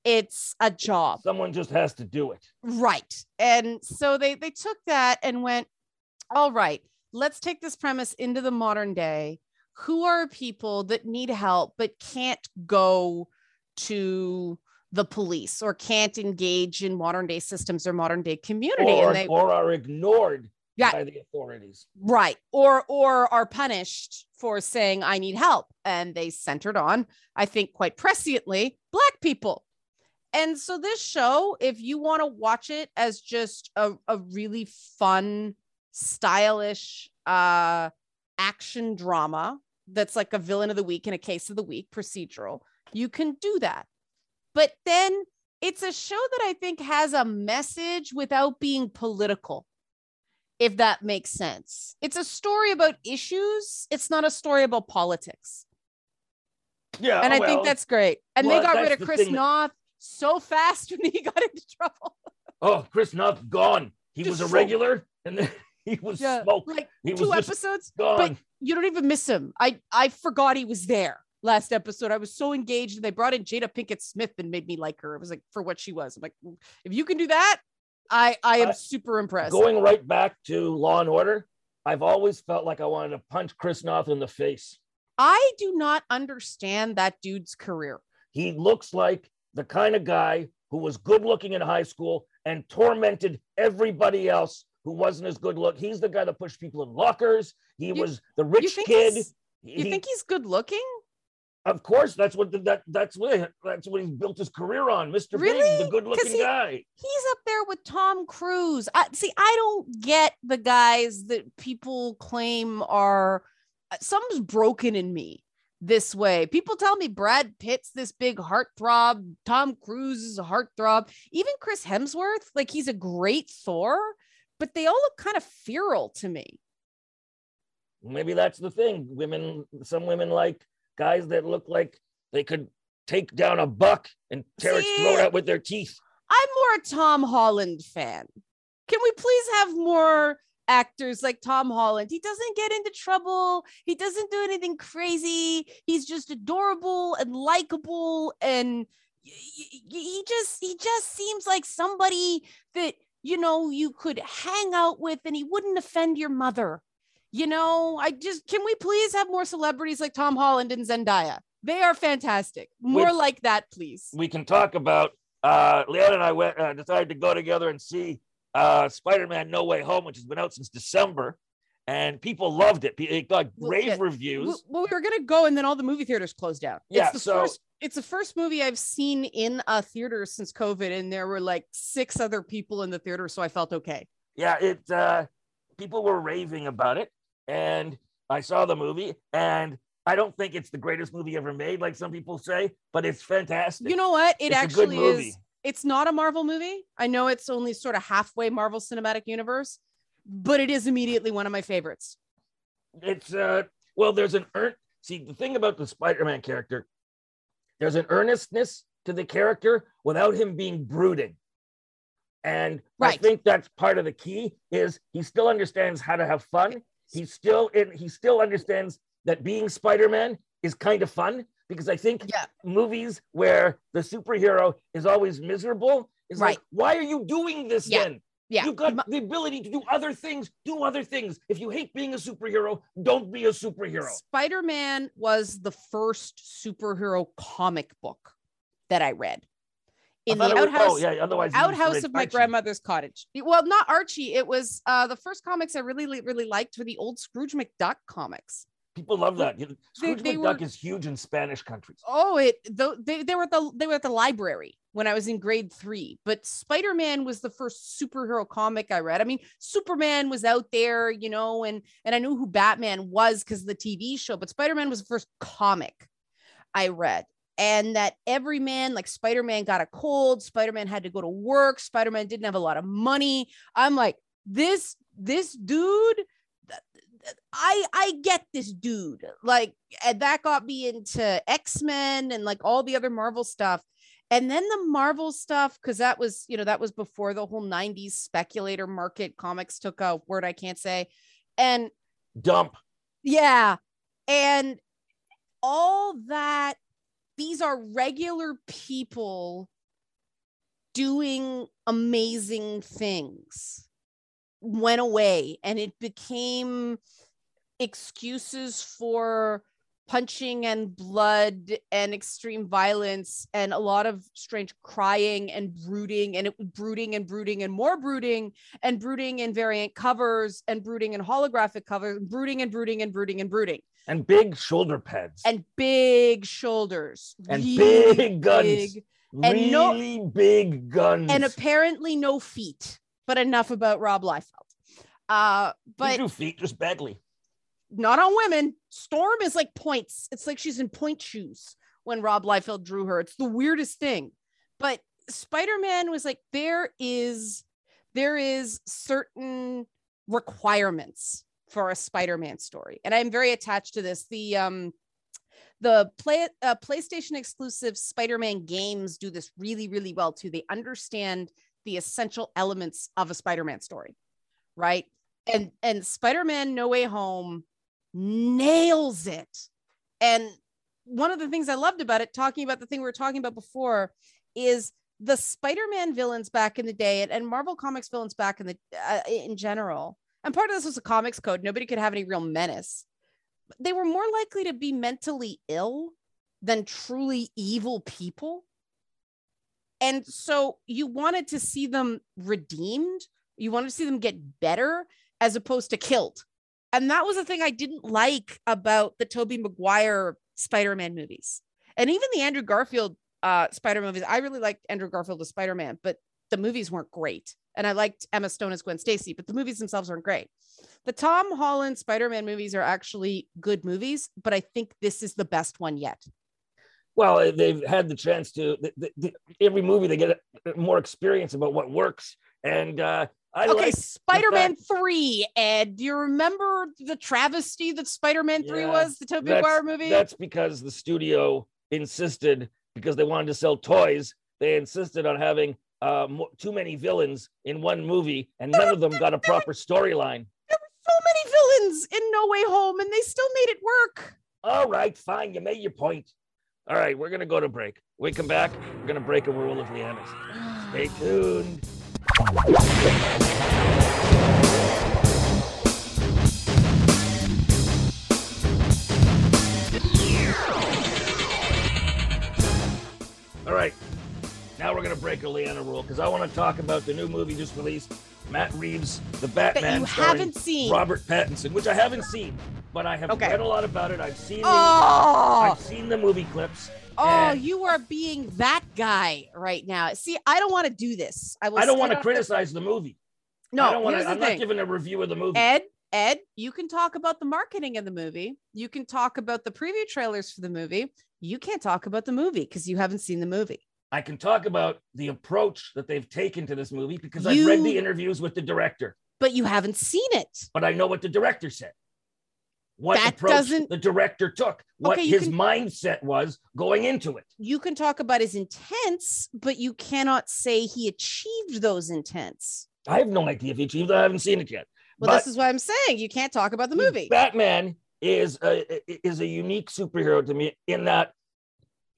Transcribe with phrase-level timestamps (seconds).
[0.05, 2.45] it's a job Someone just has to do it.
[2.63, 3.15] Right.
[3.39, 5.67] And so they they took that and went,
[6.31, 6.83] all right,
[7.13, 9.39] let's take this premise into the modern day.
[9.75, 13.29] Who are people that need help but can't go
[13.79, 14.59] to
[14.93, 18.93] the police or can't engage in modern day systems or modern day community?
[18.93, 20.93] Or, and they or are ignored Yeah.
[20.93, 21.87] by the authorities.
[22.01, 25.67] right or or are punished for saying I need help.
[25.85, 29.65] And they centered on, I think quite presciently, black people.
[30.33, 34.69] And so this show, if you want to watch it as just a, a really
[34.99, 35.55] fun,
[35.95, 37.91] stylish uh
[38.39, 41.89] action drama that's like a villain of the week and a case of the week
[41.95, 42.61] procedural,
[42.95, 43.87] you can do that.
[44.55, 45.25] But then
[45.61, 49.67] it's a show that I think has a message without being political.
[50.59, 51.97] If that makes sense.
[52.01, 53.87] It's a story about issues.
[53.91, 55.67] It's not a story about politics
[57.01, 57.21] Yeah.
[57.21, 58.19] and I think that's great.
[58.37, 59.73] And well, they got rid of Chris Noth
[60.03, 62.17] so fast when he got into trouble.
[62.61, 63.93] Oh, Chris Noth gone.
[64.15, 65.51] He was a Just regular and then
[65.85, 66.69] he was smoked.
[66.69, 68.17] like He two just episodes, gone.
[68.19, 69.53] but you don't even miss him.
[69.59, 72.11] I I forgot he was there last episode.
[72.13, 75.01] I was so engaged, and they brought in Jada Pinkett Smith and made me like
[75.01, 75.15] her.
[75.17, 76.17] It was like for what she was.
[76.17, 77.61] I'm like, mm, if you can do that,
[78.11, 79.51] I I am I- super impressed.
[79.53, 81.47] Going right back to Law and Order,
[81.85, 84.79] I've always felt like I wanted to punch Chris Noth in the face.
[85.19, 88.01] I do not understand that dude's career.
[88.31, 92.69] He looks like the kind of guy who was good looking in high school and
[92.69, 95.79] tormented everybody else who wasn't as good look.
[95.79, 97.55] He's the guy that pushed people in lockers.
[97.79, 99.15] He You- was the rich think kid.
[99.63, 100.83] you He- think he's good looking?
[101.65, 105.13] of course, that's what the, that that's what that's what he's built his career on.
[105.13, 105.41] Mr.
[105.41, 105.61] Really?
[105.61, 106.71] Big, the good 'Cause looking he- guy.
[106.97, 108.89] he's up there with Tom Cruise.
[108.95, 113.45] I, see, I don't get the guys that people claim are
[113.93, 115.45] uh, something's broken in me
[115.83, 116.47] this way.
[116.47, 121.85] People tell me Brad Pitt's this big heartthrob, Tom Cruise is a heartthrob, even Chris
[121.85, 123.99] Hemsworth, like he's a great Thor,
[124.61, 126.61] but they all look kind of feral to me.
[128.03, 129.07] Maybe that's the thing.
[129.11, 130.65] Women, some women like
[130.97, 131.99] guys that look like
[132.33, 132.69] they could
[133.09, 135.99] take down a buck and tear its throat out with their teeth.
[136.31, 138.27] I'm more a Tom Holland fan.
[138.89, 140.39] Can we please have more
[140.69, 142.11] actors like Tom Holland?
[142.11, 143.65] He doesn't get into trouble.
[143.85, 145.67] He doesn't do anything crazy.
[145.87, 148.87] He's just adorable and likable and
[149.23, 152.43] he just he just seems like somebody
[152.75, 156.83] that you know you could hang out with and he wouldn't offend your mother.
[157.31, 161.39] You know, I just can we please have more celebrities like Tom Holland and Zendaya?
[161.63, 162.71] They are fantastic.
[162.81, 164.09] More Which- like that, please.
[164.13, 165.13] We can talk about.
[165.45, 168.21] Uh, Leon and I went uh, decided to go together and see
[168.55, 171.37] uh, Spider-Man: No Way Home, which has been out since December,
[171.87, 172.95] and people loved it.
[172.99, 173.97] It got Well, rave yeah.
[173.99, 174.63] reviews.
[174.69, 176.81] Well, we were gonna go, and then all the movie theaters closed down.
[176.91, 177.61] Yeah, it's the so- first.
[177.81, 181.67] It's the first movie I've seen in a theater since COVID, and there were like
[181.73, 184.07] six other people in the theater, so I felt okay.
[184.37, 185.27] yeah, it uh,
[185.79, 187.11] people were raving about it,
[187.49, 187.99] and
[188.31, 191.97] I saw the movie, and I don't think it's the greatest movie ever made, like
[191.97, 193.89] some people say, but it's fantastic.
[193.91, 194.37] You know what?
[194.39, 195.29] It It's a good actually movie.
[195.31, 195.39] is.
[195.65, 196.85] It's not a Marvel movie.
[196.99, 199.79] I know it's only sort of halfway Marvel Cinematic Universe,
[200.27, 202.17] but it is immediately one of my favorites.
[203.03, 203.63] it's uh
[203.97, 206.87] well there's an earn see the thing about the spider-man character
[207.81, 211.35] there's an earnestness to the character without him being brooding
[212.45, 216.43] and i think that's part of the key is he still understands how to have
[216.53, 221.89] fun he still in he still understands that being spider-man is kind of fun because
[221.89, 222.45] i think Yeah.
[222.65, 228.05] movies where the superhero is always miserable is like why are you doing this Yeah.
[228.05, 230.51] then Yeah, You've got the ability to do other things.
[230.67, 231.41] Do other things.
[231.49, 234.07] If you hate being a superhero, don't be a superhero.
[234.11, 238.23] Spider Man was the first superhero comic book
[238.91, 239.41] that I read.
[240.27, 242.21] In I the it was- outhouse, oh, yeah, otherwise you used to outhouse of my
[242.21, 242.31] Archie.
[242.37, 243.27] grandmother's cottage.
[243.35, 244.35] Well, not Archie.
[244.35, 247.97] It was uh, the first comics I really, really liked were the old Scrooge McDuck
[248.07, 248.67] comics.
[248.95, 249.59] People love that.
[249.59, 252.01] You know, Scrooge they McDuck were- is huge in Spanish countries.
[252.07, 255.15] Oh, it though they, they were at the they were at the library when I
[255.15, 256.19] was in grade three.
[256.25, 259.21] But Spider Man was the first superhero comic I read.
[259.21, 263.43] I mean, Superman was out there, you know, and and I knew who Batman was
[263.43, 264.37] because of the TV show.
[264.37, 266.09] But Spider Man was the first comic
[266.75, 267.25] I read.
[267.59, 270.43] And that every man, like Spider Man, got a cold.
[270.43, 271.81] Spider Man had to go to work.
[271.81, 273.49] Spider Man didn't have a lot of money.
[273.75, 274.17] I'm like,
[274.47, 276.23] this this dude,
[277.53, 279.25] I I get this dude.
[279.43, 283.83] Like and that got me into X-Men and like all the other Marvel stuff.
[284.31, 287.63] And then the Marvel stuff, because that was, you know, that was before the whole
[287.63, 291.09] 90s speculator market comics took a word I can't say.
[291.59, 291.91] And
[292.41, 292.77] dump.
[293.23, 293.77] Yeah.
[294.27, 294.81] And
[295.63, 296.77] all that,
[297.37, 299.69] these are regular people
[300.95, 303.87] doing amazing things
[304.63, 306.99] went away and it became
[307.79, 309.63] excuses for
[310.09, 316.49] punching and blood and extreme violence and a lot of strange crying and brooding and
[316.49, 318.53] it brooding and brooding and more brooding
[318.83, 323.41] and brooding in variant covers and brooding in holographic covers brooding and brooding and brooding
[323.41, 323.81] and brooding.
[324.09, 325.43] And big shoulder pads.
[325.47, 327.37] And big shoulders.
[327.49, 328.65] And really big guns.
[328.67, 329.05] big,
[329.43, 331.31] and really no, big guns.
[331.31, 334.45] And apparently no feet but enough about Rob Liefeld.
[335.29, 337.19] Uh, but you feet just badly.
[337.91, 338.75] Not on women.
[338.91, 340.29] Storm is like points.
[340.33, 343.21] It's like she's in pointe shoes when Rob Liefeld drew her.
[343.21, 344.33] It's the weirdest thing.
[344.79, 347.65] But Spider-Man was like, there is
[348.15, 349.87] there is certain
[350.29, 353.01] requirements for a Spider-Man story.
[353.05, 354.27] And I'm very attached to this.
[354.29, 354.93] The um
[355.81, 360.51] the play uh, PlayStation exclusive Spider-Man games do this really, really well too.
[360.51, 361.51] They understand
[361.85, 364.17] the essential elements of a Spider-Man story,
[364.77, 365.07] right?
[365.53, 367.65] And and Spider-Man No Way Home
[368.15, 369.69] nails it.
[370.21, 370.49] And
[371.05, 373.39] one of the things I loved about it, talking about the thing we were talking
[373.39, 374.13] about before,
[374.55, 378.67] is the Spider-Man villains back in the day, and, and Marvel Comics villains back in
[378.67, 378.77] the
[379.09, 380.19] uh, in general.
[380.45, 383.05] And part of this was a comics code; nobody could have any real menace.
[383.81, 386.11] They were more likely to be mentally ill
[386.61, 388.65] than truly evil people.
[390.03, 393.23] And so you wanted to see them redeemed.
[393.57, 395.07] You wanted to see them get better
[395.41, 396.45] as opposed to killed.
[396.93, 401.63] And that was the thing I didn't like about the Tobey Maguire Spider-Man movies.
[401.97, 404.23] And even the Andrew Garfield uh, Spider movies.
[404.27, 406.19] I really liked Andrew Garfield as Spider-Man, but
[406.51, 407.55] the movies weren't great.
[407.77, 410.49] And I liked Emma Stone as Gwen Stacy, but the movies themselves weren't great.
[411.07, 415.45] The Tom Holland Spider-Man movies are actually good movies, but I think this is the
[415.45, 416.23] best one yet.
[417.15, 420.41] Well, they've had the chance to the, the, every movie they get
[420.77, 425.47] more experience about what works, and uh, I okay, like Spider-Man three.
[425.55, 429.19] Ed, do you remember the travesty that Spider-Man three yeah, was?
[429.19, 430.09] The Tobey Maguire movie.
[430.09, 434.35] That's because the studio insisted because they wanted to sell toys.
[434.61, 439.13] They insisted on having uh, too many villains in one movie, and none of them
[439.19, 440.47] got a proper storyline.
[440.69, 444.35] There were so many villains in No Way Home, and they still made it work.
[444.65, 445.53] All right, fine.
[445.53, 446.33] You made your point.
[446.89, 448.01] All right, we're gonna go to break.
[448.19, 450.29] we come back, we're gonna break a rule of Leanna's.
[450.91, 451.81] Stay tuned.
[463.65, 463.95] All right,
[464.83, 467.29] now we're gonna break a Leanna rule because I want to talk about the new
[467.29, 468.13] movie just released,
[468.51, 469.83] Matt Reeves, The Batman.
[469.83, 470.91] That you haven't seen.
[470.91, 472.59] Robert Pattinson, which I haven't seen
[472.93, 473.49] but I have okay.
[473.49, 474.21] read a lot about it.
[474.21, 475.71] I've seen the, oh!
[475.73, 476.91] I've seen the movie clips.
[477.17, 480.13] Oh, you are being that guy right now.
[480.15, 481.57] See, I don't want to do this.
[481.63, 483.17] I, will I don't want to criticize the movie.
[483.71, 484.29] No, I don't want to.
[484.29, 484.51] I'm thing.
[484.51, 485.59] not giving a review of the movie.
[485.59, 488.59] Ed, Ed, you can talk about the marketing of the movie.
[488.75, 491.13] You can talk about the preview trailers for the movie.
[491.41, 493.89] You can't talk about the movie because you haven't seen the movie.
[494.13, 497.67] I can talk about the approach that they've taken to this movie because you, I've
[497.67, 499.17] read the interviews with the director.
[499.41, 500.69] But you haven't seen it.
[500.73, 501.93] But I know what the director said
[503.03, 503.91] what that approach doesn't...
[503.91, 505.53] the director took, what okay, his can...
[505.53, 507.45] mindset was going into it.
[507.59, 512.89] You can talk about his intents, but you cannot say he achieved those intents.
[513.09, 514.11] I have no idea if he achieved.
[514.13, 514.87] I haven't seen it yet.
[515.19, 516.19] Well, but this is what I'm saying.
[516.19, 517.29] You can't talk about the movie.
[517.29, 518.85] Batman is a,
[519.27, 521.33] is a unique superhero to me in that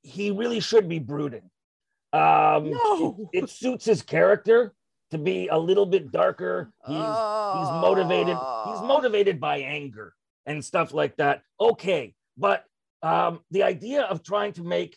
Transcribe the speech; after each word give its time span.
he 0.02 0.30
really 0.30 0.60
should 0.60 0.86
be 0.86 0.98
brooding. 0.98 1.50
Um, 2.14 2.70
no. 2.70 3.28
it, 3.32 3.44
it 3.44 3.50
suits 3.50 3.84
his 3.84 4.02
character 4.02 4.72
to 5.10 5.18
be 5.18 5.48
a 5.48 5.58
little 5.58 5.86
bit 5.86 6.12
darker. 6.12 6.72
He's 6.86 6.96
oh. 6.98 7.58
he's 7.58 7.70
motivated. 7.82 8.36
He's 8.66 8.82
motivated 8.82 9.40
by 9.40 9.58
anger 9.58 10.14
and 10.46 10.64
stuff 10.64 10.94
like 10.94 11.16
that. 11.16 11.42
Okay, 11.60 12.14
but 12.36 12.64
um, 13.02 13.40
the 13.50 13.64
idea 13.64 14.02
of 14.02 14.22
trying 14.22 14.52
to 14.54 14.62
make 14.62 14.96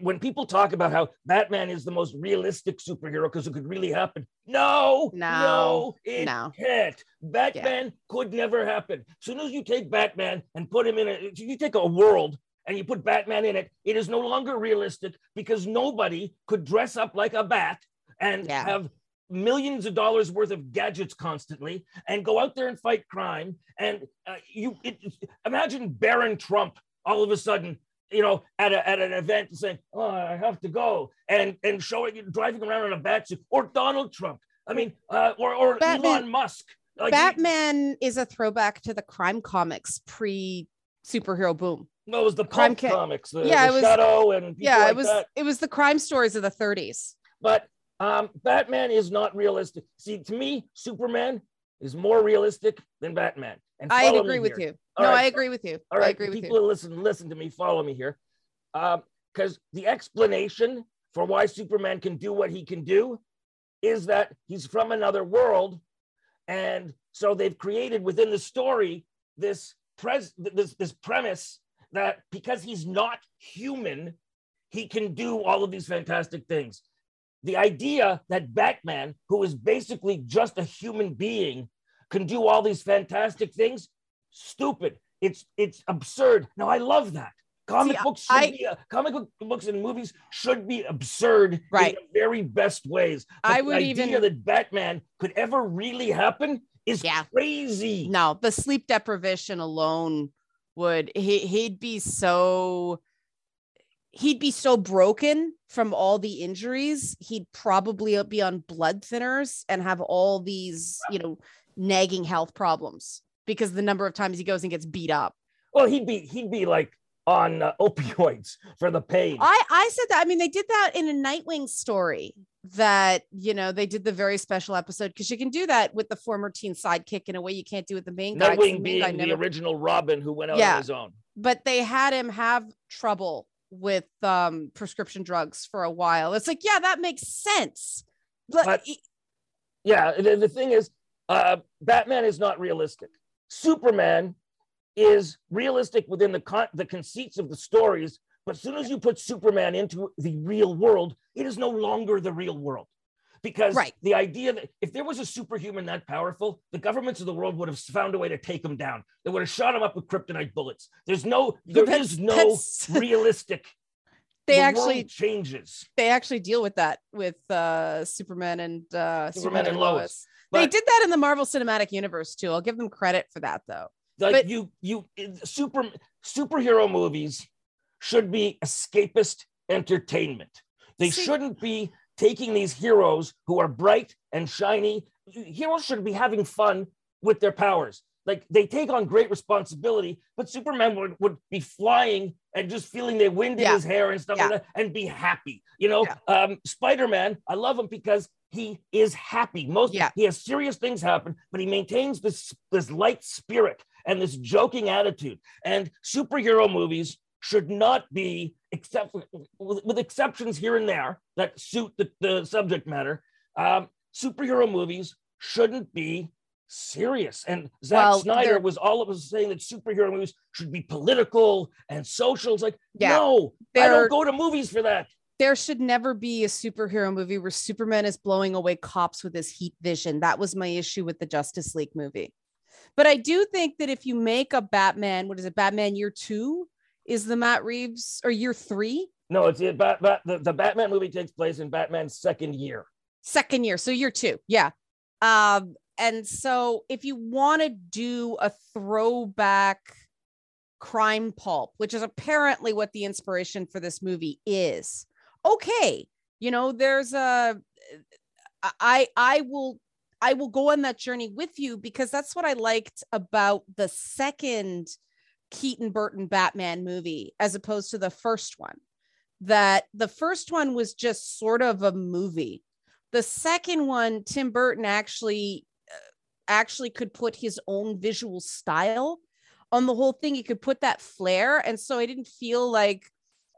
when 0.00 0.18
people 0.18 0.46
talk 0.46 0.72
about 0.72 0.92
how 0.92 1.08
Batman 1.26 1.70
is 1.70 1.84
the 1.84 1.90
most 1.90 2.14
realistic 2.18 2.78
superhero 2.78 3.24
because 3.24 3.46
it 3.46 3.52
could 3.52 3.68
really 3.68 3.90
happen, 3.90 4.26
no, 4.46 5.10
no, 5.12 5.42
no 5.42 5.94
it 6.04 6.24
no. 6.24 6.52
can't. 6.58 7.02
Batman 7.20 7.84
yeah. 7.86 7.90
could 8.08 8.32
never 8.32 8.64
happen. 8.64 9.00
As 9.00 9.16
soon 9.20 9.40
as 9.40 9.50
you 9.50 9.62
take 9.62 9.90
Batman 9.90 10.42
and 10.54 10.70
put 10.70 10.86
him 10.86 10.98
in 10.98 11.08
a, 11.08 11.30
you 11.34 11.56
take 11.56 11.74
a 11.74 11.86
world 11.86 12.38
and 12.68 12.76
you 12.76 12.84
put 12.84 13.02
Batman 13.02 13.46
in 13.46 13.56
it, 13.56 13.70
it 13.84 13.96
is 13.96 14.08
no 14.08 14.20
longer 14.20 14.58
realistic 14.58 15.14
because 15.34 15.66
nobody 15.66 16.34
could 16.46 16.64
dress 16.64 16.96
up 16.96 17.14
like 17.14 17.34
a 17.34 17.42
bat 17.42 17.78
and 18.20 18.46
yeah. 18.46 18.64
have 18.64 18.90
millions 19.30 19.86
of 19.86 19.94
dollars 19.94 20.30
worth 20.30 20.50
of 20.50 20.72
gadgets 20.72 21.14
constantly 21.14 21.84
and 22.06 22.24
go 22.24 22.38
out 22.38 22.54
there 22.54 22.68
and 22.68 22.78
fight 22.80 23.06
crime 23.08 23.56
and 23.78 24.06
uh, 24.26 24.36
you 24.52 24.76
it, 24.82 24.98
imagine 25.44 25.90
Barron 25.90 26.38
trump 26.38 26.78
all 27.04 27.22
of 27.22 27.30
a 27.30 27.36
sudden 27.36 27.78
you 28.10 28.22
know 28.22 28.42
at, 28.58 28.72
a, 28.72 28.88
at 28.88 28.98
an 29.00 29.12
event 29.12 29.54
saying 29.54 29.78
oh 29.92 30.08
i 30.08 30.34
have 30.34 30.58
to 30.60 30.68
go 30.68 31.10
and 31.28 31.56
and 31.62 31.82
showing 31.82 32.14
driving 32.32 32.62
around 32.62 32.86
in 32.86 32.94
a 32.94 32.98
bat 32.98 33.28
suit 33.28 33.44
or 33.50 33.70
donald 33.74 34.14
trump 34.14 34.40
i 34.66 34.72
mean 34.72 34.94
uh, 35.10 35.32
or, 35.38 35.54
or 35.54 35.78
elon 35.84 36.26
musk 36.26 36.64
Like, 36.98 37.12
Batman 37.12 37.96
is 38.00 38.16
a 38.16 38.24
throwback 38.24 38.80
to 38.82 38.94
the 38.94 39.02
crime 39.02 39.42
comics 39.42 40.00
pre 40.06 40.68
superhero 41.08 41.56
boom. 41.56 41.88
No, 42.08 42.22
it 42.22 42.24
was 42.24 42.34
the 42.34 42.44
Crime 42.46 42.74
Ca- 42.74 42.88
comics, 42.88 43.30
the, 43.32 43.44
Yeah, 43.44 43.66
the 43.66 43.72
it 43.72 43.74
was- 43.74 43.82
Shadow 43.82 44.30
and 44.32 44.56
people 44.56 44.64
yeah, 44.72 44.78
like 44.78 44.90
it 44.92 44.96
was 44.96 45.06
that. 45.06 45.26
it 45.36 45.42
was 45.42 45.58
the 45.58 45.68
crime 45.68 45.98
stories 45.98 46.34
of 46.36 46.42
the 46.42 46.50
30s. 46.50 47.14
But 47.42 47.68
um, 48.00 48.30
Batman 48.42 48.90
is 48.90 49.10
not 49.10 49.36
realistic. 49.36 49.84
See, 49.98 50.18
to 50.20 50.32
me, 50.34 50.66
Superman 50.72 51.42
is 51.82 51.94
more 51.94 52.22
realistic 52.22 52.78
than 53.02 53.14
Batman. 53.14 53.58
And 53.78 53.92
I 53.92 54.04
agree 54.04 54.38
with 54.40 54.58
you. 54.58 54.74
All 54.96 55.04
no, 55.04 55.10
right, 55.10 55.24
I 55.24 55.26
agree 55.26 55.50
with 55.50 55.64
you. 55.64 55.78
All 55.92 55.98
I 55.98 56.00
right, 56.00 56.14
agree 56.14 56.30
with 56.30 56.40
people 56.42 56.56
you. 56.56 56.62
who 56.62 56.66
listen, 56.66 57.02
listen 57.02 57.28
to 57.28 57.36
me, 57.36 57.50
follow 57.50 57.82
me 57.82 57.92
here. 57.94 58.16
Because 58.72 59.58
the 59.74 59.86
explanation 59.86 60.84
for 61.12 61.24
why 61.26 61.44
Superman 61.44 62.00
can 62.00 62.16
do 62.16 62.32
what 62.32 62.50
he 62.50 62.64
can 62.64 62.84
do 62.84 63.20
is 63.82 64.06
that 64.06 64.34
he's 64.46 64.66
from 64.66 64.92
another 64.92 65.24
world. 65.24 65.78
And 66.48 66.94
so 67.12 67.34
they've 67.34 67.56
created 67.56 68.02
within 68.02 68.30
the 68.30 68.38
story 68.38 69.04
this, 69.36 69.74
pres- 69.98 70.32
this, 70.38 70.74
this 70.74 70.92
premise 70.92 71.60
that 71.92 72.20
because 72.30 72.62
he's 72.62 72.86
not 72.86 73.18
human, 73.38 74.14
he 74.70 74.86
can 74.86 75.14
do 75.14 75.42
all 75.42 75.64
of 75.64 75.70
these 75.70 75.86
fantastic 75.86 76.46
things. 76.46 76.82
The 77.44 77.56
idea 77.56 78.20
that 78.28 78.52
Batman, 78.52 79.14
who 79.28 79.42
is 79.42 79.54
basically 79.54 80.18
just 80.26 80.58
a 80.58 80.64
human 80.64 81.14
being, 81.14 81.68
can 82.10 82.26
do 82.26 82.46
all 82.46 82.62
these 82.62 82.82
fantastic 82.82 83.52
things, 83.54 83.88
stupid. 84.30 84.98
It's 85.20 85.44
it's 85.56 85.82
absurd. 85.88 86.48
Now 86.56 86.68
I 86.68 86.78
love 86.78 87.14
that. 87.14 87.32
Comic 87.66 87.96
See, 87.98 88.02
books 88.02 88.22
should 88.22 88.34
I- 88.36 88.50
be 88.50 88.66
uh, 88.66 88.74
comic 88.90 89.12
book 89.12 89.28
books 89.40 89.66
and 89.66 89.82
movies 89.82 90.12
should 90.30 90.66
be 90.66 90.84
absurd 90.84 91.60
Right. 91.70 91.94
in 91.96 92.02
the 92.12 92.18
very 92.20 92.42
best 92.42 92.86
ways. 92.86 93.26
But 93.42 93.52
I 93.52 93.58
the 93.60 93.64
would 93.66 93.76
idea 93.76 93.90
even- 94.06 94.22
that 94.22 94.44
Batman 94.44 95.02
could 95.18 95.32
ever 95.32 95.62
really 95.62 96.10
happen 96.10 96.62
is 96.86 97.04
Yeah. 97.04 97.24
crazy. 97.24 98.08
No, 98.08 98.38
the 98.40 98.50
sleep 98.52 98.86
deprivation 98.86 99.60
alone 99.60 100.32
would 100.78 101.10
he 101.14 101.38
he'd 101.40 101.78
be 101.78 101.98
so 101.98 103.00
he'd 104.12 104.38
be 104.38 104.50
so 104.50 104.76
broken 104.76 105.52
from 105.68 105.92
all 105.92 106.18
the 106.18 106.40
injuries. 106.42 107.16
He'd 107.20 107.46
probably 107.52 108.20
be 108.24 108.40
on 108.40 108.64
blood 108.66 109.02
thinners 109.02 109.64
and 109.68 109.82
have 109.82 110.00
all 110.00 110.40
these, 110.40 110.98
you 111.10 111.18
know, 111.18 111.38
nagging 111.76 112.24
health 112.24 112.54
problems 112.54 113.22
because 113.46 113.72
the 113.72 113.82
number 113.82 114.06
of 114.06 114.14
times 114.14 114.38
he 114.38 114.44
goes 114.44 114.62
and 114.62 114.70
gets 114.70 114.86
beat 114.86 115.10
up. 115.10 115.34
Well, 115.74 115.86
he'd 115.86 116.06
be 116.06 116.20
he'd 116.20 116.50
be 116.50 116.64
like 116.64 116.92
on 117.26 117.62
uh, 117.62 117.72
opioids 117.80 118.56
for 118.78 118.90
the 118.90 119.02
pain. 119.02 119.36
I 119.40 119.62
I 119.70 119.90
said 119.92 120.06
that. 120.10 120.22
I 120.22 120.28
mean, 120.28 120.38
they 120.38 120.48
did 120.48 120.66
that 120.68 120.92
in 120.94 121.08
a 121.08 121.12
Nightwing 121.12 121.68
story 121.68 122.34
that 122.74 123.22
you 123.30 123.54
know 123.54 123.70
they 123.72 123.86
did 123.86 124.04
the 124.04 124.12
very 124.12 124.36
special 124.36 124.74
episode 124.74 125.08
because 125.08 125.30
you 125.30 125.38
can 125.38 125.48
do 125.48 125.66
that 125.66 125.94
with 125.94 126.08
the 126.08 126.16
former 126.16 126.50
teen 126.50 126.74
sidekick 126.74 127.28
in 127.28 127.36
a 127.36 127.40
way 127.40 127.52
you 127.52 127.64
can't 127.64 127.86
do 127.86 127.94
with 127.94 128.04
the 128.04 128.10
main 128.12 128.36
guy. 128.36 128.48
'cause 128.56 128.56
the 128.58 128.62
Nightwing 128.72 128.80
main 128.82 129.00
guy 129.00 129.06
being 129.08 129.18
the 129.18 129.26
never- 129.26 129.42
original 129.42 129.76
Robin 129.76 130.20
who 130.20 130.32
went 130.32 130.50
out 130.50 130.58
Yeah. 130.58 130.72
on 130.74 130.78
his 130.78 130.90
own. 130.90 131.12
but 131.36 131.64
they 131.64 131.84
had 131.84 132.12
him 132.12 132.28
have 132.30 132.64
trouble 132.88 133.46
with 133.70 134.06
um 134.22 134.70
prescription 134.74 135.22
drugs 135.22 135.64
for 135.70 135.84
a 135.84 135.90
while. 135.90 136.34
It's 136.34 136.48
like, 136.48 136.64
yeah, 136.64 136.80
that 136.80 137.00
makes 137.00 137.22
sense. 137.28 138.04
But, 138.48 138.64
But- 138.64 138.82
Yeah, 139.84 140.12
the, 140.20 140.36
the 140.36 140.48
thing 140.48 140.72
is, 140.72 140.90
uh, 141.28 141.58
Batman 141.80 142.24
is 142.24 142.38
not 142.40 142.58
realistic. 142.58 143.10
Superman 143.48 144.34
is 144.96 145.38
realistic 145.50 146.06
within 146.08 146.32
the 146.32 146.40
con- 146.40 146.68
the 146.74 146.84
conceits 146.86 147.38
of 147.38 147.48
the 147.48 147.56
stories, 147.56 148.18
but 148.48 148.56
as 148.56 148.62
soon 148.62 148.76
as 148.76 148.88
you 148.88 148.98
put 148.98 149.18
Superman 149.18 149.74
into 149.74 150.10
the 150.16 150.38
real 150.38 150.74
world, 150.74 151.14
it 151.34 151.44
is 151.44 151.58
no 151.58 151.68
longer 151.68 152.18
the 152.18 152.32
real 152.32 152.56
world. 152.56 152.86
Because 153.42 153.74
Right. 153.74 153.92
the 154.02 154.14
idea 154.14 154.54
that 154.54 154.70
if 154.80 154.90
there 154.94 155.04
was 155.04 155.18
a 155.18 155.26
superhuman 155.26 155.84
that 155.84 156.06
powerful, 156.06 156.62
the 156.72 156.78
governments 156.78 157.20
of 157.20 157.26
the 157.26 157.34
world 157.34 157.58
would 157.58 157.68
have 157.68 157.78
found 157.78 158.14
a 158.14 158.18
way 158.18 158.28
to 158.28 158.38
take 158.38 158.64
him 158.64 158.78
down. 158.78 159.04
They 159.24 159.30
would 159.30 159.42
have 159.42 159.50
shot 159.50 159.74
him 159.76 159.82
up 159.82 159.94
with 159.96 160.06
kryptonite 160.08 160.54
bullets. 160.54 160.88
There's 161.06 161.26
no, 161.26 161.58
there 161.66 161.84
That's- 161.84 162.12
is 162.12 162.18
no 162.18 162.58
realistic. 162.98 163.66
they 164.46 164.54
the 164.54 164.60
actually 164.60 165.04
changes. 165.04 165.86
they 165.98 166.08
actually 166.08 166.40
deal 166.40 166.62
with 166.62 166.76
that 166.76 167.00
with 167.12 167.36
uh 167.50 168.02
Superman 168.06 168.60
and 168.60 168.94
uh 168.94 169.30
Superman 169.30 169.66
and 169.66 169.76
Lois. 169.78 170.26
they 170.52 170.62
But- 170.62 170.70
did 170.70 170.84
that 170.86 171.02
in 171.04 171.10
the 171.10 171.18
Marvel 171.18 171.44
Cinematic 171.44 171.92
Universe 171.92 172.34
too. 172.34 172.50
I'll 172.50 172.62
give 172.62 172.78
them 172.78 172.88
credit 172.88 173.26
for 173.30 173.40
that 173.40 173.60
though. 173.68 173.88
like 174.18 174.32
But- 174.32 174.48
you 174.48 174.72
you 174.80 175.06
super 175.44 175.82
superhero 176.24 176.90
movies 176.90 177.46
should 178.00 178.30
be 178.30 178.58
escapist 178.64 179.44
entertainment. 179.68 180.62
They 180.98 181.10
See- 181.10 181.22
shouldn't 181.24 181.60
be 181.60 181.90
taking 182.16 182.52
these 182.54 182.72
heroes 182.72 183.32
who 183.46 183.60
are 183.60 183.68
bright 183.68 184.14
and 184.32 184.48
shiny. 184.48 185.06
Heroes 185.30 185.84
should 185.84 186.04
be 186.04 186.12
having 186.12 186.44
fun 186.44 186.88
with 187.22 187.38
their 187.40 187.52
powers. 187.52 188.02
Like 188.26 188.44
they 188.50 188.66
take 188.66 188.90
on 188.90 189.06
great 189.06 189.30
responsibility 189.30 190.20
but 190.36 190.50
superman 190.50 190.94
would, 190.96 191.16
would 191.18 191.36
be 191.50 191.60
flying 191.60 192.34
and 192.54 192.68
just 192.68 192.86
feeling 192.92 193.16
the 193.16 193.28
wind 193.28 193.58
in 193.58 193.66
his 193.72 193.84
hair 193.84 194.10
and 194.10 194.20
stuff 194.20 194.36
Yeah. 194.36 194.48
like 194.48 194.62
that 194.62 194.66
and 194.74 194.92
be 194.92 195.06
happy 195.06 195.62
you 195.78 195.88
know? 195.88 196.04
Um 196.26 196.58
spider-man 196.66 197.38
i 197.48 197.54
love 197.54 197.78
him 197.78 197.86
because 197.86 198.28
he 198.50 198.80
is 198.92 199.14
happy. 199.14 199.66
Most 199.66 199.94
Yeah. 199.94 200.10
he 200.14 200.24
has 200.24 200.42
serious 200.44 200.76
things 200.76 201.00
happen 201.00 201.36
but 201.50 201.60
he 201.60 201.66
maintains 201.66 202.20
this 202.20 202.52
this 202.70 202.90
light 202.90 203.24
spirit 203.24 203.82
and 204.06 204.20
this 204.20 204.36
joking 204.36 204.88
attitude. 204.90 205.38
And 205.64 205.90
superhero 206.04 206.70
movies 206.70 207.16
should 207.40 207.70
not 207.70 208.04
be 208.12 208.54
except 208.72 209.14
with, 209.14 209.24
with 209.58 209.98
exceptions 209.98 210.56
here 210.56 210.76
and 210.76 210.88
there 210.88 211.20
that 211.36 211.58
suit 211.58 211.92
the, 211.96 212.10
the 212.20 212.44
subject 212.44 212.86
matter 212.86 213.22
um, 213.56 213.88
superhero 214.14 214.70
movies 214.70 215.16
shouldn't 215.38 215.92
be 215.92 216.30
serious 216.66 217.44
and 217.48 217.70
Zack 217.84 218.10
Well, 218.10 218.20
Snyder 218.20 218.58
was 218.58 218.76
all 218.76 219.00
of 219.00 219.08
us 219.08 219.30
saying 219.30 219.48
that 219.48 219.58
superhero 219.58 220.12
movies 220.12 220.34
should 220.52 220.70
be 220.70 220.82
political 220.82 221.70
and 221.88 222.06
social 222.06 222.54
it's 222.54 222.62
like 222.62 222.78
Yeah. 222.98 223.10
no 223.10 223.54
I 223.76 223.88
don't 223.88 224.10
go 224.10 224.24
to 224.24 224.32
movies 224.32 224.70
for 224.70 224.82
that 224.82 225.06
there 225.38 225.54
should 225.54 225.80
never 225.80 226.14
be 226.14 226.44
a 226.44 226.48
superhero 226.48 227.14
movie 227.14 227.38
where 227.38 227.50
Superman 227.50 228.04
is 228.04 228.16
blowing 228.16 228.54
away 228.54 228.74
cops 228.76 229.22
with 229.22 229.34
his 229.34 229.48
heat 229.50 229.74
vision. 229.80 230.20
That 230.20 230.38
was 230.38 230.56
my 230.56 230.66
issue 230.66 231.04
with 231.04 231.20
the 231.20 231.26
Justice 231.26 231.74
League 231.74 231.94
movie. 231.94 232.32
But 232.96 233.06
I 233.06 233.16
do 233.16 233.44
think 233.44 233.78
that 233.78 233.88
if 233.88 234.04
you 234.04 234.16
make 234.16 234.52
a 234.52 234.60
Batman, 234.60 235.28
what 235.28 235.38
is 235.38 235.44
it, 235.44 235.54
Batman 235.54 235.94
year 235.94 236.10
two? 236.10 236.68
Is 237.08 237.24
the 237.24 237.36
Matt 237.36 237.64
Reeves 237.64 238.20
or 238.22 238.30
year 238.30 238.54
three? 238.54 239.08
no 239.30 239.46
it's 239.46 239.60
it, 239.60 239.76
Bat, 239.76 240.00
Bat, 240.00 240.20
the, 240.24 240.38
the 240.38 240.52
Batman 240.52 240.90
movie 240.90 241.08
takes 241.08 241.32
place 241.32 241.58
in 241.58 241.68
Batman's 241.68 242.16
second 242.16 242.54
year 242.54 242.86
Second 243.22 243.64
year. 243.64 243.76
So 243.76 243.90
year 243.90 244.10
two. 244.10 244.38
Yeah. 244.46 244.70
Um, 245.20 245.74
and 245.98 246.26
so 246.26 246.84
if 246.88 247.04
you 247.04 247.16
want 247.16 247.62
to 247.62 247.68
do 247.68 248.36
a 248.40 248.50
throwback 248.72 249.80
crime 250.78 251.32
pulp, 251.32 251.72
which 251.76 251.92
is 251.92 252.02
apparently 252.02 252.72
what 252.72 252.92
the 252.92 253.04
inspiration 253.04 253.66
for 253.66 253.80
this 253.80 254.00
movie 254.00 254.40
is, 254.46 255.06
okay. 255.44 256.06
You 256.40 256.50
know, 256.50 256.72
there's 256.72 257.12
a 257.12 257.60
I 258.80 259.08
I 259.16 259.42
will 259.42 259.78
I 260.22 260.32
will 260.34 260.48
go 260.48 260.70
on 260.70 260.82
that 260.82 260.98
journey 260.98 261.28
with 261.28 261.58
you 261.58 261.76
because 261.76 262.10
that's 262.10 262.34
what 262.34 262.44
I 262.44 262.54
liked 262.54 263.02
about 263.12 263.62
the 263.76 263.88
second 263.88 264.86
Keaton 265.50 265.90
Burton 265.90 266.26
Batman 266.26 266.84
movie 266.84 267.32
as 267.38 267.54
opposed 267.54 267.90
to 267.90 267.98
the 267.98 268.10
first 268.10 268.58
one. 268.58 268.76
That 269.42 269.84
the 269.94 270.08
first 270.08 270.50
one 270.50 270.74
was 270.74 270.94
just 270.94 271.38
sort 271.38 271.62
of 271.62 271.82
a 271.82 271.92
movie. 271.92 272.64
The 273.12 273.22
second 273.22 273.86
one, 273.86 274.24
Tim 274.24 274.50
Burton 274.50 274.84
actually 274.84 275.64
uh, 275.88 276.10
actually 276.48 276.90
could 276.90 277.14
put 277.14 277.36
his 277.36 277.60
own 277.68 278.00
visual 278.00 278.40
style 278.40 279.20
on 279.70 279.86
the 279.86 279.94
whole 279.94 280.12
thing. 280.12 280.34
He 280.34 280.42
could 280.42 280.60
put 280.60 280.80
that 280.80 281.00
flair, 281.00 281.58
and 281.58 281.78
so 281.78 281.98
I 281.98 282.06
didn't 282.06 282.26
feel 282.26 282.70
like 282.70 283.10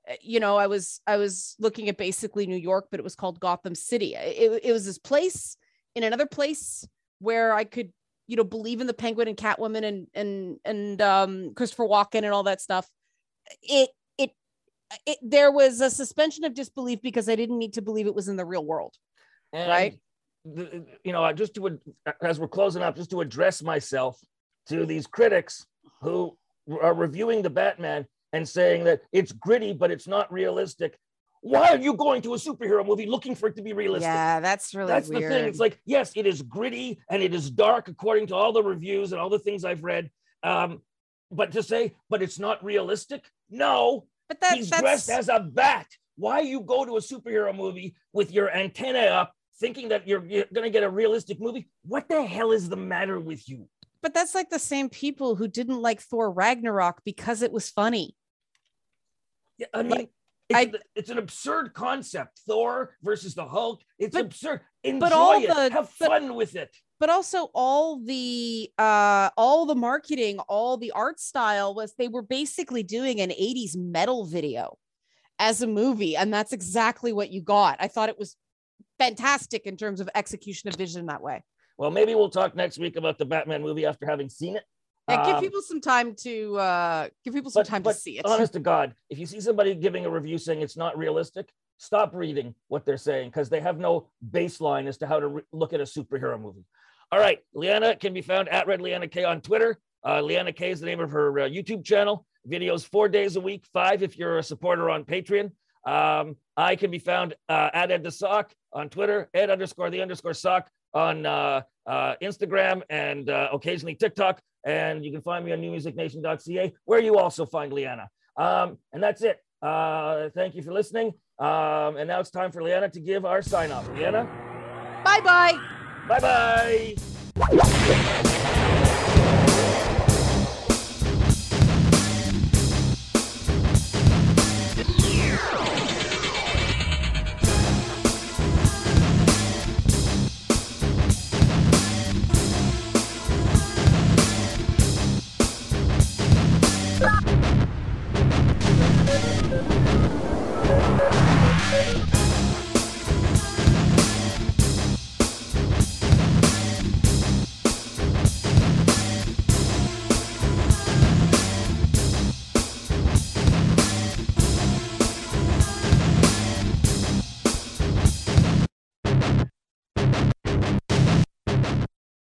uh, 0.09 0.15
you 0.21 0.39
know 0.39 0.57
I 0.57 0.67
was 0.67 1.01
I 1.07 1.17
was 1.17 1.57
looking 1.59 1.89
at 1.89 1.97
basically 1.97 2.47
New 2.47 2.57
York, 2.57 2.89
but 2.91 3.01
it 3.01 3.05
was 3.05 3.17
called 3.17 3.41
Gotham 3.41 3.75
City. 3.75 4.15
It, 4.15 4.61
it 4.63 4.73
was 4.73 4.85
this 4.85 4.99
place 4.99 5.57
in 5.95 6.05
another 6.05 6.27
place 6.27 6.87
where 7.21 7.55
I 7.55 7.65
could 7.65 7.93
you 8.31 8.37
know 8.37 8.45
believe 8.45 8.81
in 8.81 8.87
the 8.87 8.95
Penguin 8.95 9.27
and 9.27 9.37
Catwoman 9.37 9.85
and 9.85 10.07
and 10.15 10.57
and 10.65 11.03
um, 11.03 11.53
Christopher 11.55 11.85
Walken 11.85 12.23
and 12.23 12.29
all 12.29 12.45
that 12.45 12.61
stuff. 12.61 12.89
It 13.61 13.91
it 14.17 14.31
it 15.05 15.19
there 15.21 15.51
was 15.51 15.81
a 15.81 15.91
suspension 15.91 16.45
of 16.45 16.55
disbelief 16.55 17.03
because 17.03 17.29
I 17.29 17.35
didn't 17.35 17.59
need 17.59 17.73
to 17.75 17.83
believe 17.83 18.07
it 18.07 18.15
was 18.15 18.29
in 18.29 18.37
the 18.37 18.45
real 18.45 18.65
world. 18.65 18.95
And 19.53 19.69
Right. 19.69 20.01
the- 20.45 20.87
you 21.03 21.13
know, 21.13 21.31
just 21.33 21.55
to 21.55 21.81
as 22.23 22.39
we're 22.39 22.47
closing 22.47 22.83
up, 22.83 22.95
just 22.95 23.11
to 23.11 23.21
address 23.21 23.63
myself 23.63 24.17
to 24.69 24.87
these 24.87 25.09
critics 25.09 25.67
who 26.01 26.37
are 26.81 26.95
reviewing 26.95 27.43
the 27.43 27.51
Batman 27.51 28.07
and 28.33 28.49
saying 28.49 28.85
that 28.85 29.03
it's 29.11 29.33
gritty 29.33 29.73
but 29.73 29.91
it's 29.91 30.07
not 30.07 30.33
realistic. 30.33 30.97
Why 31.43 31.69
are 31.69 31.79
you 31.79 31.95
going 31.95 32.21
to 32.23 32.35
a 32.35 32.37
superhero 32.37 32.87
movie 32.87 33.07
looking 33.07 33.35
for 33.35 33.49
it 33.49 33.57
to 33.57 33.63
be 33.63 33.73
realistic? 33.73 34.07
Yeah, 34.09 34.41
that's 34.41 34.75
really 34.75 34.89
That's 34.89 35.09
weird. 35.09 35.25
the 35.25 35.29
thing. 35.29 35.45
It's 35.47 35.59
like, 35.59 35.81
yes, 35.87 36.13
it 36.15 36.27
is 36.27 36.43
gritty 36.43 37.01
and 37.09 37.23
it 37.23 37.35
is 37.35 37.51
dark 37.51 37.89
according 37.89 38.27
to 38.29 38.35
all 38.35 38.53
the 38.53 38.63
reviews 38.63 39.13
and 39.13 39.21
all 39.21 39.31
the 39.31 39.39
things 39.39 39.65
I've 39.65 39.83
read. 39.83 40.11
Um, 40.43 40.83
but 41.31 41.53
to 41.53 41.63
say, 41.63 41.95
but 42.11 42.21
it's 42.21 42.39
not 42.39 42.63
realistic? 42.63 43.25
No, 43.49 44.07
but 44.29 44.41
that, 44.41 44.57
he's 44.57 44.69
that's 44.69 44.83
dressed 44.83 45.11
as 45.11 45.29
a 45.29 45.41
bat. 45.41 45.87
Why 46.17 46.41
you 46.41 46.61
go 46.61 46.85
to 46.85 46.99
a 46.99 47.01
superhero 47.01 47.57
movie 47.57 47.95
with 48.13 48.33
your 48.33 48.55
antenna 48.55 48.99
up, 48.99 49.33
thinking 49.59 49.89
that 49.89 50.07
you're, 50.07 50.25
you're 50.27 50.45
going 50.53 50.67
to 50.67 50.71
get 50.71 50.83
a 50.83 50.91
realistic 50.91 51.41
movie. 51.41 51.71
What 51.87 52.09
the 52.09 52.23
hell 52.23 52.53
is 52.53 52.69
the 52.69 52.77
matter 52.77 53.19
with 53.19 53.49
you? 53.49 53.67
But 54.03 54.13
that's 54.13 54.35
like 54.35 54.51
the 54.51 54.59
same 54.59 54.91
people 54.91 55.37
who 55.37 55.49
didn't 55.49 55.81
like 55.81 56.01
Thor 56.01 56.31
Ragnarok 56.31 57.03
because 57.05 57.41
it 57.41 57.53
was 57.53 57.71
funny. 57.71 58.15
Yeah, 59.57 59.67
I 59.73 59.83
mean, 59.83 59.91
Like, 59.91 60.11
it's, 60.51 60.59
I- 60.59 60.63
an- 60.63 60.75
it's 60.97 61.11
an 61.11 61.19
absurd 61.19 61.73
concept. 61.75 62.41
Thor 62.47 62.97
versus 63.03 63.35
the 63.35 63.47
Hulk. 63.47 63.81
It's 63.99 64.15
But- 64.15 64.27
absurd. 64.27 64.61
Enjoy 64.83 64.99
but 65.01 65.13
all 65.13 65.43
it. 65.43 65.47
the- 65.49 65.55
Have 65.75 65.93
but- 65.99 66.09
fun 66.09 66.35
with 66.35 66.57
it. 66.57 66.75
but 66.99 67.09
also 67.11 67.51
all 67.55 67.99
the 68.01 68.71
uh 68.79 69.31
all 69.37 69.65
the 69.67 69.75
marketing 69.75 70.39
all 70.49 70.77
the 70.77 70.91
art 70.93 71.19
style 71.21 71.75
was 71.75 71.95
they 71.99 72.09
were 72.09 72.23
basically 72.23 72.83
doing 72.83 73.21
an 73.21 73.31
80s 73.31 73.75
metal 73.77 74.25
video 74.27 74.77
as 75.39 75.63
a 75.63 75.67
movie 75.67 76.15
and 76.17 76.33
that's 76.33 76.53
exactly 76.53 77.13
what 77.13 77.31
you 77.31 77.41
got 77.41 77.77
i 77.81 77.89
thought 77.89 78.11
it 78.11 78.19
was 78.19 78.37
fantastic 78.99 79.67
in 79.67 79.77
terms 79.79 80.01
of 80.01 80.09
execution 80.15 80.69
of 80.69 80.75
vision 80.77 81.07
that 81.07 81.23
way 81.23 81.43
Well, 81.79 81.91
maybe 81.91 82.15
we'll 82.15 82.29
talk 82.31 82.55
next 82.55 82.79
week 82.79 82.97
about 82.97 83.17
the 83.19 83.25
Batman 83.25 83.63
movie 83.63 83.87
after 83.87 84.05
having 84.07 84.29
seen 84.29 84.57
it. 84.57 84.65
Yeah 85.11 85.27
give 85.27 85.37
Um, 85.37 85.43
people 85.43 85.63
some 85.63 85.81
time 85.81 86.15
to 86.17 86.57
uh 86.59 87.09
give 87.25 87.35
people 87.35 87.51
some 87.51 87.63
but- 87.63 87.69
time 87.69 87.83
but 87.83 87.93
to 87.95 87.99
see 87.99 88.19
it 88.19 88.25
honest 88.27 88.53
to 88.55 88.61
God, 88.61 88.95
if 89.09 89.19
you 89.19 89.27
see 89.27 89.41
somebody 89.41 89.75
giving 89.75 90.07
a 90.07 90.11
review 90.11 90.39
saying 90.39 90.61
it's 90.63 90.77
not 90.77 90.97
realistic, 90.97 91.53
stop 91.79 92.15
reading 92.15 92.55
what 92.69 92.85
they're 92.85 92.97
saying 92.97 93.31
because 93.31 93.49
they 93.49 93.61
have 93.61 93.79
no 93.79 94.07
baseline 94.31 94.87
as 94.87 94.97
to 94.99 95.07
how 95.07 95.19
to 95.21 95.29
re- 95.29 95.43
look 95.53 95.73
at 95.73 95.81
a 95.81 95.85
superhero 95.85 96.41
movie. 96.41 96.65
All 97.13 97.19
right, 97.19 97.39
Leanna 97.55 97.97
can 97.97 98.13
be 98.13 98.23
found 98.23 98.49
at 98.49 98.67
Red 98.67 98.81
Leanna 98.81 99.09
K 99.09 99.25
on 99.25 99.41
Twitter. 99.41 99.79
Uh, 100.07 100.21
Leanna 100.23 100.53
K 100.53 100.71
is 100.71 100.81
the 100.81 100.87
name 100.87 101.01
of 101.01 101.11
her 101.11 101.41
uh, 101.41 101.49
YouTube 101.49 101.85
channel. 101.85 102.27
Videos 102.49 102.87
four 102.87 103.09
days 103.09 103.37
a 103.37 103.41
week, 103.41 103.65
five 103.73 104.03
if 104.03 104.17
you're 104.17 104.39
a 104.39 104.43
supporter 104.43 104.89
on 104.89 105.05
Patreon. 105.05 105.51
Um, 105.87 106.37
I 106.57 106.77
can 106.77 106.91
be 106.91 106.99
found 106.99 107.35
uh, 107.49 107.71
at 107.75 107.91
Ed 107.91 108.03
the 108.05 108.11
Sock 108.11 108.53
on 108.73 108.89
Twitter, 108.89 109.29
Ed 109.35 109.51
underscore 109.51 109.91
the 109.91 110.01
underscore 110.03 110.35
Sock 110.35 110.71
on 110.95 111.27
uh, 111.27 111.63
uh, 111.87 112.15
Instagram 112.23 112.83
and 112.91 113.29
uh, 113.29 113.49
occasionally 113.53 113.95
TikTok. 113.95 114.41
And 114.65 115.05
you 115.05 115.13
can 115.13 115.23
find 115.23 115.45
me 115.45 115.53
on 115.53 115.61
newmusicnation.ca, 115.61 116.73
where 116.85 117.01
you 117.01 117.19
also 117.19 117.47
find 117.47 117.73
Leanna. 117.73 118.09
Um, 118.37 118.79
and 118.93 119.03
that's 119.03 119.23
it. 119.23 119.39
Uh, 119.63 120.29
thank 120.35 120.55
you 120.55 120.63
for 120.63 120.73
listening. 120.73 121.13
Um, 121.39 121.97
and 121.97 122.07
now 122.07 122.21
it's 122.21 122.31
time 122.31 122.53
for 122.53 122.63
Leanna 122.63 122.89
to 122.91 123.01
give 123.01 123.25
our 123.25 123.43
sign 123.43 123.71
off. 123.71 123.89
Leanna, 123.91 124.25
bye 125.05 125.21
bye 125.21 125.59
bye 126.09 126.95
bye. 127.47 128.21